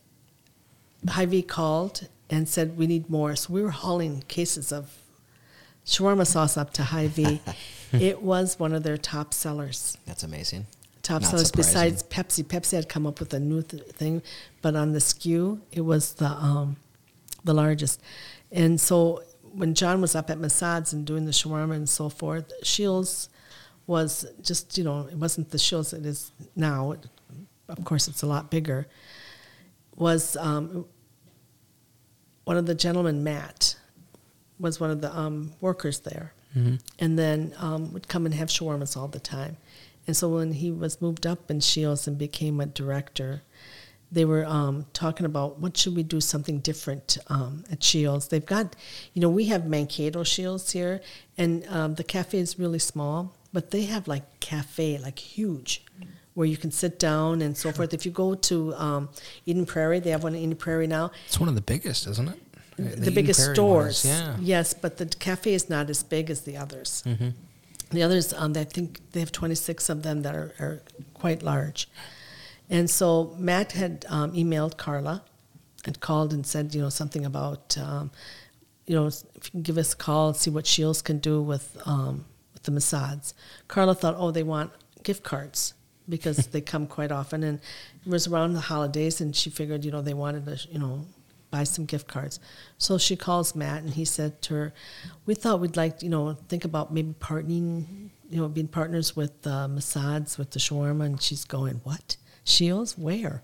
[1.07, 3.35] Hy-Vee called and said, we need more.
[3.35, 4.97] So we were hauling cases of
[5.85, 7.41] shawarma sauce up to Hy-Vee.
[7.93, 10.67] it was one of their top sellers That's amazing.
[11.01, 11.73] top Not sellers surprising.
[11.73, 12.43] besides Pepsi.
[12.43, 14.21] Pepsi had come up with a new th- thing,
[14.61, 16.77] but on the SKU, it was the um,
[17.43, 17.99] the largest.
[18.51, 19.23] And so
[19.53, 23.29] when John was up at Massad's and doing the shawarma and so forth, Scheels
[23.87, 26.95] was just you know it wasn't the Scheels it is now.
[27.67, 28.87] Of course, it's a lot bigger.
[29.95, 30.85] Was um,
[32.45, 33.75] one of the gentlemen, Matt,
[34.59, 36.33] was one of the um, workers there,
[36.99, 39.57] and then um, would come and have shawarmas all the time.
[40.07, 43.43] And so when he was moved up in Scheels and became a director,
[44.11, 48.27] they were um, talking about what should we do something different um, at Scheels.
[48.27, 48.75] They've got,
[49.13, 50.99] you know, we have Mankato Scheels here,
[51.37, 55.85] and um, the cafe is really small, but they have like cafe, like huge,
[56.33, 57.93] where you can sit down and so forth.
[57.93, 59.09] If you go to um,
[59.45, 62.29] Eden Prairie, they have one in Eden Prairie now It's one of the biggest, isn't
[62.29, 62.39] it?
[62.77, 64.05] the, Eden biggest Prairie stores.
[64.05, 64.37] is, yeah.
[64.39, 67.03] Yes, but the cafe is not as big as the others.
[67.05, 67.29] Mm-hmm.
[67.91, 70.81] The others, um, I think they have 26 of them that are, are
[71.13, 71.89] quite large.
[72.69, 75.23] And so Matt had um, emailed Carla
[75.85, 78.11] and called and said, you know, something about, um,
[78.87, 81.41] you know, if you can give us a call and see what Scheels can do
[81.41, 83.33] with, um, with the Massads.
[83.67, 84.71] Carla thought, oh, they want
[85.03, 85.73] gift cards
[86.11, 87.41] because they come quite often.
[87.41, 87.59] And
[88.05, 91.05] it was around the holidays, and she figured, you know, they wanted to, you know,
[91.49, 92.39] buy some gift cards.
[92.77, 94.73] So she calls Matt, and he said to her,
[95.25, 99.47] "We thought we'd like, you know, think about maybe partnering, you know, being partners with
[99.47, 102.17] uh, Massads with the shawarma." And she's going, "What?
[102.43, 102.97] Scheels?
[102.97, 103.43] Where?"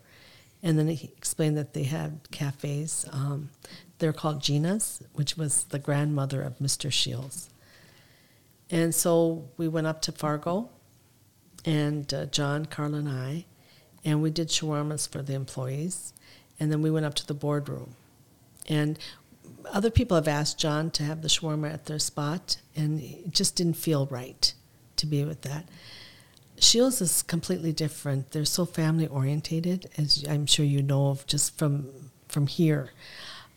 [0.62, 3.06] And then he explained that they had cafes.
[3.12, 3.50] Um,
[4.00, 6.92] they're called Gina's, which was the grandmother of Mr.
[6.92, 7.50] Scheels.
[8.70, 10.70] And so we went up to Fargo,
[11.68, 13.44] and uh, John, Carl, and I,
[14.06, 16.14] and we did shawarmas for the employees.
[16.60, 17.96] And then we went up to the boardroom.
[18.70, 18.98] And
[19.72, 23.58] other people have asked John to have the shawarma at their spot, and it just
[23.58, 24.54] didn't feel right
[24.96, 25.68] to be with that.
[26.58, 28.32] Scheels is completely different.
[28.32, 31.90] They're so family orientated, as I'm sure you know of just from
[32.30, 32.92] from here.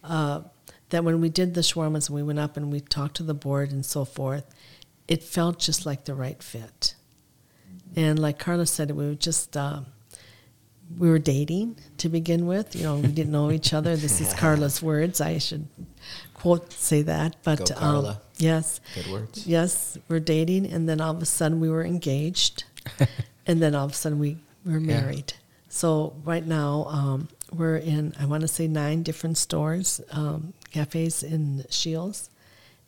[0.03, 0.43] Uh,
[0.91, 3.35] that when we did the shawarmas and we went up and we talked to the
[3.35, 4.53] board and so forth,
[5.07, 6.95] it felt just like the right fit.
[7.97, 9.81] And like Carla said, we were just uh,
[10.99, 12.75] we were dating to begin with.
[12.77, 13.97] You know, we didn't know each other.
[13.97, 15.21] This is Carla's words.
[15.21, 15.67] I should
[16.35, 18.21] quote say that, but Go, um, Carla.
[18.39, 19.47] yes, Good words.
[19.47, 22.65] yes, we're dating, and then all of a sudden we were engaged,
[23.47, 25.01] and then all of a sudden we were Yeah.
[25.01, 25.33] married.
[25.69, 31.23] So right now um, we're in I want to say nine different stores, um, cafes
[31.23, 32.31] in Scheels,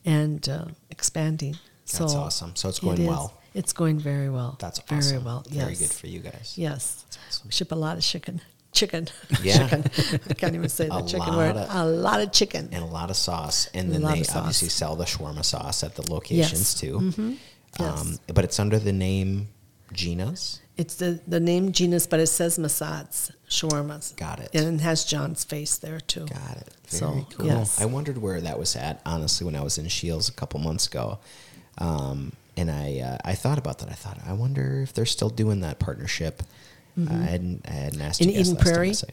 [0.05, 1.57] and uh, expanding.
[1.85, 2.55] So That's awesome.
[2.55, 3.07] So it's it going is.
[3.07, 3.33] well.
[3.53, 4.55] It's going very well.
[4.59, 5.23] That's very awesome.
[5.25, 5.43] well.
[5.49, 5.63] Yes.
[5.63, 6.53] Very good for you guys.
[6.57, 7.05] Yes.
[7.27, 7.49] awesome.
[7.51, 8.41] Ship a lot of chicken.
[8.71, 9.07] Chicken.
[9.43, 9.67] Yeah.
[9.69, 9.83] chicken.
[10.29, 11.55] I can't even say the chicken word.
[11.55, 12.69] of- a lot of chicken.
[12.71, 13.67] And a lot of sauce.
[13.73, 16.97] And then they obviously sell the shawarma sauce at the locations too.
[16.99, 17.33] Mm-hmm.
[17.79, 18.01] Yes.
[18.01, 19.49] Um, but it's under the name
[19.91, 20.59] Gina's.
[20.75, 24.15] It's the, the name Gina's, but it says Massad's shawarmas.
[24.15, 24.49] Got it.
[24.55, 26.25] And it has John's face there too.
[26.25, 26.69] Got it.
[26.87, 27.45] Very So, cool.
[27.45, 27.79] yes.
[27.79, 30.87] I wondered where that was at, honestly, when I was in Scheels a couple months
[30.87, 31.19] ago.
[31.77, 33.89] Um, and I uh, I thought about that.
[33.89, 36.43] I thought, I wonder if they're still doing that partnership.
[36.95, 38.29] I, hadn't, I hadn't asked Mm-hmm.
[38.29, 38.93] In you guys Eden last time, Prairie?
[38.93, 39.07] so-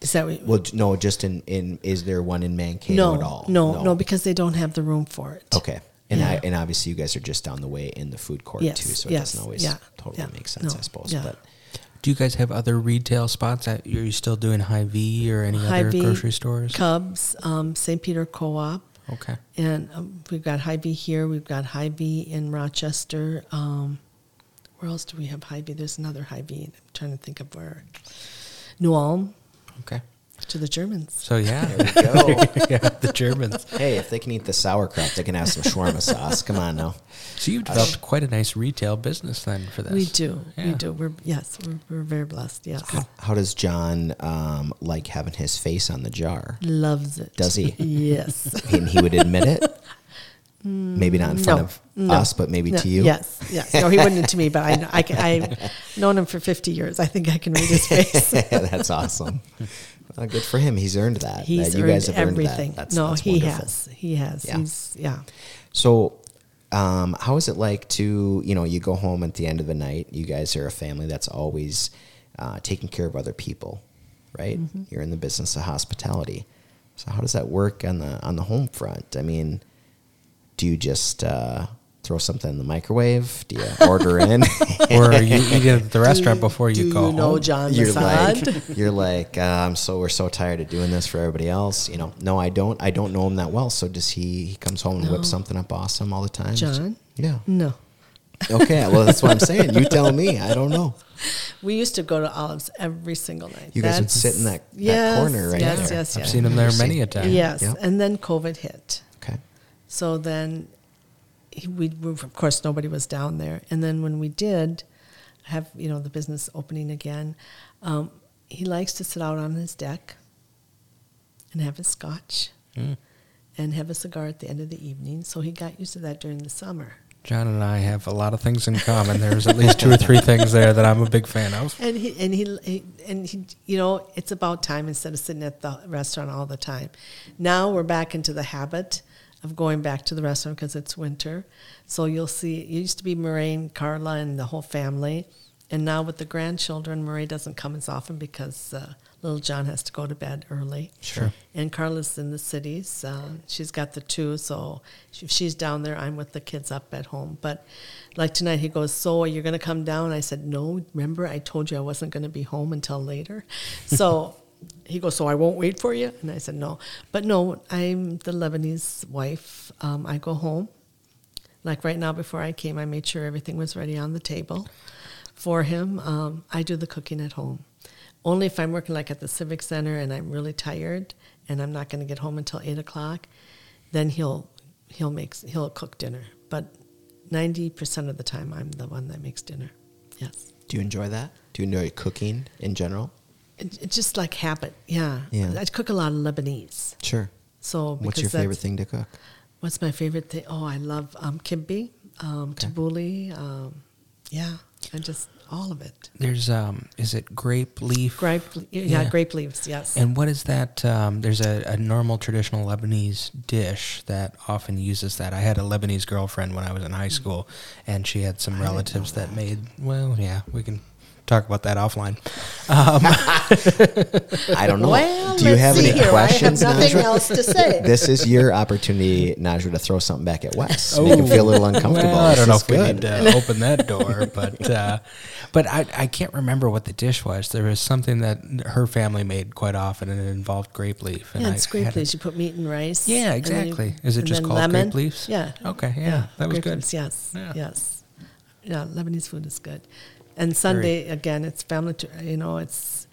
[0.00, 0.42] Is that what?
[0.44, 3.44] Well, no, just in, in is there one in Mankato no, at all?
[3.48, 5.44] no, no, because they don't have the room for it.
[5.54, 5.80] Okay.
[6.10, 6.28] And Yeah.
[6.30, 8.78] I and obviously you guys are just down the way in the food court Yes,
[8.78, 11.12] too, so it yes, doesn't always yeah, totally yeah, make sense, no, I suppose.
[11.12, 11.22] yeah.
[11.24, 11.38] But
[12.02, 13.66] Do you guys have other retail spots?
[13.66, 16.72] That, are you still doing Hy-Vee or any other Hy-Vee, grocery stores?
[16.76, 18.00] Cubs, um, St.
[18.00, 18.80] Peter Co-op,
[19.12, 19.36] okay.
[19.56, 21.26] and um, we've got Hy-Vee here.
[21.28, 23.44] We've got Hy-Vee in Rochester.
[23.52, 23.98] Um,
[24.78, 25.72] where else do we have Hy-Vee?
[25.72, 26.64] There's another Hy-Vee.
[26.66, 27.84] I'm trying to think of where.
[28.80, 29.34] New Ulm
[29.80, 30.00] Okay.
[30.48, 31.12] to the Germans.
[31.14, 32.28] So yeah, there we go.
[32.70, 33.64] yeah, the Germans.
[33.70, 36.42] hey, if they can eat the sauerkraut, they can have some shawarma sauce.
[36.42, 36.94] Come on now.
[37.38, 39.92] So you've developed quite a nice retail business then for this.
[39.92, 40.40] We do.
[40.56, 40.92] We do.
[40.92, 41.58] We're yes.
[41.64, 42.66] We're, we're very blessed.
[42.66, 42.82] Yes.
[42.90, 46.58] How, how does John um, like having his face on the jar?
[46.62, 47.34] Loves it.
[47.36, 47.74] Does he?
[47.78, 48.72] Yes.
[48.72, 49.80] And he would admit it?
[50.64, 52.14] Maybe not in front No, of no.
[52.14, 53.04] us, but maybe No, to you?
[53.04, 53.40] Yes.
[53.50, 53.72] Yes.
[53.74, 56.98] No, he wouldn't to me, but I, know- I, I've known him for 50 years.
[56.98, 58.30] I think I can read his face.
[58.50, 59.40] That's awesome.
[60.16, 60.76] Uh, good for him.
[60.76, 61.44] He's earned that.
[61.44, 62.42] He's that you earned guys have earned that.
[62.44, 62.72] everything.
[62.72, 63.88] That's- no, that's he has.
[63.94, 64.44] He has.
[64.44, 64.56] Yeah.
[64.58, 65.18] He's yeah.
[65.72, 66.17] So,
[66.72, 69.66] um, how is it like to you know you go home at the end of
[69.66, 70.08] the night?
[70.10, 71.90] You guys are a family that's always
[72.38, 73.82] uh, taking care of other people,
[74.38, 74.58] right?
[74.58, 74.84] Mm-hmm.
[74.90, 76.46] You're in the business of hospitality.
[76.96, 79.16] So how does that work on the on the home front?
[79.16, 79.62] I mean,
[80.56, 81.68] do you just uh,
[82.08, 83.44] throw something in the microwave?
[83.48, 84.42] Do you order in?
[84.90, 87.40] or you eat at the restaurant before you Do go you know home.
[87.40, 88.46] John you're Massad?
[88.68, 91.88] like you're like uh, I'm so we're so tired of doing this for everybody else.
[91.88, 92.82] You know, no, I don't.
[92.82, 93.68] I don't know him that well.
[93.70, 94.46] So does he?
[94.46, 95.12] He comes home and No.
[95.12, 96.54] whips something up awesome all the time.
[96.56, 96.96] John?
[97.16, 97.38] Yeah.
[97.46, 97.74] no.
[98.50, 99.74] Okay, well that's what I'm saying.
[99.74, 100.38] You tell me.
[100.38, 100.94] I don't know.
[101.60, 103.72] We used to go to Olives every single night.
[103.74, 105.82] You guys would sit in that- that yes, corner right yes, there.
[105.82, 107.28] Yes, yes, I've yes, seen him there many a time.
[107.30, 107.76] Yes, Yep.
[107.80, 109.02] and then COVID hit.
[109.16, 109.38] Okay.
[109.88, 110.77] So then, he,
[111.66, 113.62] we we- of course nobody was down there.
[113.70, 114.84] And then when we did
[115.44, 117.34] have you know the business opening again,
[117.82, 118.10] um,
[118.48, 120.16] he likes to sit out on his deck
[121.52, 122.96] and have his scotch Mm.
[123.56, 125.24] and have a cigar at the end of the evening.
[125.24, 126.96] So he got used to that during the summer.
[127.24, 129.20] John and I have a lot of things in common.
[129.20, 131.74] There's at least two or three things there that I'm a big fan of.
[131.80, 135.42] And he and he, he and he, you know, it's about time instead of sitting
[135.42, 136.90] at the restaurant all the time.
[137.38, 139.02] Now we're back into the habit
[139.42, 141.46] of going back to the restaurant because it's winter.
[141.86, 142.60] So you'll see.
[142.60, 145.26] It used to be Moraine, Carla, and the whole family,
[145.70, 149.82] and now with the grandchildren, Murray doesn't come as often because uh, little John has
[149.82, 150.92] to go to bed early.
[151.00, 151.32] Sure.
[151.54, 153.04] And Carla's in the cities.
[153.04, 154.80] Uh, she's got the two, so
[155.20, 157.36] if she's down there, I'm with the kids up at home.
[157.42, 157.66] But
[158.16, 160.80] like tonight, he goes, "So you're going to come down?" I said, "No.
[160.94, 163.44] Remember, I told you I wasn't going to be home until later."
[163.86, 164.36] So
[164.84, 166.78] he goes, "So I won't wait for you?" And I said, "No."
[167.12, 169.70] But no, I'm the Lebanese wife.
[169.80, 170.68] Um, I go home.
[171.64, 174.68] Like right now, before I came, I made sure everything was ready on the table
[175.34, 175.98] for him.
[176.00, 177.64] Um, I do the cooking at home.
[178.24, 181.14] Only if I'm working like at the Civic Center and I'm really tired
[181.48, 183.28] and I'm not going to get home until eight o'clock,
[183.92, 184.48] then he'll
[184.88, 186.22] he'll make he'll cook dinner.
[186.48, 186.74] But
[187.30, 189.70] ninety percent of the time, I'm the one that makes dinner.
[190.18, 191.32] Yes, Do you enjoy that?
[191.52, 193.12] Do you enjoy cooking in general?
[193.58, 194.74] It, just like habit.
[194.86, 195.54] Yeah, Yeah.
[195.58, 196.94] I cook a lot of Lebanese.
[197.02, 197.30] Sure.
[197.60, 199.08] So What's your favorite thing to cook?
[199.60, 200.44] What's my favorite thing?
[200.48, 201.90] Oh, I love um, kibbe,
[202.20, 203.36] um, tabbouleh.
[203.36, 203.82] Um,
[204.30, 204.58] yeah,
[204.92, 206.10] and just all of it.
[206.18, 208.18] There's um, is it grape leaf?
[208.18, 209.08] Grape, yeah, Yeah.
[209.10, 209.66] grape leaves.
[209.66, 209.96] Yes.
[209.96, 210.84] And what is that?
[210.84, 215.32] Um, there's a, a normal traditional Lebanese dish that often uses that.
[215.32, 217.48] I had a Lebanese girlfriend when I was in high school,
[217.86, 219.30] and she had some I relatives that.
[219.30, 219.36] that.
[219.36, 219.58] made.
[219.80, 220.80] Well, yeah, we can
[221.28, 222.16] talk about that offline.
[222.70, 223.00] Um,
[224.54, 224.90] I don't know.
[224.90, 226.10] Well, Do you have any here.
[226.10, 227.02] questions, I have nothing Najwa?
[227.02, 227.80] else to say.
[227.84, 230.98] This is your opportunity, Najwa, to throw something back at Wes.
[230.98, 232.10] Make him feel a little uncomfortable.
[232.10, 232.96] Well, I don't know is if we good.
[232.96, 234.98] need to open that door, but uh,
[235.52, 237.48] but I, I can't remember what the dish was.
[237.48, 241.34] There was something that her family made quite often, and it involved grape leaf.
[241.34, 242.12] And yeah, I grape had it- leaves.
[242.12, 243.08] You put meat and rice.
[243.08, 243.94] Yeah, and then you- exactly.
[244.06, 244.90] Is it just called lemon.
[244.90, 245.26] grape leaves?
[245.26, 245.52] Yeah.
[245.64, 246.74] Okay, yeah, that was grape good.
[246.76, 247.52] leaves, yes, Yeah.
[247.56, 247.94] yes.
[248.62, 249.80] Yeah, Lebanese food is good.
[250.38, 251.96] And Sunday again, it's family.
[252.22, 253.08] You know, it's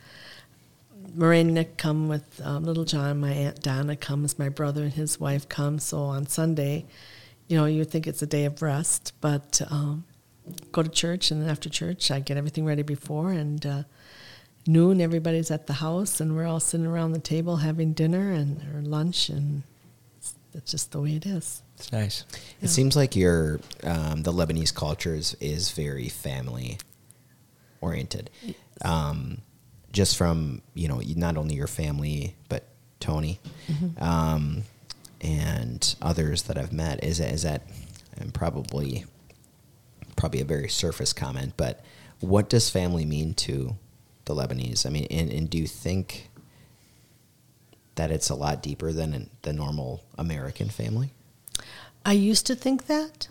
[1.16, 3.20] Moraine and Nick come with um, little John.
[3.20, 4.38] My aunt Donna comes.
[4.38, 5.80] My brother and his wife come.
[5.80, 6.86] So on Sunday,
[7.48, 10.06] you know, you think it's a day of rest, but um,
[10.72, 13.84] go to church, and then after church, I get everything ready before, and uh,
[14.68, 18.62] noon everybody's at the house, and we're all sitting around the table having dinner and
[18.74, 19.64] or lunch, and
[20.18, 21.64] it's, that's just the way it is.
[21.78, 22.24] It's nice.
[22.62, 26.78] It seems like your um, the Lebanese culture is, is very family
[27.82, 28.30] oriented.
[28.84, 29.40] Um,
[29.92, 32.66] just from you know not only your family but
[33.00, 33.40] Tony
[33.98, 34.64] um,
[35.22, 37.62] and others that I've met is that, is that
[38.18, 39.06] and probably
[40.16, 41.84] probably a very surface comment, but
[42.20, 43.76] what does family mean to
[44.26, 44.86] the Lebanese?
[44.86, 46.30] I mean, and, and do you think
[47.96, 51.12] that it's a lot deeper than the normal American family?
[52.06, 53.28] I used to think that.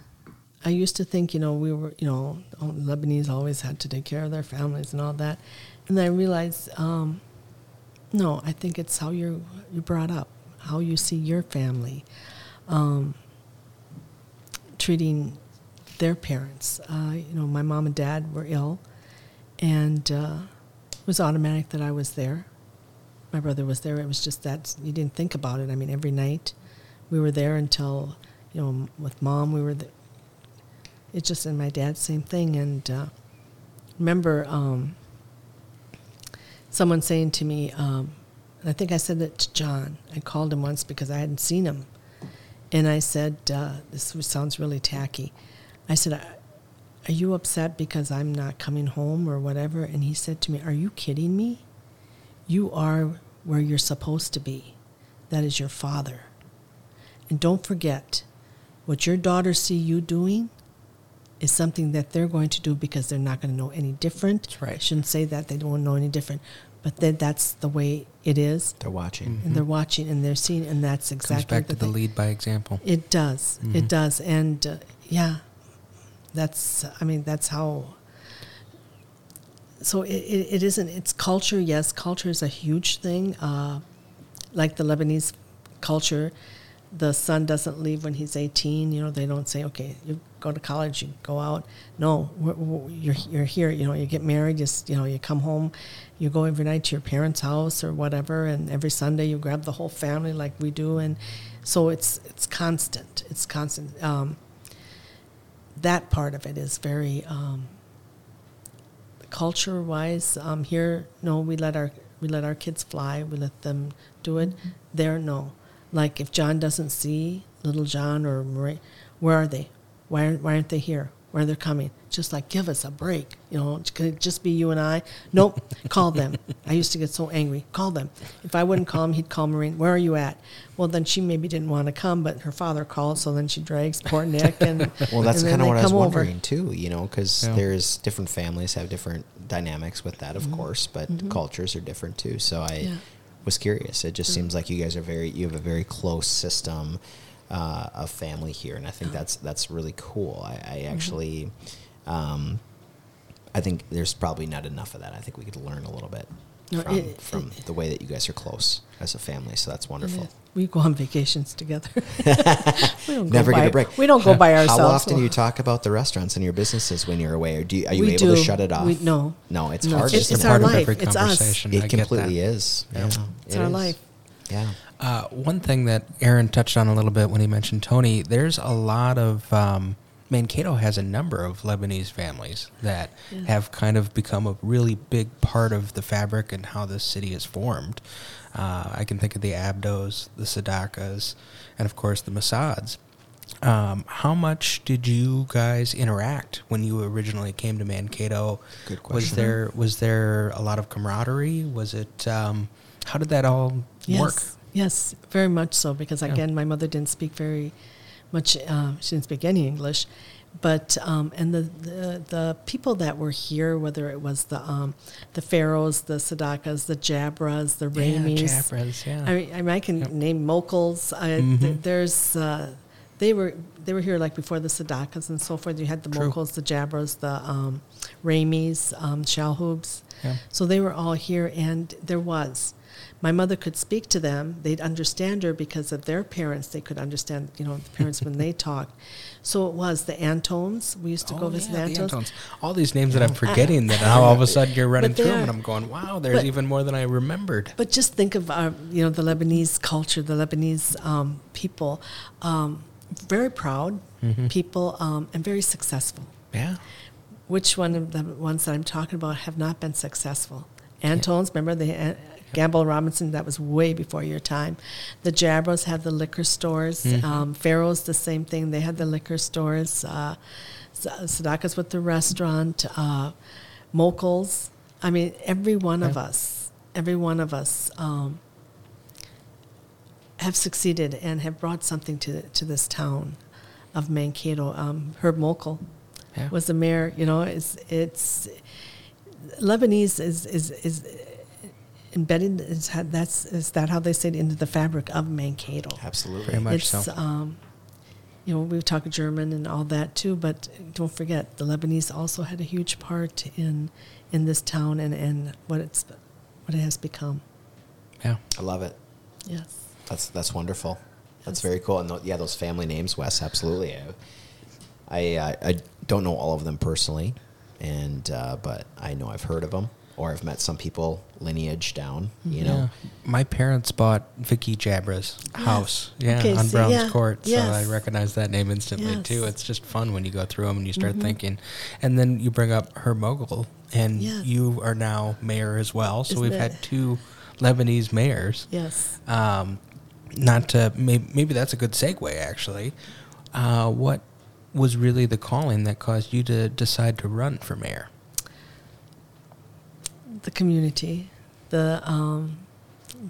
[0.64, 4.04] I used to think, you know, we were, you know, Lebanese always had to take
[4.04, 5.38] care of their families and all that.
[5.88, 7.20] And then I realized, um,
[8.12, 9.40] no, I think it's how you're,
[9.72, 10.28] you're brought up,
[10.58, 12.04] how you see your family,
[12.66, 13.14] um,
[14.78, 15.36] treating
[15.98, 16.80] their parents.
[16.88, 18.78] Uh, you know, my mom and dad were ill,
[19.58, 20.38] and uh,
[20.92, 22.46] it was automatic that I was there.
[23.32, 24.00] My brother was there.
[24.00, 25.68] It was just that you didn't think about it.
[25.68, 26.54] I mean, every night
[27.10, 28.16] we were there until,
[28.54, 29.90] you know, with mom, we were there.
[31.14, 32.56] It's just, in my dad, same thing.
[32.56, 33.06] And uh,
[33.98, 34.96] remember um,
[36.70, 38.10] someone saying to me, um,
[38.60, 39.96] and I think I said it to John.
[40.14, 41.86] I called him once because I hadn't seen him.
[42.72, 45.32] And I said, uh, this sounds really tacky.
[45.88, 49.84] I said, Are you upset because I'm not coming home or whatever?
[49.84, 51.60] And he said to me, Are you kidding me?
[52.48, 54.74] You are where you're supposed to be.
[55.30, 56.22] That is your father.
[57.30, 58.24] And don't forget,
[58.86, 60.50] what your daughters see you doing
[61.44, 64.42] is something that they're going to do because they're not going to know any different.
[64.44, 64.74] That's right.
[64.74, 66.40] I shouldn't say that they don't know any different,
[66.82, 69.40] but that that's the way it is, They're watching.
[69.44, 71.92] and they're watching and they're seeing, and that's exactly Comes back to the thing.
[71.94, 72.80] lead by example.
[72.84, 73.58] It does.
[73.62, 73.74] Mhm.
[73.74, 74.20] It does.
[74.20, 74.76] And uh,
[75.08, 75.36] yeah,
[76.32, 77.94] that's, I mean, that's how.
[79.82, 81.60] So it, it, it isn't, it's culture.
[81.60, 83.36] Yes, culture is a huge thing.
[83.36, 83.80] Uh,
[84.52, 85.32] like the Lebanese
[85.80, 86.32] culture,
[86.96, 88.92] the son doesn't leave when he's 18.
[88.92, 91.66] You know, they don't say, okay, you go to college, you go out.
[91.98, 93.70] No, we're, we're, you're, you're here.
[93.70, 95.72] You know, you get married, just, you know, you come home,
[96.18, 99.64] you go every night to your parents' house or whatever, and every Sunday you grab
[99.64, 100.98] the whole family like we do.
[100.98, 101.16] And
[101.62, 103.24] so it's, it's constant.
[103.30, 103.90] It's constant.
[104.04, 104.36] Um,
[105.80, 107.68] that part of it is very um,
[109.30, 110.36] culture wise.
[110.36, 111.90] Um, here, no, we let our
[112.20, 113.22] we let our kids fly.
[113.22, 113.90] We let them
[114.22, 114.52] do it.
[114.94, 115.52] There, no.
[115.92, 118.78] Like if John doesn't see little John or Marie,
[119.20, 119.68] where are they?
[120.08, 121.10] Why aren't, why aren't they here?
[121.30, 121.90] Where are they coming?
[122.10, 123.26] Just like give us a break.
[123.50, 125.02] You know, could it just be you and I?
[125.32, 125.60] Nope.
[125.88, 126.36] call them.
[126.64, 127.64] I used to get so angry.
[127.72, 128.08] Call them.
[128.44, 129.76] If I wouldn't call him, he'd call Maureen.
[129.76, 130.38] Where are you at?
[130.76, 133.60] Well, then she maybe didn't want to come, but her father called, so then she
[133.60, 136.24] drags poor Nick and Well, that's kind of they what I was come over.
[136.40, 136.72] too.
[136.72, 137.56] You know, because Yeah.
[137.56, 142.38] there's different families have different dynamics with that, of course, but cultures are different too.
[142.38, 142.88] So I Mm-hmm.
[142.92, 142.96] Yeah.
[143.44, 144.04] was curious.
[144.04, 144.34] It just Mm.
[144.34, 147.00] seems like you guys are very you have a very close system
[147.50, 150.42] uh, of family here, and I think that's that's really cool.
[150.44, 150.94] I, I Mm-hmm.
[150.94, 151.50] actually.
[152.06, 152.60] Um,
[153.56, 155.12] I think there's probably not enough of that.
[155.14, 156.26] I think we could learn a little bit
[156.72, 159.54] No, from, it- from the way that you guys are close as a family.
[159.54, 160.24] So that's wonderful.
[160.24, 160.28] Yeah.
[160.56, 161.88] We go on vacations together.
[163.06, 163.96] we don't Never go get by, a break.
[163.96, 164.80] We don't go by ourselves.
[164.80, 167.64] How often do you talk about the restaurants and your businesses when you're away, or
[167.64, 168.34] do you, are you We able do.
[168.36, 168.86] to shut it off?
[168.86, 169.34] We- no.
[169.50, 170.08] no, it's No, hard.
[170.12, 170.48] it's- isn't it's it?
[170.48, 171.72] our part of every It's conversation.
[171.72, 172.86] I It get completely is.
[172.92, 172.98] Yeah.
[172.98, 173.06] Yeah,
[173.46, 173.72] It's it our is.
[173.72, 173.98] life.
[174.50, 174.68] Yeah.
[175.04, 178.56] Uh, one thing that Aaron touched on a little bit when he mentioned Tony, there's
[178.56, 179.96] a lot of um,
[180.30, 183.40] Mankato has a number of Lebanese families that Yeah.
[183.48, 187.34] have kind of become a really big part of the fabric and how this city
[187.34, 188.00] is formed.
[188.54, 191.34] Uh, I can think of the Abdos, the Sadakas,
[191.78, 192.96] and of course the Massads.
[193.62, 198.58] Um, how much did you guys interact when you originally came to Mankato?
[198.86, 199.14] Good question.
[199.16, 201.64] Was there was there a lot of camaraderie?
[201.64, 202.68] Was it um,
[203.04, 204.20] how did that all Yes.
[204.20, 204.42] work?
[204.74, 205.94] Yes, very much so.
[205.94, 206.32] Because Yeah.
[206.32, 207.72] again, my mother didn't speak very
[208.32, 208.56] much.
[208.68, 210.04] Uh, she didn't speak any English,
[210.60, 214.94] but um, and the, the the people that were here, whether it was the um,
[215.34, 218.42] the pharaohs, the sadakas, the jabras, the Yeah, ramis.
[218.42, 219.24] Jabras, yeah.
[219.26, 220.10] I mean, I, mean, I can Yep.
[220.10, 221.12] name mochels.
[221.12, 221.60] I, Mhm.
[221.60, 222.74] th- there's uh,
[223.20, 225.78] they were they were here like before the sadakas and so forth.
[225.78, 226.26] You had the True.
[226.28, 227.80] mochels, the jabras, the um,
[228.24, 230.02] ramis, um, shalhoubs.
[230.24, 230.36] Yeah.
[230.50, 232.74] So they were all here, and there was.
[233.24, 234.56] My mother could speak to them.
[234.64, 236.66] They'd understand her because of their parents.
[236.68, 238.92] They could understand, you know, the parents when they talked.
[239.42, 240.94] So it was the Antones.
[241.02, 242.12] We used to go Oh, visit yeah, the the Antones.
[242.12, 242.32] Antones.
[242.62, 245.24] All these names that I'm forgetting that now all of a sudden you're running through
[245.32, 247.72] them and I'm going, wow, there's but- even more than I remembered.
[247.78, 252.02] But just think of our, you know, the Lebanese culture, the Lebanese um, people,
[252.42, 252.84] um,
[253.26, 254.50] very proud Mhm.
[254.50, 256.24] people um, and very successful.
[256.52, 256.76] Yeah.
[257.48, 260.66] Which one of the ones that I'm talking about have not been successful?
[261.02, 262.14] Antones, remember the uh,
[262.54, 263.30] Gamble Robinson?
[263.32, 264.76] That was way before your time.
[265.22, 267.04] The Jabras had the liquor stores.
[267.04, 267.22] Mhm.
[267.24, 268.70] Um, Pharaohs, the same thing.
[268.70, 270.04] They had the liquor stores.
[270.04, 270.36] Uh,
[270.94, 272.86] Sadakas with the restaurant.
[272.96, 273.32] Uh,
[273.92, 274.70] Mochels.
[275.02, 277.90] I mean, every one of us, every one of us.
[277.98, 278.38] Um,
[280.38, 283.36] have succeeded and have brought something to to this town
[283.94, 284.74] of Mankato.
[284.76, 285.78] Um, Herb Mokel
[286.36, 286.48] Yeah.
[286.50, 287.12] was the mayor.
[287.16, 288.48] You know, it's it's
[289.60, 291.04] Lebanese is is is
[292.14, 292.60] embedded.
[292.60, 295.96] Is how, that's is that how they say it into the fabric of Mankato.
[296.02, 296.46] Absolutely.
[296.52, 297.12] Very much It's so.
[297.14, 297.56] um,
[298.44, 302.42] you know we talk German and all that too, but don't forget the Lebanese also
[302.42, 303.90] had a huge part in
[304.32, 306.04] in this town and and what it's
[306.66, 307.40] what it has become.
[308.24, 308.36] Yeah.
[308.58, 308.96] I love it.
[309.46, 309.86] Yes.
[310.08, 310.98] That's that's wonderful.
[311.44, 311.62] That's Yes.
[311.62, 311.98] very cool.
[312.00, 313.94] And tho- yeah, those family names, Wes, absolutely.
[313.96, 314.14] I
[315.08, 315.76] I, uh, I
[316.06, 317.34] don't know all of them personally,
[317.80, 321.94] and uh, but I know I've heard of them or I've met some people lineage
[321.94, 322.30] down.
[322.44, 323.10] You know, Yeah.
[323.24, 327.44] My parents bought Vicky Jabra's house, yeah, Okay, on see, Browns yeah, Court.
[327.46, 329.34] So I recognize that name instantly too.
[329.34, 329.40] Yes.
[329.40, 329.48] Mm-hmm.
[329.48, 331.58] It's just fun when you go through them and you start thinking,
[332.02, 334.44] and then you bring up Herb Mokel, and Yes.
[334.44, 336.24] you are now mayor as well.
[336.24, 337.18] So Isn't we've it- had two
[337.58, 338.66] Lebanese mayors.
[338.70, 339.18] Yes.
[339.26, 339.78] Um,
[340.36, 342.92] not to maybe, maybe that's a good segue actually.
[343.52, 344.20] Uh, what
[344.74, 348.08] was really the calling that caused you to decide to run for mayor?
[350.44, 351.30] The community,
[351.70, 352.58] the um,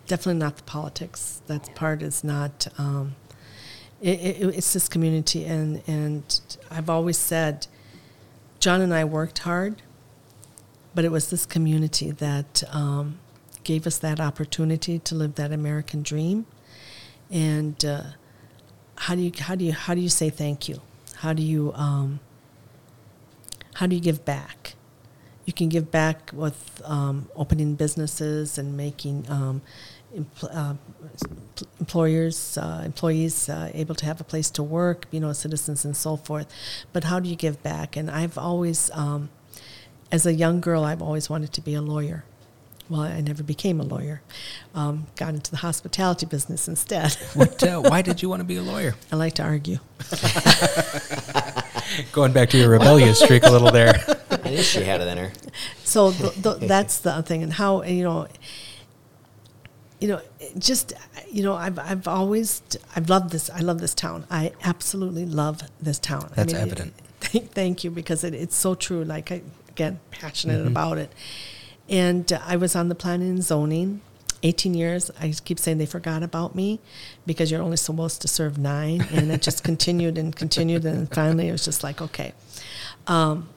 [0.06, 1.42] definitely not the politics.
[1.46, 2.68] That part is not.
[2.78, 3.16] Um,
[4.00, 7.66] it, it, it's this community, and and I've always said,
[8.60, 9.82] John and I worked hard,
[10.94, 13.18] but it was this community that um,
[13.62, 16.46] gave us that opportunity to live that American dream.
[17.30, 18.02] And uh,
[18.96, 20.80] how do you how do you how do you say thank you?
[21.16, 22.20] How do you um,
[23.74, 24.74] how do you give back?
[25.44, 29.62] You can give back with um, opening businesses and making um,
[30.16, 30.74] empl- uh,
[31.80, 35.96] employers, uh, employees uh, able to have a place to work, you know, citizens and
[35.96, 36.52] so forth.
[36.92, 37.96] But how do you give back?
[37.96, 39.30] And I've always, um,
[40.10, 42.24] as a young girl, I've always wanted to be a lawyer.
[42.88, 44.20] Well, I never became a lawyer.
[44.74, 47.14] Um, got into the hospitality business instead.
[47.32, 48.94] What, uh, why did you want to be a lawyer?
[49.10, 49.78] I like to argue.
[52.12, 53.94] Going back to your rebellious streak a little there.
[54.44, 55.32] I knew she had it in her.
[55.84, 58.26] So th- th- that's the thing, and how you know,
[60.00, 60.20] you know,
[60.58, 60.92] just
[61.30, 62.62] you know, I've I've always
[62.96, 63.48] I've loved this.
[63.50, 64.24] I love this town.
[64.30, 66.30] I absolutely love this town.
[66.34, 66.94] That's I evident.
[67.20, 69.02] Thank, thank you because it, it's so true.
[69.04, 71.12] Like I again passionate about it,
[71.88, 74.00] and uh, I was on the planning and zoning.
[74.42, 76.78] 18 years, I keep saying they forgot about me
[77.24, 79.00] because you're only supposed to serve nine.
[79.10, 80.84] And it just continued and continued.
[80.84, 82.34] And finally, it was just like, okay.
[83.06, 83.48] Um,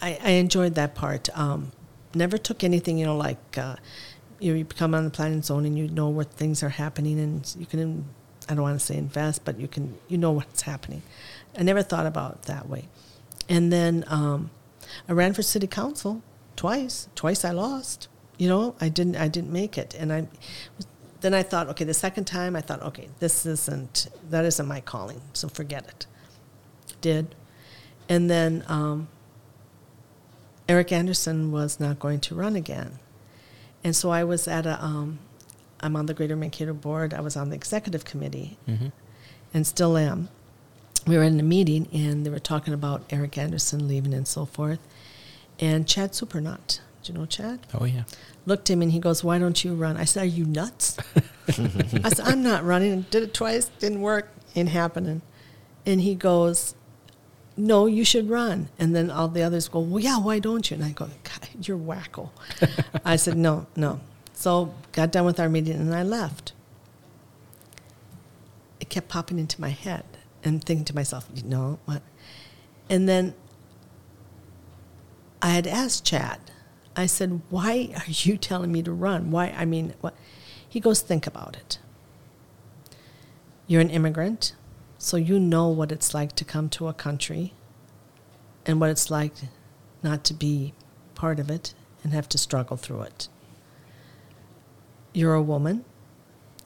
[0.00, 1.28] I, I enjoyed that part.
[1.36, 1.72] Um,
[2.14, 3.76] never took anything, you know, like uh,
[4.38, 7.18] you, know, you become on the planning zone and you know where things are happening,
[7.18, 8.04] and you can,
[8.48, 11.02] I don't want to say invest, but you can, you know what's happening.
[11.58, 12.88] I never thought about that way.
[13.48, 14.50] And then um,
[15.08, 16.22] I ran for city council
[16.56, 17.08] twice.
[17.14, 18.08] Twice I lost.
[18.36, 20.28] You know, I didn't, I didn't make it, and I.
[21.20, 24.80] Then I thought, okay, the second time I thought, okay, this isn't, that isn't my
[24.80, 26.06] calling, so forget it.
[27.00, 27.34] Did,
[28.08, 28.64] and then.
[28.68, 29.08] Um,
[30.68, 32.98] Eric Anderson was not going to run again.
[33.82, 35.18] And so I was at a, um,
[35.80, 37.14] I'm on the Greater Mankato Board.
[37.14, 38.58] I was on the executive committee
[39.54, 40.28] and still am.
[41.06, 44.44] We were in a meeting and they were talking about Eric Anderson leaving and so
[44.44, 44.80] forth.
[45.58, 47.60] And Chad Supernut, do you know Chad?
[47.72, 48.02] Oh yeah.
[48.46, 49.96] Looked at him and he goes, Why don't you run?
[49.96, 50.98] I said, Are you nuts?
[51.48, 53.02] I said, I'm not running.
[53.10, 55.22] Did it twice, didn't work, ain't happening.
[55.86, 56.74] And he goes,
[57.58, 58.68] no, you should run.
[58.78, 60.76] And then all the others go, well, yeah, why don't you?
[60.76, 61.08] And I go,
[61.60, 62.30] you're wacko.
[63.04, 64.00] I said, no, no.
[64.32, 66.52] So got done with our meeting and I left.
[68.80, 70.04] It kept popping into my head
[70.44, 72.02] and thinking to myself, you know what?
[72.88, 73.34] And then
[75.42, 76.38] I had asked Chad,
[76.96, 79.30] I said, why are you telling me to run?
[79.30, 79.54] Why?
[79.56, 80.14] I mean, what?
[80.68, 81.78] He goes, think about it.
[83.66, 84.54] You're an immigrant.
[84.98, 87.54] So you know what it's like to come to a country
[88.66, 89.32] and what it's like
[90.02, 90.74] not to be
[91.14, 91.72] part of it
[92.02, 93.28] and have to struggle through it.
[95.12, 95.84] You're a woman.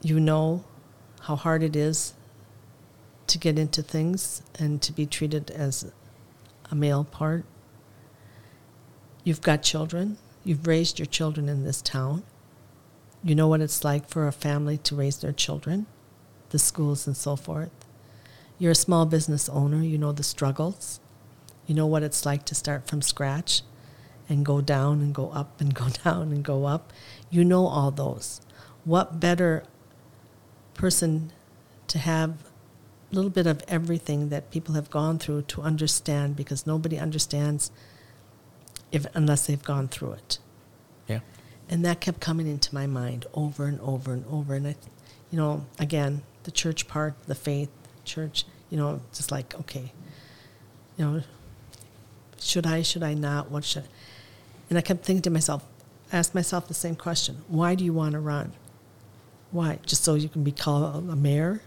[0.01, 0.65] You know
[1.21, 2.15] how hard it is
[3.27, 5.93] to get into things and to be treated as
[6.71, 7.45] a male part.
[9.25, 10.17] You've got children.
[10.43, 12.25] You've raised your children in this town.
[13.23, 15.87] You know what it's like for a family to raise their children,
[16.49, 17.71] the schools and so forth.
[18.63, 21.01] You're a small business owner, you know the struggles.
[21.67, 23.63] You know what it's like to start from scratch
[24.29, 26.93] and go down and go up and go down and go up.
[27.29, 28.41] You know all those.
[28.85, 29.65] What better
[30.75, 31.33] person
[31.89, 32.31] to have
[33.11, 37.73] a little bit of everything that people have gone through to understand because nobody understands
[38.93, 40.39] if unless they've gone through it.
[41.09, 41.19] Yeah.
[41.69, 44.55] And that kept coming into my mind over and over and over.
[44.55, 44.77] And I,
[45.33, 47.69] you know, again, the church part, the faith,
[48.05, 49.93] church, you know, just like, okay,
[50.97, 51.23] you know,
[52.41, 53.85] should I, should I not, what should,
[54.71, 55.63] and I kept thinking to myself,
[56.11, 57.45] ask myself the same question.
[57.49, 58.55] Why do you want to run?
[59.51, 59.79] Why?
[59.85, 61.61] Just so you can be called a mayor?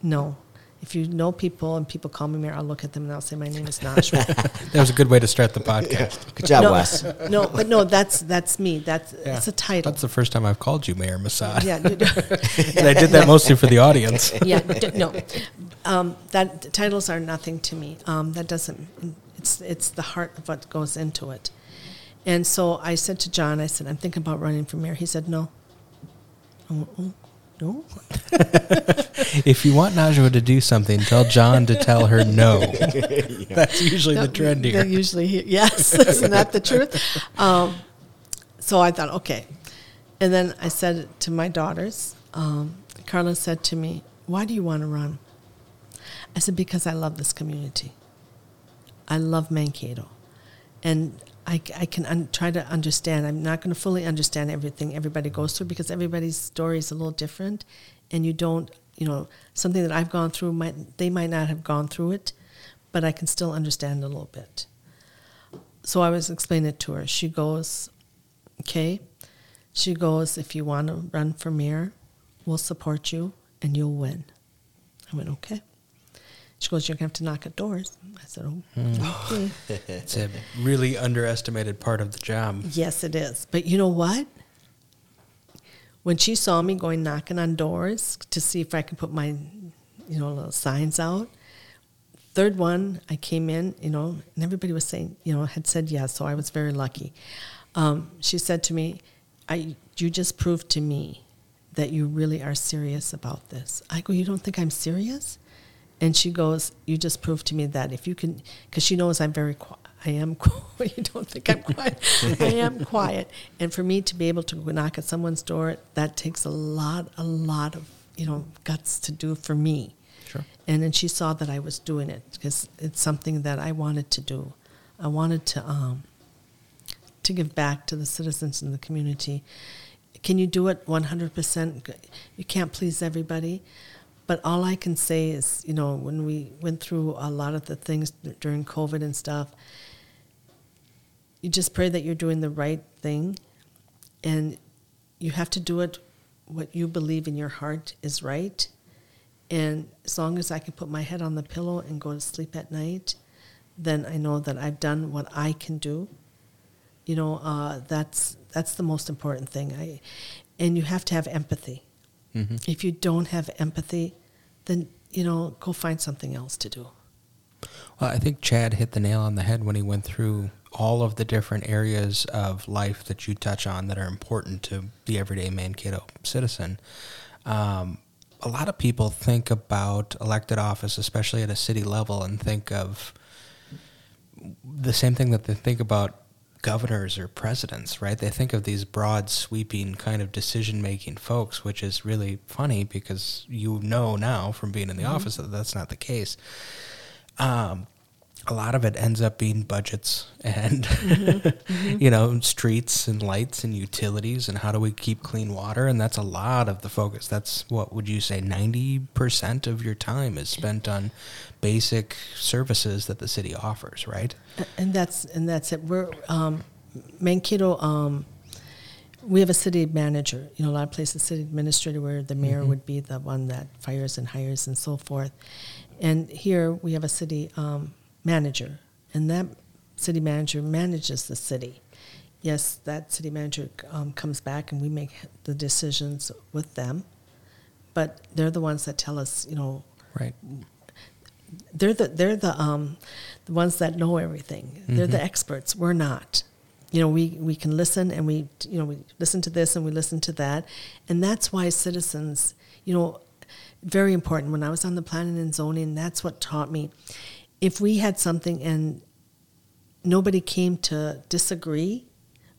[0.00, 0.36] No.
[0.80, 3.20] If you know people and people call me mayor, I'll look at them and I'll
[3.20, 4.24] say, my name is Najwa.
[4.72, 6.34] That was a good way to start the podcast.
[6.36, 7.02] Good job, no, Wes.
[7.28, 8.78] no, but no, that's, that's me.
[8.78, 9.36] That's, Yeah.
[9.36, 9.90] it's a title.
[9.90, 11.64] That's the first time I've called you Mayor Massad.
[11.64, 11.76] yeah,
[12.78, 14.32] And I did that mostly for the audience.
[14.44, 15.12] yeah, d- no,
[15.84, 17.98] um, that titles are nothing to me.
[18.06, 18.86] Um, that doesn't.
[19.36, 21.50] It's it's the heart of what goes into it.
[22.26, 24.94] And so I said to John, I said, I'm thinking about running for mayor.
[24.94, 25.48] He said, No.
[26.70, 27.12] Oh, oh,
[27.60, 27.84] no.
[29.44, 32.60] If you want Najwa to do something, tell John to tell her no.
[33.50, 34.84] That's usually the trend here.
[34.84, 36.94] usually, he- yes, isn't that the truth?
[37.38, 37.74] Um,
[38.60, 39.46] so I thought, okay.
[40.20, 42.76] And then I said to my daughters, um,
[43.06, 45.18] Carla said to me, Why do you want to run?
[46.34, 47.92] I said, Because I love this community.
[49.08, 50.08] I love Mankato.
[50.82, 53.26] And I, I can un- try to understand.
[53.26, 56.94] I'm not going to fully understand everything everybody goes through because everybody's story is a
[56.94, 57.64] little different,
[58.10, 61.64] and you don't, you know, something that I've gone through might they might not have
[61.64, 62.34] gone through it,
[62.92, 64.66] but I can still understand a little bit.
[65.84, 67.06] So I was explaining it to her.
[67.06, 67.88] She goes,
[68.60, 69.00] "Okay."
[69.72, 71.94] She goes, "If you want to run for mayor,
[72.44, 74.24] we'll support you, and you'll win."
[75.10, 75.62] I went, "Okay."
[76.58, 77.96] She goes, You're going to have to knock at doors.
[78.20, 78.62] I said, Oh,
[79.32, 79.50] okay.
[79.88, 80.28] It's a
[80.60, 82.62] really underestimated part of the job.
[82.72, 83.46] yes, it is.
[83.50, 84.26] But you know what?
[86.02, 89.36] When she saw me going knocking on doors to see if I could put my,
[90.08, 91.28] you know, little signs out,
[92.34, 95.90] third one, I came in, you know, and everybody was saying, you know, had said
[95.90, 97.12] yes, so I was very lucky.
[97.74, 99.00] Um, she said to me,
[99.48, 101.24] I, You just proved to me
[101.74, 103.82] that you really are serious about this.
[103.90, 105.38] I go, You don't think I'm serious?
[106.00, 109.20] And she goes, "You just proved to me that if you can, because she knows
[109.20, 109.80] I'm very quiet.
[110.04, 110.96] I am quiet.
[110.96, 111.98] you don't think I'm quiet?
[112.40, 113.30] I am quiet.
[113.58, 117.08] And for me to be able to knock at someone's door, that takes a lot,
[117.16, 119.94] a lot of you know guts to do for me.
[120.26, 120.44] Sure.
[120.66, 124.10] And then she saw that I was doing it because it's something that I wanted
[124.12, 124.52] to do.
[125.00, 126.02] I wanted to um,
[127.22, 129.42] to give back to the citizens in the community.
[130.22, 131.94] Can you do it 100%?
[132.36, 133.62] You can't please everybody.
[134.28, 137.64] But all I can say is, you know, when we went through a lot of
[137.64, 139.48] the things during COVID and stuff,
[141.40, 143.38] you just pray that you're doing the right thing.
[144.22, 144.58] And
[145.18, 145.98] you have to do it
[146.44, 148.68] what you believe in your heart is right.
[149.50, 152.20] And as long as I can put my head on the pillow and go to
[152.20, 153.14] sleep at night,
[153.78, 156.06] then I know that I've done what I can do.
[157.06, 159.72] You know, uh, that's that's the most important thing.
[159.72, 160.02] I,
[160.58, 161.87] and you have to have empathy.
[162.34, 162.56] Mm-hmm.
[162.66, 164.14] If you don't have empathy,
[164.66, 166.88] then you know go find something else to do.
[168.00, 171.02] Well, I think Chad hit the nail on the head when he went through all
[171.02, 175.18] of the different areas of life that you touch on that are important to the
[175.18, 176.78] everyday Mankato citizen.
[177.44, 177.98] Um,
[178.42, 182.70] a lot of people think about elected office, especially at a city level, and think
[182.70, 183.12] of
[184.64, 186.22] the same thing that they think about
[186.62, 188.18] governors or presidents, right?
[188.18, 192.84] They think of these broad, sweeping kind of decision making folks, which is really funny
[192.84, 195.14] because you know now from being in the mm-hmm.
[195.14, 196.36] office that that's not the case.
[197.38, 197.86] Um,
[198.50, 201.48] a lot of it ends up being budgets and mm-hmm.
[201.48, 201.98] Mm-hmm.
[202.02, 206.00] you know streets and lights and utilities and how do we keep clean water and
[206.00, 210.38] that's a lot of the focus that's what would you say 90% of your time
[210.38, 211.10] is spent on
[211.60, 214.34] basic services that the city offers right
[214.76, 216.62] and that's and that's it we're um,
[217.20, 218.24] mankato um,
[219.22, 222.34] we have a city manager you know a lot of places city administrator where the
[222.34, 222.68] mayor mm-hmm.
[222.68, 225.32] would be the one that fires and hires and so forth
[226.00, 227.92] and here we have a city um,
[228.28, 228.78] manager,
[229.14, 229.46] and that
[229.96, 231.80] city manager manages the city.
[232.40, 235.10] Yes, that city manager um, comes back and we make
[235.44, 237.04] the decisions with them,
[237.94, 239.82] but they're the ones that tell us, you know,
[240.18, 240.34] right.
[241.72, 242.98] They're the they're the um,
[243.46, 244.66] the ones that know everything.
[244.66, 244.96] Mm-hmm.
[244.96, 245.26] They're the mm-hmm.
[245.26, 245.74] experts.
[245.74, 246.42] We're not.
[246.90, 249.84] You know, we, we can listen and we you know we listen to this and
[249.84, 250.66] we listen to that,
[251.08, 253.20] and that's why citizens, you know,
[253.82, 254.52] very important.
[254.52, 256.90] When I was on the planning and zoning, that's what taught me
[257.60, 259.02] if we had something and
[260.04, 262.06] nobody came to disagree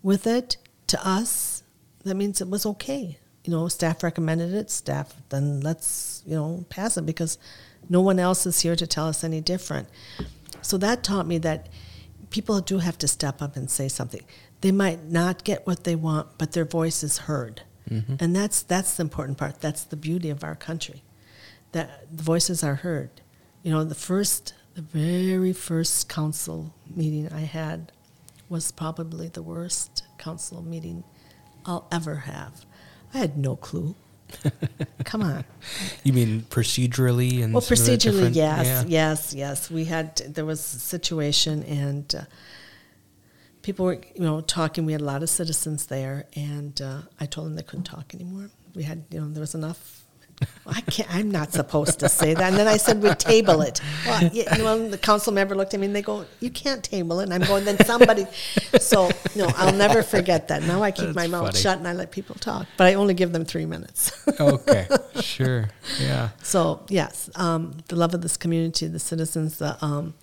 [0.04, 0.58] with it
[0.88, 1.64] to us,
[2.04, 3.18] that means it was okay.
[3.46, 7.38] You know, staff recommended it, staff, then let's, you know, pass it because
[7.90, 9.88] no one else is here to tell us any different.
[10.62, 11.70] So that taught me that
[12.30, 14.22] people do have to step up and say something.
[14.62, 17.62] They might not get what they want, but their voice is heard.
[17.90, 18.16] Mm-hmm.
[18.20, 19.62] And that's that's the important part.
[19.62, 21.02] That's the beauty of our country.
[21.72, 23.22] That the voices are heard.
[23.64, 27.92] You know, the first the very first council meeting I had
[28.48, 31.04] was probably the worst council meeting
[31.66, 32.66] I'll ever have.
[33.14, 33.96] I had no clue.
[35.04, 35.44] Come on.
[36.06, 38.84] You mean procedurally and well, procedurally, yes, yeah.
[38.88, 39.70] yes, yes.
[39.70, 42.22] We had there was a situation and uh,
[43.62, 44.86] people were you know talking.
[44.86, 48.16] We had a lot of citizens there, and uh, I told them they couldn't talk
[48.16, 48.50] anymore.
[48.76, 49.99] We had you know there was enough
[50.66, 51.14] I can't.
[51.14, 52.50] I'm not supposed to say that.
[52.50, 53.82] And then I said we table it.
[54.06, 57.20] Well, you know, the council member looked at me and they go, "You can't table
[57.20, 58.26] it." And I'm going, "Then somebody."
[58.80, 60.64] So no, I'll never forget that.
[60.64, 61.60] Now I keep That's my mouth funny.
[61.60, 64.12] shut and I let people talk, but I only give them three minutes.
[64.40, 64.88] okay,
[65.22, 66.30] sure, yeah.
[66.44, 70.14] So yes, um, the love of this community, the citizens, the um,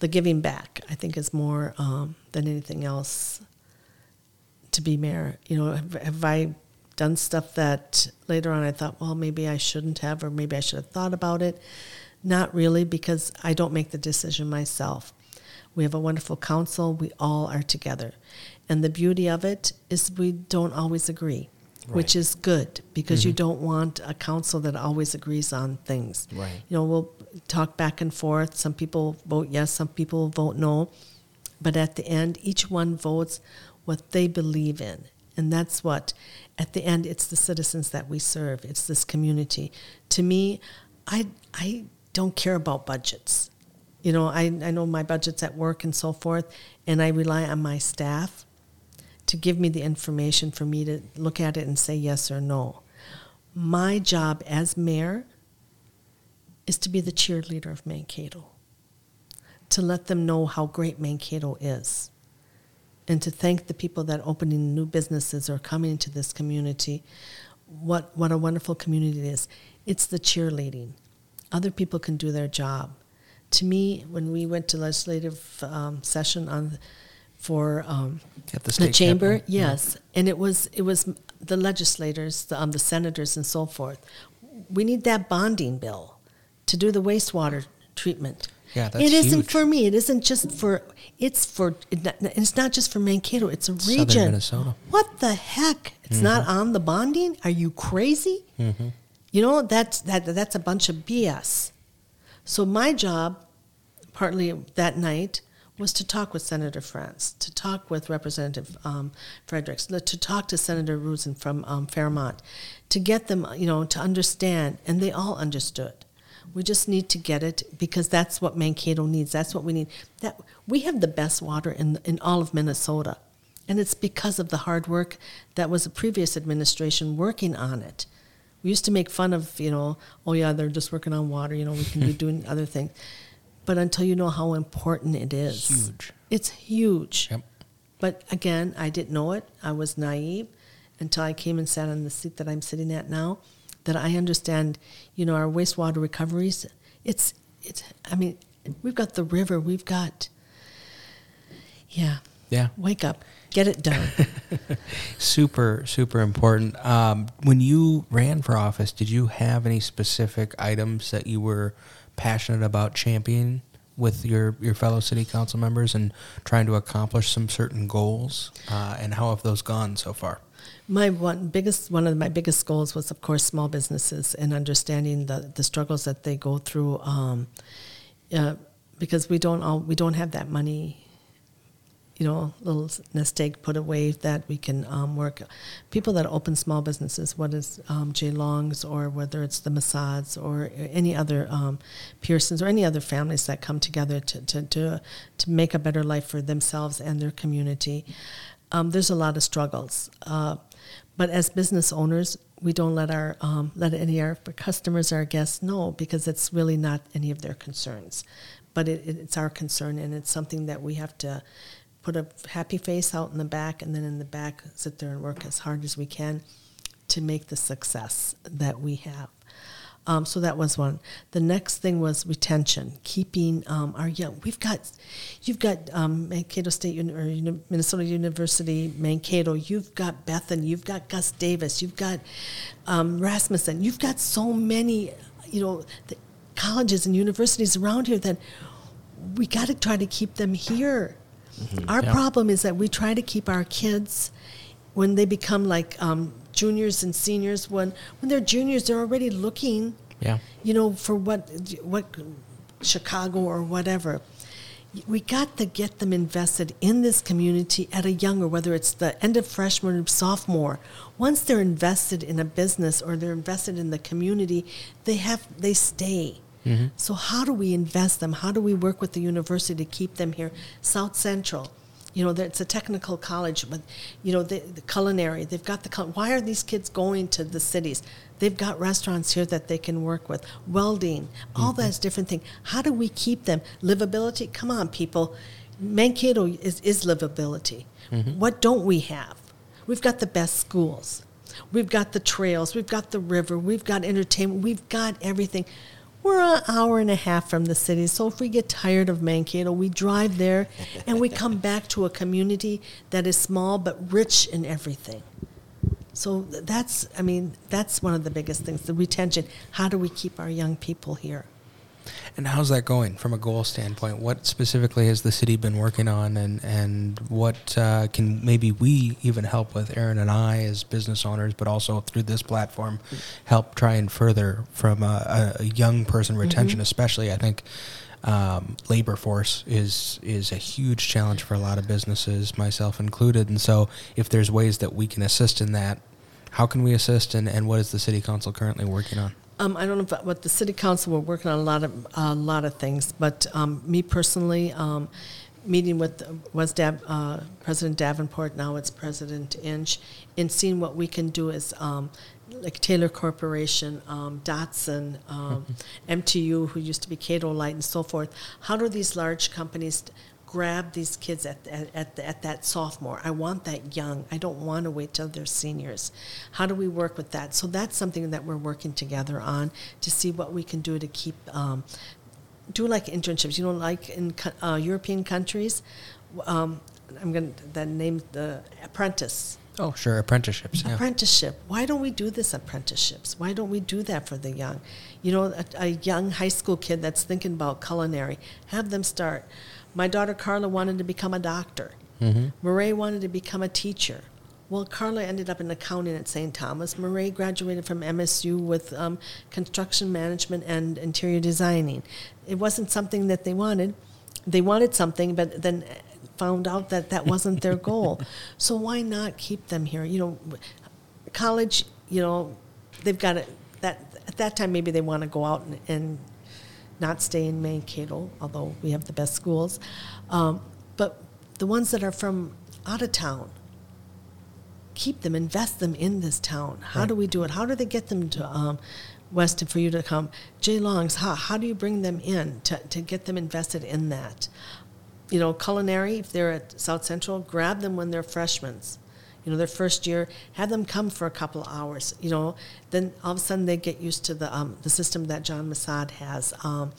[0.00, 3.40] the giving back, I think, is more um, than anything else.
[4.72, 6.54] To be mayor, you know, have, have I
[6.96, 10.60] done stuff that later on I thought, well, maybe I shouldn't have, or maybe I
[10.60, 11.58] should have thought about it.
[12.24, 15.12] Not really, because I don't make the decision myself.
[15.74, 16.94] We have a wonderful council.
[16.94, 18.14] We all are together.
[18.68, 21.50] And the beauty of it is we don't always agree,
[21.88, 23.36] which is good because you mm-hmm.
[23.36, 26.26] don't want a council that always agrees on things.
[26.32, 26.62] Right.
[26.68, 27.12] You know, we'll
[27.46, 28.56] talk back and forth.
[28.56, 30.90] Some people vote yes, some people vote no.
[31.60, 33.40] But at the end, each one votes
[33.84, 35.04] what they believe in.
[35.36, 36.14] And that's what,
[36.58, 38.64] at the end, it's the citizens that we serve.
[38.64, 39.72] It's this community.
[40.10, 40.60] To me,
[41.06, 43.50] I, I don't care about budgets.
[44.02, 46.46] You know, I, I know my budgets at work and so forth,
[46.86, 48.46] and I rely on my staff
[49.26, 52.40] to give me the information for me to look at it and say yes or
[52.40, 52.82] no.
[53.54, 55.26] My job as mayor
[56.66, 58.46] is to be the cheerleader of Mankato,
[59.70, 62.10] to let them know how great Mankato is,
[63.08, 67.02] and to thank the people that are opening new businesses or coming into this community.
[67.66, 69.48] What, what a wonderful community it is.
[69.86, 70.92] It's the cheerleading.
[71.52, 72.94] Other people can do their job.
[73.52, 76.78] To me, when we went to legislative um, session on
[77.36, 78.20] for um,
[78.54, 79.54] At the the chamber, capitol.
[79.54, 79.70] Yeah.
[79.70, 81.08] yes, and it was it was
[81.40, 84.04] the legislators, the, um, the senators, and so forth.
[84.70, 86.18] We need that bonding bill
[86.66, 88.48] to do the wastewater treatment.
[88.76, 89.50] Yeah, that's it isn't huge.
[89.50, 89.86] for me.
[89.86, 90.82] It isn't just for.
[91.18, 91.74] It's for.
[91.90, 93.48] It's not just for Mankato.
[93.48, 94.08] It's a region.
[94.08, 94.24] Southern.
[94.26, 94.74] Minnesota.
[94.90, 95.94] What the heck?
[96.04, 97.36] It's not on the bonding.
[97.42, 98.44] Are you crazy?
[99.32, 101.72] You know that's that that's a bunch of BS.
[102.44, 103.44] So my job,
[104.12, 105.40] partly that night,
[105.78, 109.12] was to talk with Senator Frentz, to talk with Representative um,
[109.46, 112.40] Fredericks, to talk to Senator Rosen from um, Fairmont,
[112.88, 116.05] to get them, you know, to understand, and they all understood.
[116.54, 119.32] We just need to get it because that's what Mankato needs.
[119.32, 119.88] That's what we need.
[120.20, 123.18] That we have the best water in in all of Minnesota,
[123.68, 125.16] and it's because of the hard work
[125.54, 128.06] that was a previous administration working on it.
[128.62, 129.96] We used to make fun of, you know,
[130.26, 131.54] oh yeah, they're just working on water.
[131.54, 132.90] You know, we can be doing other things.
[133.64, 136.12] But until you know how important it is, Huge.
[136.30, 137.28] It's huge.
[137.30, 137.42] Yep.
[137.98, 139.48] But again, I didn't know it.
[139.62, 140.48] I was naive
[140.98, 143.38] until I came and sat on the seat that I'm sitting at now.
[143.86, 144.78] That I understand,
[145.14, 146.66] you know, our wastewater recoveries.
[147.04, 147.82] It's, it's.
[148.10, 148.38] I mean,
[148.82, 149.58] we've got the river.
[149.58, 150.28] We've got.
[151.90, 152.18] Yeah.
[152.50, 152.68] Yeah.
[152.76, 153.24] Wake up.
[153.50, 154.08] Get it done.
[155.18, 161.10] super super important um, when you ran for office did you have any specific items
[161.10, 161.74] that you were
[162.16, 163.62] passionate about championing
[163.96, 166.12] with your, your fellow city council members and
[166.44, 170.40] trying to accomplish some certain goals uh, and how have those gone so far
[170.88, 175.26] My one biggest one of my biggest goals was, of course, small businesses and understanding
[175.26, 177.46] the, the struggles that they go through, um,
[178.32, 178.54] uh,
[178.98, 180.96] because we don't all we don't have that money,
[182.16, 185.42] you know, little nest egg put away that we can um, work.
[185.90, 190.36] People that open small businesses, what is um, J Long's or whether it's the Massads
[190.36, 191.78] or any other um,
[192.22, 195.00] Pearsons or any other families that come together to, to, to,
[195.38, 198.04] to make a better life for themselves and their community.
[198.72, 200.10] Um, there's a lot of struggles.
[200.26, 200.56] Uh,
[201.16, 205.24] but as business owners, we don't let our um, let any of our customers, our
[205.24, 208.24] guests know because it's really not any of their concerns.
[208.74, 211.42] But it, it's our concern, and it's something that we have to
[212.02, 215.10] put a happy face out in the back, and then in the back sit there
[215.10, 216.42] and work as hard as we can
[217.08, 219.28] to make the success that we have.
[220.08, 221.00] Um, so that was one.
[221.32, 224.40] The next thing was retention, keeping um, our young.
[224.44, 224.90] We've got,
[225.42, 229.54] you've got um, Mankato State Uni- or Uni- Minnesota University, Mankato.
[229.54, 230.64] You've got Bethan.
[230.64, 231.82] You've got Gustavus.
[231.82, 232.20] You've got
[232.86, 233.82] um, Rasmussen.
[233.82, 235.12] You've got so many,
[235.50, 236.16] you know, the
[236.54, 238.36] colleges and universities around here that
[239.34, 241.16] we got to try to keep them here.
[241.88, 242.12] Our Yeah.
[242.12, 244.30] problem is that we try to keep our kids
[244.94, 247.70] when they become like um, juniors and seniors.
[247.70, 251.48] When when they're juniors, they're already looking, yeah you know, for what
[251.82, 252.04] what
[252.82, 254.20] Chicago or whatever.
[255.06, 259.22] We got to get them invested in this community at a younger, whether it's the
[259.22, 260.80] end of freshman or sophomore.
[261.18, 264.64] Once they're invested in a business or they're invested in the community,
[265.04, 266.40] they have they stay.
[266.64, 266.86] Mm-hmm.
[266.96, 268.32] So how do we invest them?
[268.32, 270.50] How do we work with the university to keep them here?
[270.80, 271.70] South Central,
[272.16, 273.82] you know, it's a technical college, but
[274.22, 275.44] you know, the, the culinary.
[275.44, 276.02] They've got the.
[276.02, 278.02] Why are these kids going to the cities?
[278.38, 280.42] They've got restaurants here that they can work with.
[280.66, 281.82] Welding, all mm-hmm.
[281.82, 282.40] that's different thing.
[282.62, 283.60] How do we keep them?
[283.82, 284.50] Livability.
[284.50, 285.36] Come on, people.
[285.78, 287.84] Mankato is, is livability.
[288.10, 288.38] Mm-hmm.
[288.38, 289.36] What don't we have?
[289.86, 291.22] We've got the best schools.
[291.70, 292.74] We've got the trails.
[292.74, 293.58] We've got the river.
[293.58, 294.62] We've got entertainment.
[294.62, 295.66] We've got everything.
[296.26, 299.22] We're an hour and a half from the city, so if we get tired of
[299.22, 300.66] Mankato, we drive there
[301.06, 305.22] and we come back to a community that is small but rich in everything.
[306.14, 309.46] So that's, I mean, that's one of the biggest things the retention.
[309.70, 311.44] How do we keep our young people here?
[312.36, 314.18] And how's that going from a goal standpoint?
[314.18, 319.16] What specifically has the city been working on, and and what uh, can maybe we
[319.22, 323.00] even help with, Aaron and I as business owners, but also through this platform,
[323.44, 327.32] help try and further from a, a young person retention, especially.
[327.32, 327.62] I think
[328.24, 333.48] um, labor force is is a huge challenge for a lot of businesses, myself included.
[333.48, 336.00] And so, if there's ways that we can assist in that,
[336.50, 339.34] how can we assist, and, and what is the city council currently working on?
[339.58, 342.06] Um, I don't know if, what the city council, we're working on a lot of,
[342.14, 345.08] a lot of things, but, um, me personally, um,
[345.64, 346.22] meeting with,
[346.52, 349.98] was Dav, uh, President Davenport, now it's President Inch,
[350.36, 352.10] and seeing what we can do is, um,
[352.50, 355.64] like Taylor Corporation, um, Dotson, um,
[356.08, 358.32] MTU, who used to be Katolight and so forth.
[358.60, 360.04] How do these large companies
[360.56, 363.20] grab these kids at, at, at, at that sophomore?
[363.22, 364.24] I want that young.
[364.30, 366.10] I don't want to wait till they're seniors.
[366.52, 367.54] How do we work with that?
[367.54, 369.70] So that's something that we're working together on
[370.00, 371.84] to see what we can do to keep, um,
[372.72, 373.58] do like internships.
[373.58, 375.82] You know, like in uh, European countries,
[376.46, 376.80] um,
[377.20, 380.82] I'm going to that name the apprentice Oh, sure, apprenticeships.
[380.82, 380.94] Yeah.
[380.94, 381.60] apprenticeship.
[381.68, 383.38] Why don't we do this apprenticeships?
[383.38, 384.80] Why don't we do that for the young?
[385.20, 388.38] You know, a, a young high school kid that's thinking about culinary,
[388.68, 389.44] have them start.
[389.96, 391.92] My daughter Carla wanted to become a doctor.
[392.20, 392.48] Mm-hmm.
[392.60, 394.20] Murray wanted to become a teacher.
[394.68, 396.52] Well, Carla ended up in accounting at St.
[396.52, 396.98] Thomas.
[396.98, 399.18] Murray graduated from MSU with um,
[399.50, 402.02] construction management and interior designing.
[402.46, 403.94] It wasn't something that they wanted.
[404.46, 405.82] They wanted something, but then
[406.36, 408.20] found out that that wasn't their goal.
[408.58, 410.04] So why not keep them here?
[410.04, 410.38] You know,
[411.32, 411.86] college.
[412.10, 412.56] You know,
[413.02, 413.48] they've got it.
[413.80, 413.98] That
[414.28, 416.18] at that time, maybe they want to go out and, and
[417.00, 419.78] not stay in Mankato, although we have the best schools.
[420.30, 420.60] Um,
[420.96, 421.22] but
[421.58, 422.52] the ones that are from
[422.86, 423.50] out of town,
[424.94, 426.78] keep them, invest them in this town.
[426.82, 427.08] How Right.
[427.08, 427.50] do we do it?
[427.52, 428.78] How do they get them to um,
[429.30, 430.30] Weston for you to come?
[430.60, 434.08] Jay Longs, how, how do you bring them in to, to get them invested in
[434.08, 434.48] that?
[435.30, 438.80] You know, culinary, if they're at South Central, grab them when they're freshmen.
[439.46, 442.14] You know, their first year, have them come for a couple hours.
[442.20, 442.56] You know,
[442.90, 445.70] then all of a sudden they get used to the um, the system that John
[445.70, 446.52] Massad has.
[446.64, 446.92] Um,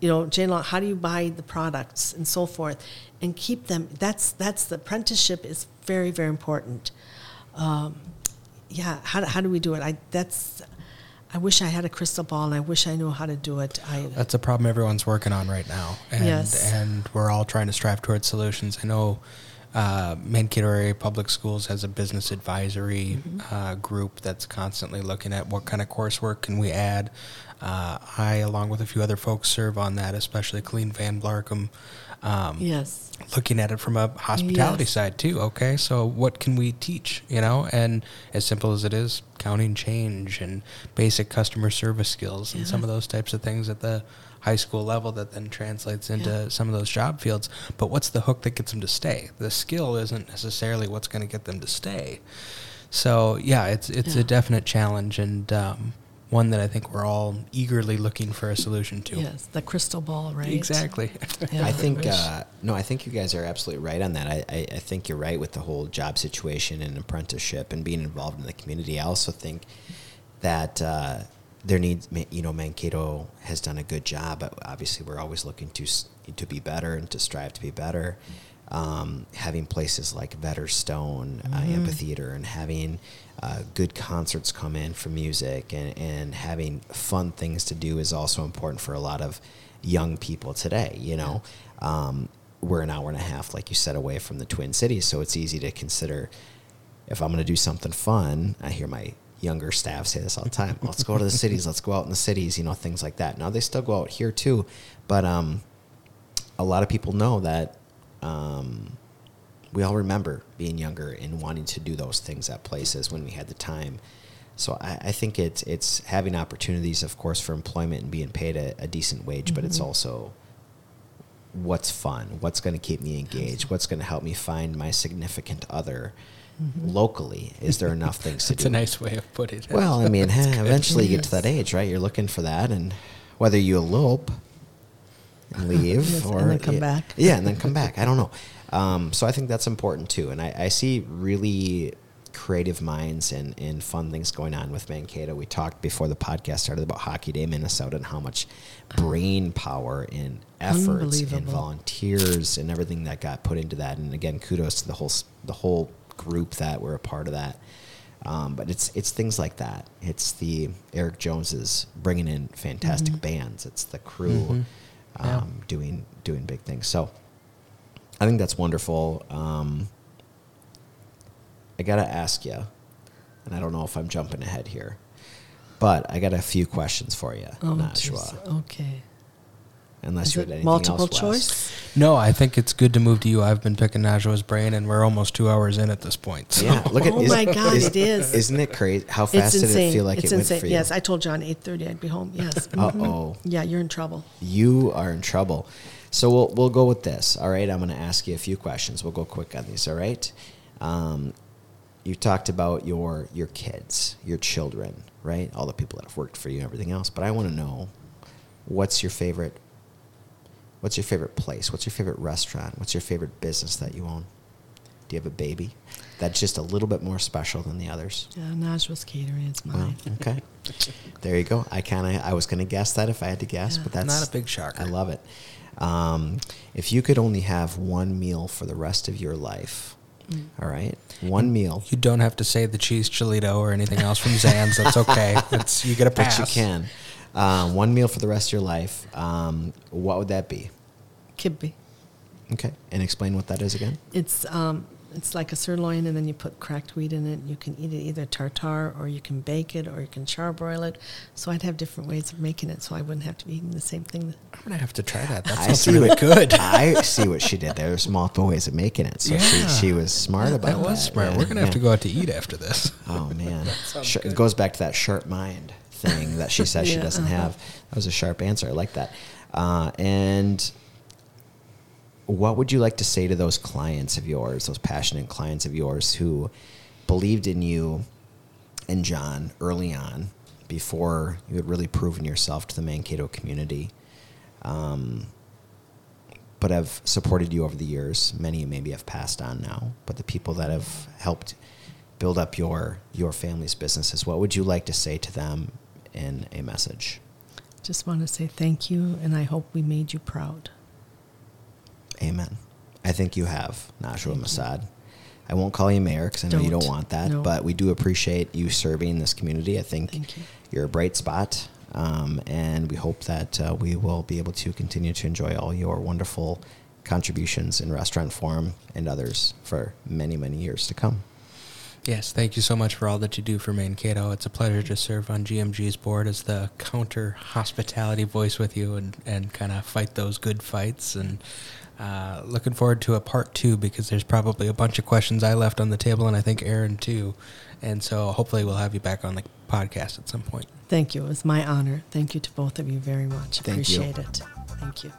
[0.00, 2.82] you know, Jane Long, how do you buy the products and so forth,
[3.20, 3.88] and keep them.
[3.98, 6.92] That's that's the apprenticeship is very very important.
[7.56, 7.96] Um,
[8.70, 9.82] yeah, how, how do we do it?
[9.82, 10.62] I that's
[11.34, 13.58] I wish I had a crystal ball and I wish I knew how to do
[13.60, 13.80] it.
[13.88, 16.72] I That's a problem everyone's working on right now, and Yes.
[16.72, 18.78] and we're all trying to strive towards solutions.
[18.84, 19.18] I know
[19.74, 23.54] uh, Mankato Area Public Schools has a business advisory Mm-hmm.
[23.54, 27.10] uh, group that's constantly looking at what kind of coursework can we add.
[27.60, 31.68] Uh, I, along with a few other folks, serve on that, especially Colleen Van Blarkum.
[32.24, 33.10] Um, yes.
[33.34, 34.90] looking at it from a hospitality Yes.
[34.90, 35.40] side too.
[35.40, 37.24] Okay, so what can we teach?
[37.28, 40.62] You know, and as simple as it is, counting change and
[40.94, 44.04] basic customer service skills and some of those types of things at the
[44.42, 46.48] high school level that then translates into Yeah.
[46.48, 47.48] some of those job fields.
[47.78, 49.30] But what's the hook that gets them to stay?
[49.38, 52.20] The skill isn't necessarily what's going to get them to stay.
[52.90, 55.52] So yeah, it's it's a definite challenge and.
[55.52, 55.92] Um,
[56.30, 59.16] one that I think we're all eagerly looking for a solution to.
[59.20, 60.48] Yes, the crystal ball, right?
[60.50, 61.10] Exactly.
[61.52, 61.66] Yeah.
[61.66, 64.26] I think uh, no, I think you guys are absolutely right on that.
[64.26, 68.00] I, I, I think you're right with the whole job situation and apprenticeship and being
[68.00, 68.98] involved in the community.
[68.98, 69.64] I also think
[70.40, 71.18] that uh,
[71.64, 74.40] there needs, you know, Mankato has done a good job.
[74.40, 75.86] But obviously, we're always looking to
[76.36, 78.16] to be better and to strive to be better.
[78.68, 83.00] Um, having places like Vetter Stone uh, Amphitheater and having
[83.42, 88.14] uh, good concerts come in for music and, and having fun things to do is
[88.14, 89.42] also important for a lot of
[89.82, 90.96] young people today.
[90.98, 91.42] You know,
[91.80, 92.30] um,
[92.62, 95.20] we're an hour and a half, like you said, away from the Twin Cities, so
[95.20, 96.30] it's easy to consider
[97.08, 98.54] if I'm going to do something fun.
[98.62, 100.78] I hear my younger staff say this all the time.
[100.82, 101.66] Let's go to the cities.
[101.66, 102.56] Let's go out in the cities.
[102.56, 103.36] You know, things like that.
[103.36, 104.64] Now they still go out here too,
[105.08, 105.62] but um,
[106.58, 107.76] a lot of people know that
[108.22, 108.96] um,
[109.72, 113.32] we all remember being younger and wanting to do those things at places when we
[113.32, 113.98] had the time.
[114.54, 118.56] So I, I think it's it's having opportunities, of course, for employment and being paid
[118.56, 120.32] a, a decent wage, but it's also
[121.52, 124.90] what's fun, what's going to keep me engaged, what's going to help me find my
[124.90, 126.12] significant other
[126.84, 127.52] locally.
[127.60, 128.54] Is there enough things to do?
[128.54, 129.70] It's a nice way of putting it.
[129.70, 130.66] Well, I mean, That's heh, good.
[130.66, 131.88] eventually you get to that age, right?
[131.88, 132.94] You're looking for that, and
[133.38, 134.30] whether you elope
[135.54, 137.04] and leave Yes, and or then come yeah, back.
[137.16, 137.98] yeah, and then come back.
[137.98, 138.30] I don't know.
[138.70, 141.94] Um, so I think that's important too, and I, I see really
[142.32, 145.34] creative minds and, and fun things going on with Mankato.
[145.34, 148.46] We talked before the podcast started about Hockey Day Minnesota and how much
[148.96, 153.98] brain power and efforts and volunteers and everything that got put into that.
[153.98, 155.10] And again, kudos to the whole
[155.44, 157.58] the whole group that were a part of that.
[158.24, 159.88] Um, but it's it's things like that.
[160.00, 163.66] It's the Eric Joneses bringing in fantastic bands.
[163.66, 164.64] It's the crew Mhm.
[165.20, 165.36] Yeah.
[165.38, 166.86] um, doing doing big things.
[166.86, 167.10] So
[168.20, 169.24] I think that's wonderful.
[169.28, 169.88] Um,
[171.78, 172.64] I gotta ask you,
[173.44, 174.98] and I don't know if I'm jumping ahead here,
[175.80, 177.74] but I got a few questions for you, Oh.
[178.58, 179.02] Okay.
[180.04, 181.46] Unless Is you had it anything multiple else, Wes.
[181.48, 181.96] choice?
[181.96, 183.40] No, I think it's good to move to you.
[183.42, 186.52] I've been picking Najwa's brain, and we're almost two hours in at this point.
[186.52, 187.12] so- Yeah, look at.
[187.14, 188.34] Oh is- my God, it is.
[188.34, 189.04] Isn't it crazy?
[189.08, 189.90] How It's fast did insane.
[189.90, 190.54] it feel like it's it insane.
[190.56, 190.72] went for you?
[190.72, 192.32] Yes, I told John eight thirty I'd be home.
[192.34, 192.68] Yes.
[192.76, 193.06] Uh Mhm.
[193.06, 193.36] oh.
[193.44, 194.24] Yeah, you're in trouble.
[194.40, 195.68] you are in trouble.
[196.10, 197.36] So we'll we'll go with this.
[197.36, 199.04] All right, I'm going to ask you a few questions.
[199.04, 199.86] We'll go quick on these.
[199.86, 200.30] All right.
[200.80, 201.32] Um,
[202.02, 205.48] you talked about your your kids, your children, right?
[205.54, 207.08] All the people that have worked for you, and everything else.
[207.08, 207.88] But I want to know,
[208.66, 209.56] what's your favorite?
[210.82, 211.72] What's your favorite place?
[211.72, 212.78] What's your favorite restaurant?
[212.78, 214.26] What's your favorite business that you own?
[215.08, 215.70] Do you have a baby
[216.18, 218.28] that's just a little bit more special than the others?
[218.36, 219.96] Yeah, Najwa's catering is Well, mine.
[220.20, 220.40] okay.
[221.20, 221.64] There you go.
[221.70, 223.82] I kind of I was going to guess that if I had to guess, Yeah.
[223.84, 224.82] but that's Not a big shocker.
[224.82, 225.20] I love it.
[225.78, 226.38] Um,
[226.74, 229.96] if you could only have one meal for the rest of your life,
[230.30, 230.46] Mm.
[230.60, 234.18] all right, one meal, You don't have to say the cheese chilito or anything else
[234.18, 234.76] from Zan's.
[234.76, 235.36] That's okay.
[235.52, 236.38] It's you get a but pass.
[236.38, 236.86] you can.
[237.34, 239.06] Um, one meal for the rest of your life.
[239.16, 240.70] Um, what would that be?
[241.38, 241.72] Kibbe.
[242.52, 243.96] Okay, and explain what that is again.
[244.12, 247.40] It's um, it's like a sirloin, and then you put cracked wheat in it.
[247.48, 250.86] You can eat it either tartar, or you can bake it, or you can charbroil
[250.86, 250.98] it.
[251.34, 253.70] So I'd have different ways of making it, so I wouldn't have to be eating
[253.70, 254.34] the same thing.
[254.52, 255.44] I'm gonna have to try that.
[255.44, 256.52] That I sounds see really what, good.
[256.60, 257.88] I see what she did there.
[257.88, 259.40] There's multiple ways of making it, so Yeah.
[259.40, 260.78] she she was smart about that that.
[260.90, 261.30] was smart.
[261.32, 261.72] Yeah, We're gonna have yeah.
[261.74, 262.92] to go out to eat after this.
[263.08, 265.72] Oh man, sounds Sh- it goes back to that sharp mind
[266.02, 267.34] thing that she says she doesn't uh-huh.
[267.34, 267.56] have.
[267.90, 268.68] That was a sharp answer.
[268.68, 269.12] I like that.
[269.52, 270.70] Uh, and
[272.26, 275.74] what would you like to say to those clients of yours, those passionate clients of
[275.74, 276.50] yours who
[277.06, 278.04] believed in you
[278.88, 280.30] and John early on,
[280.68, 283.90] before you had really proven yourself to the Mankato community?
[284.62, 285.26] Um,
[286.60, 288.32] but have supported you over the years.
[288.38, 291.56] Many maybe have passed on now, but the people that have helped
[292.20, 295.72] build up your your family's businesses, what would you like to say to them
[296.14, 297.20] in a message?
[297.82, 300.70] Just want to say thank you, and I hope we made you proud.
[302.22, 302.56] Amen.
[303.04, 304.42] I think you have, Najwa Thank you.
[304.42, 304.84] Massad.
[305.48, 306.88] I won't call you mayor because I know you don't Don't.
[306.88, 307.42] want that, No.
[307.42, 309.78] but we do appreciate you serving this community.
[309.78, 310.42] I think you.
[310.70, 314.72] you're a bright spot, um, and we hope that uh, we will be able to
[314.72, 316.60] continue to enjoy all your wonderful
[317.02, 321.24] contributions in restaurant forum and others for many, many years to come.
[322.04, 324.32] Yes, thank you so much for all that you do for Mankato.
[324.32, 328.96] It's a pleasure to serve on GMG's board as the counter hospitality voice with you
[328.96, 331.14] and, and kind of fight those good fights.
[331.14, 331.38] And
[332.00, 335.54] uh, looking forward to a part two because there's probably a bunch of questions I
[335.54, 337.34] left on the table and I think Aaron too.
[337.80, 340.66] And so hopefully we'll have you back on the podcast at some point.
[340.88, 341.24] Thank you.
[341.24, 342.02] It was my honor.
[342.10, 343.60] Thank you to both of you very much.
[343.60, 344.24] Thank Appreciate you.
[344.24, 344.42] it.
[344.80, 345.12] Thank you.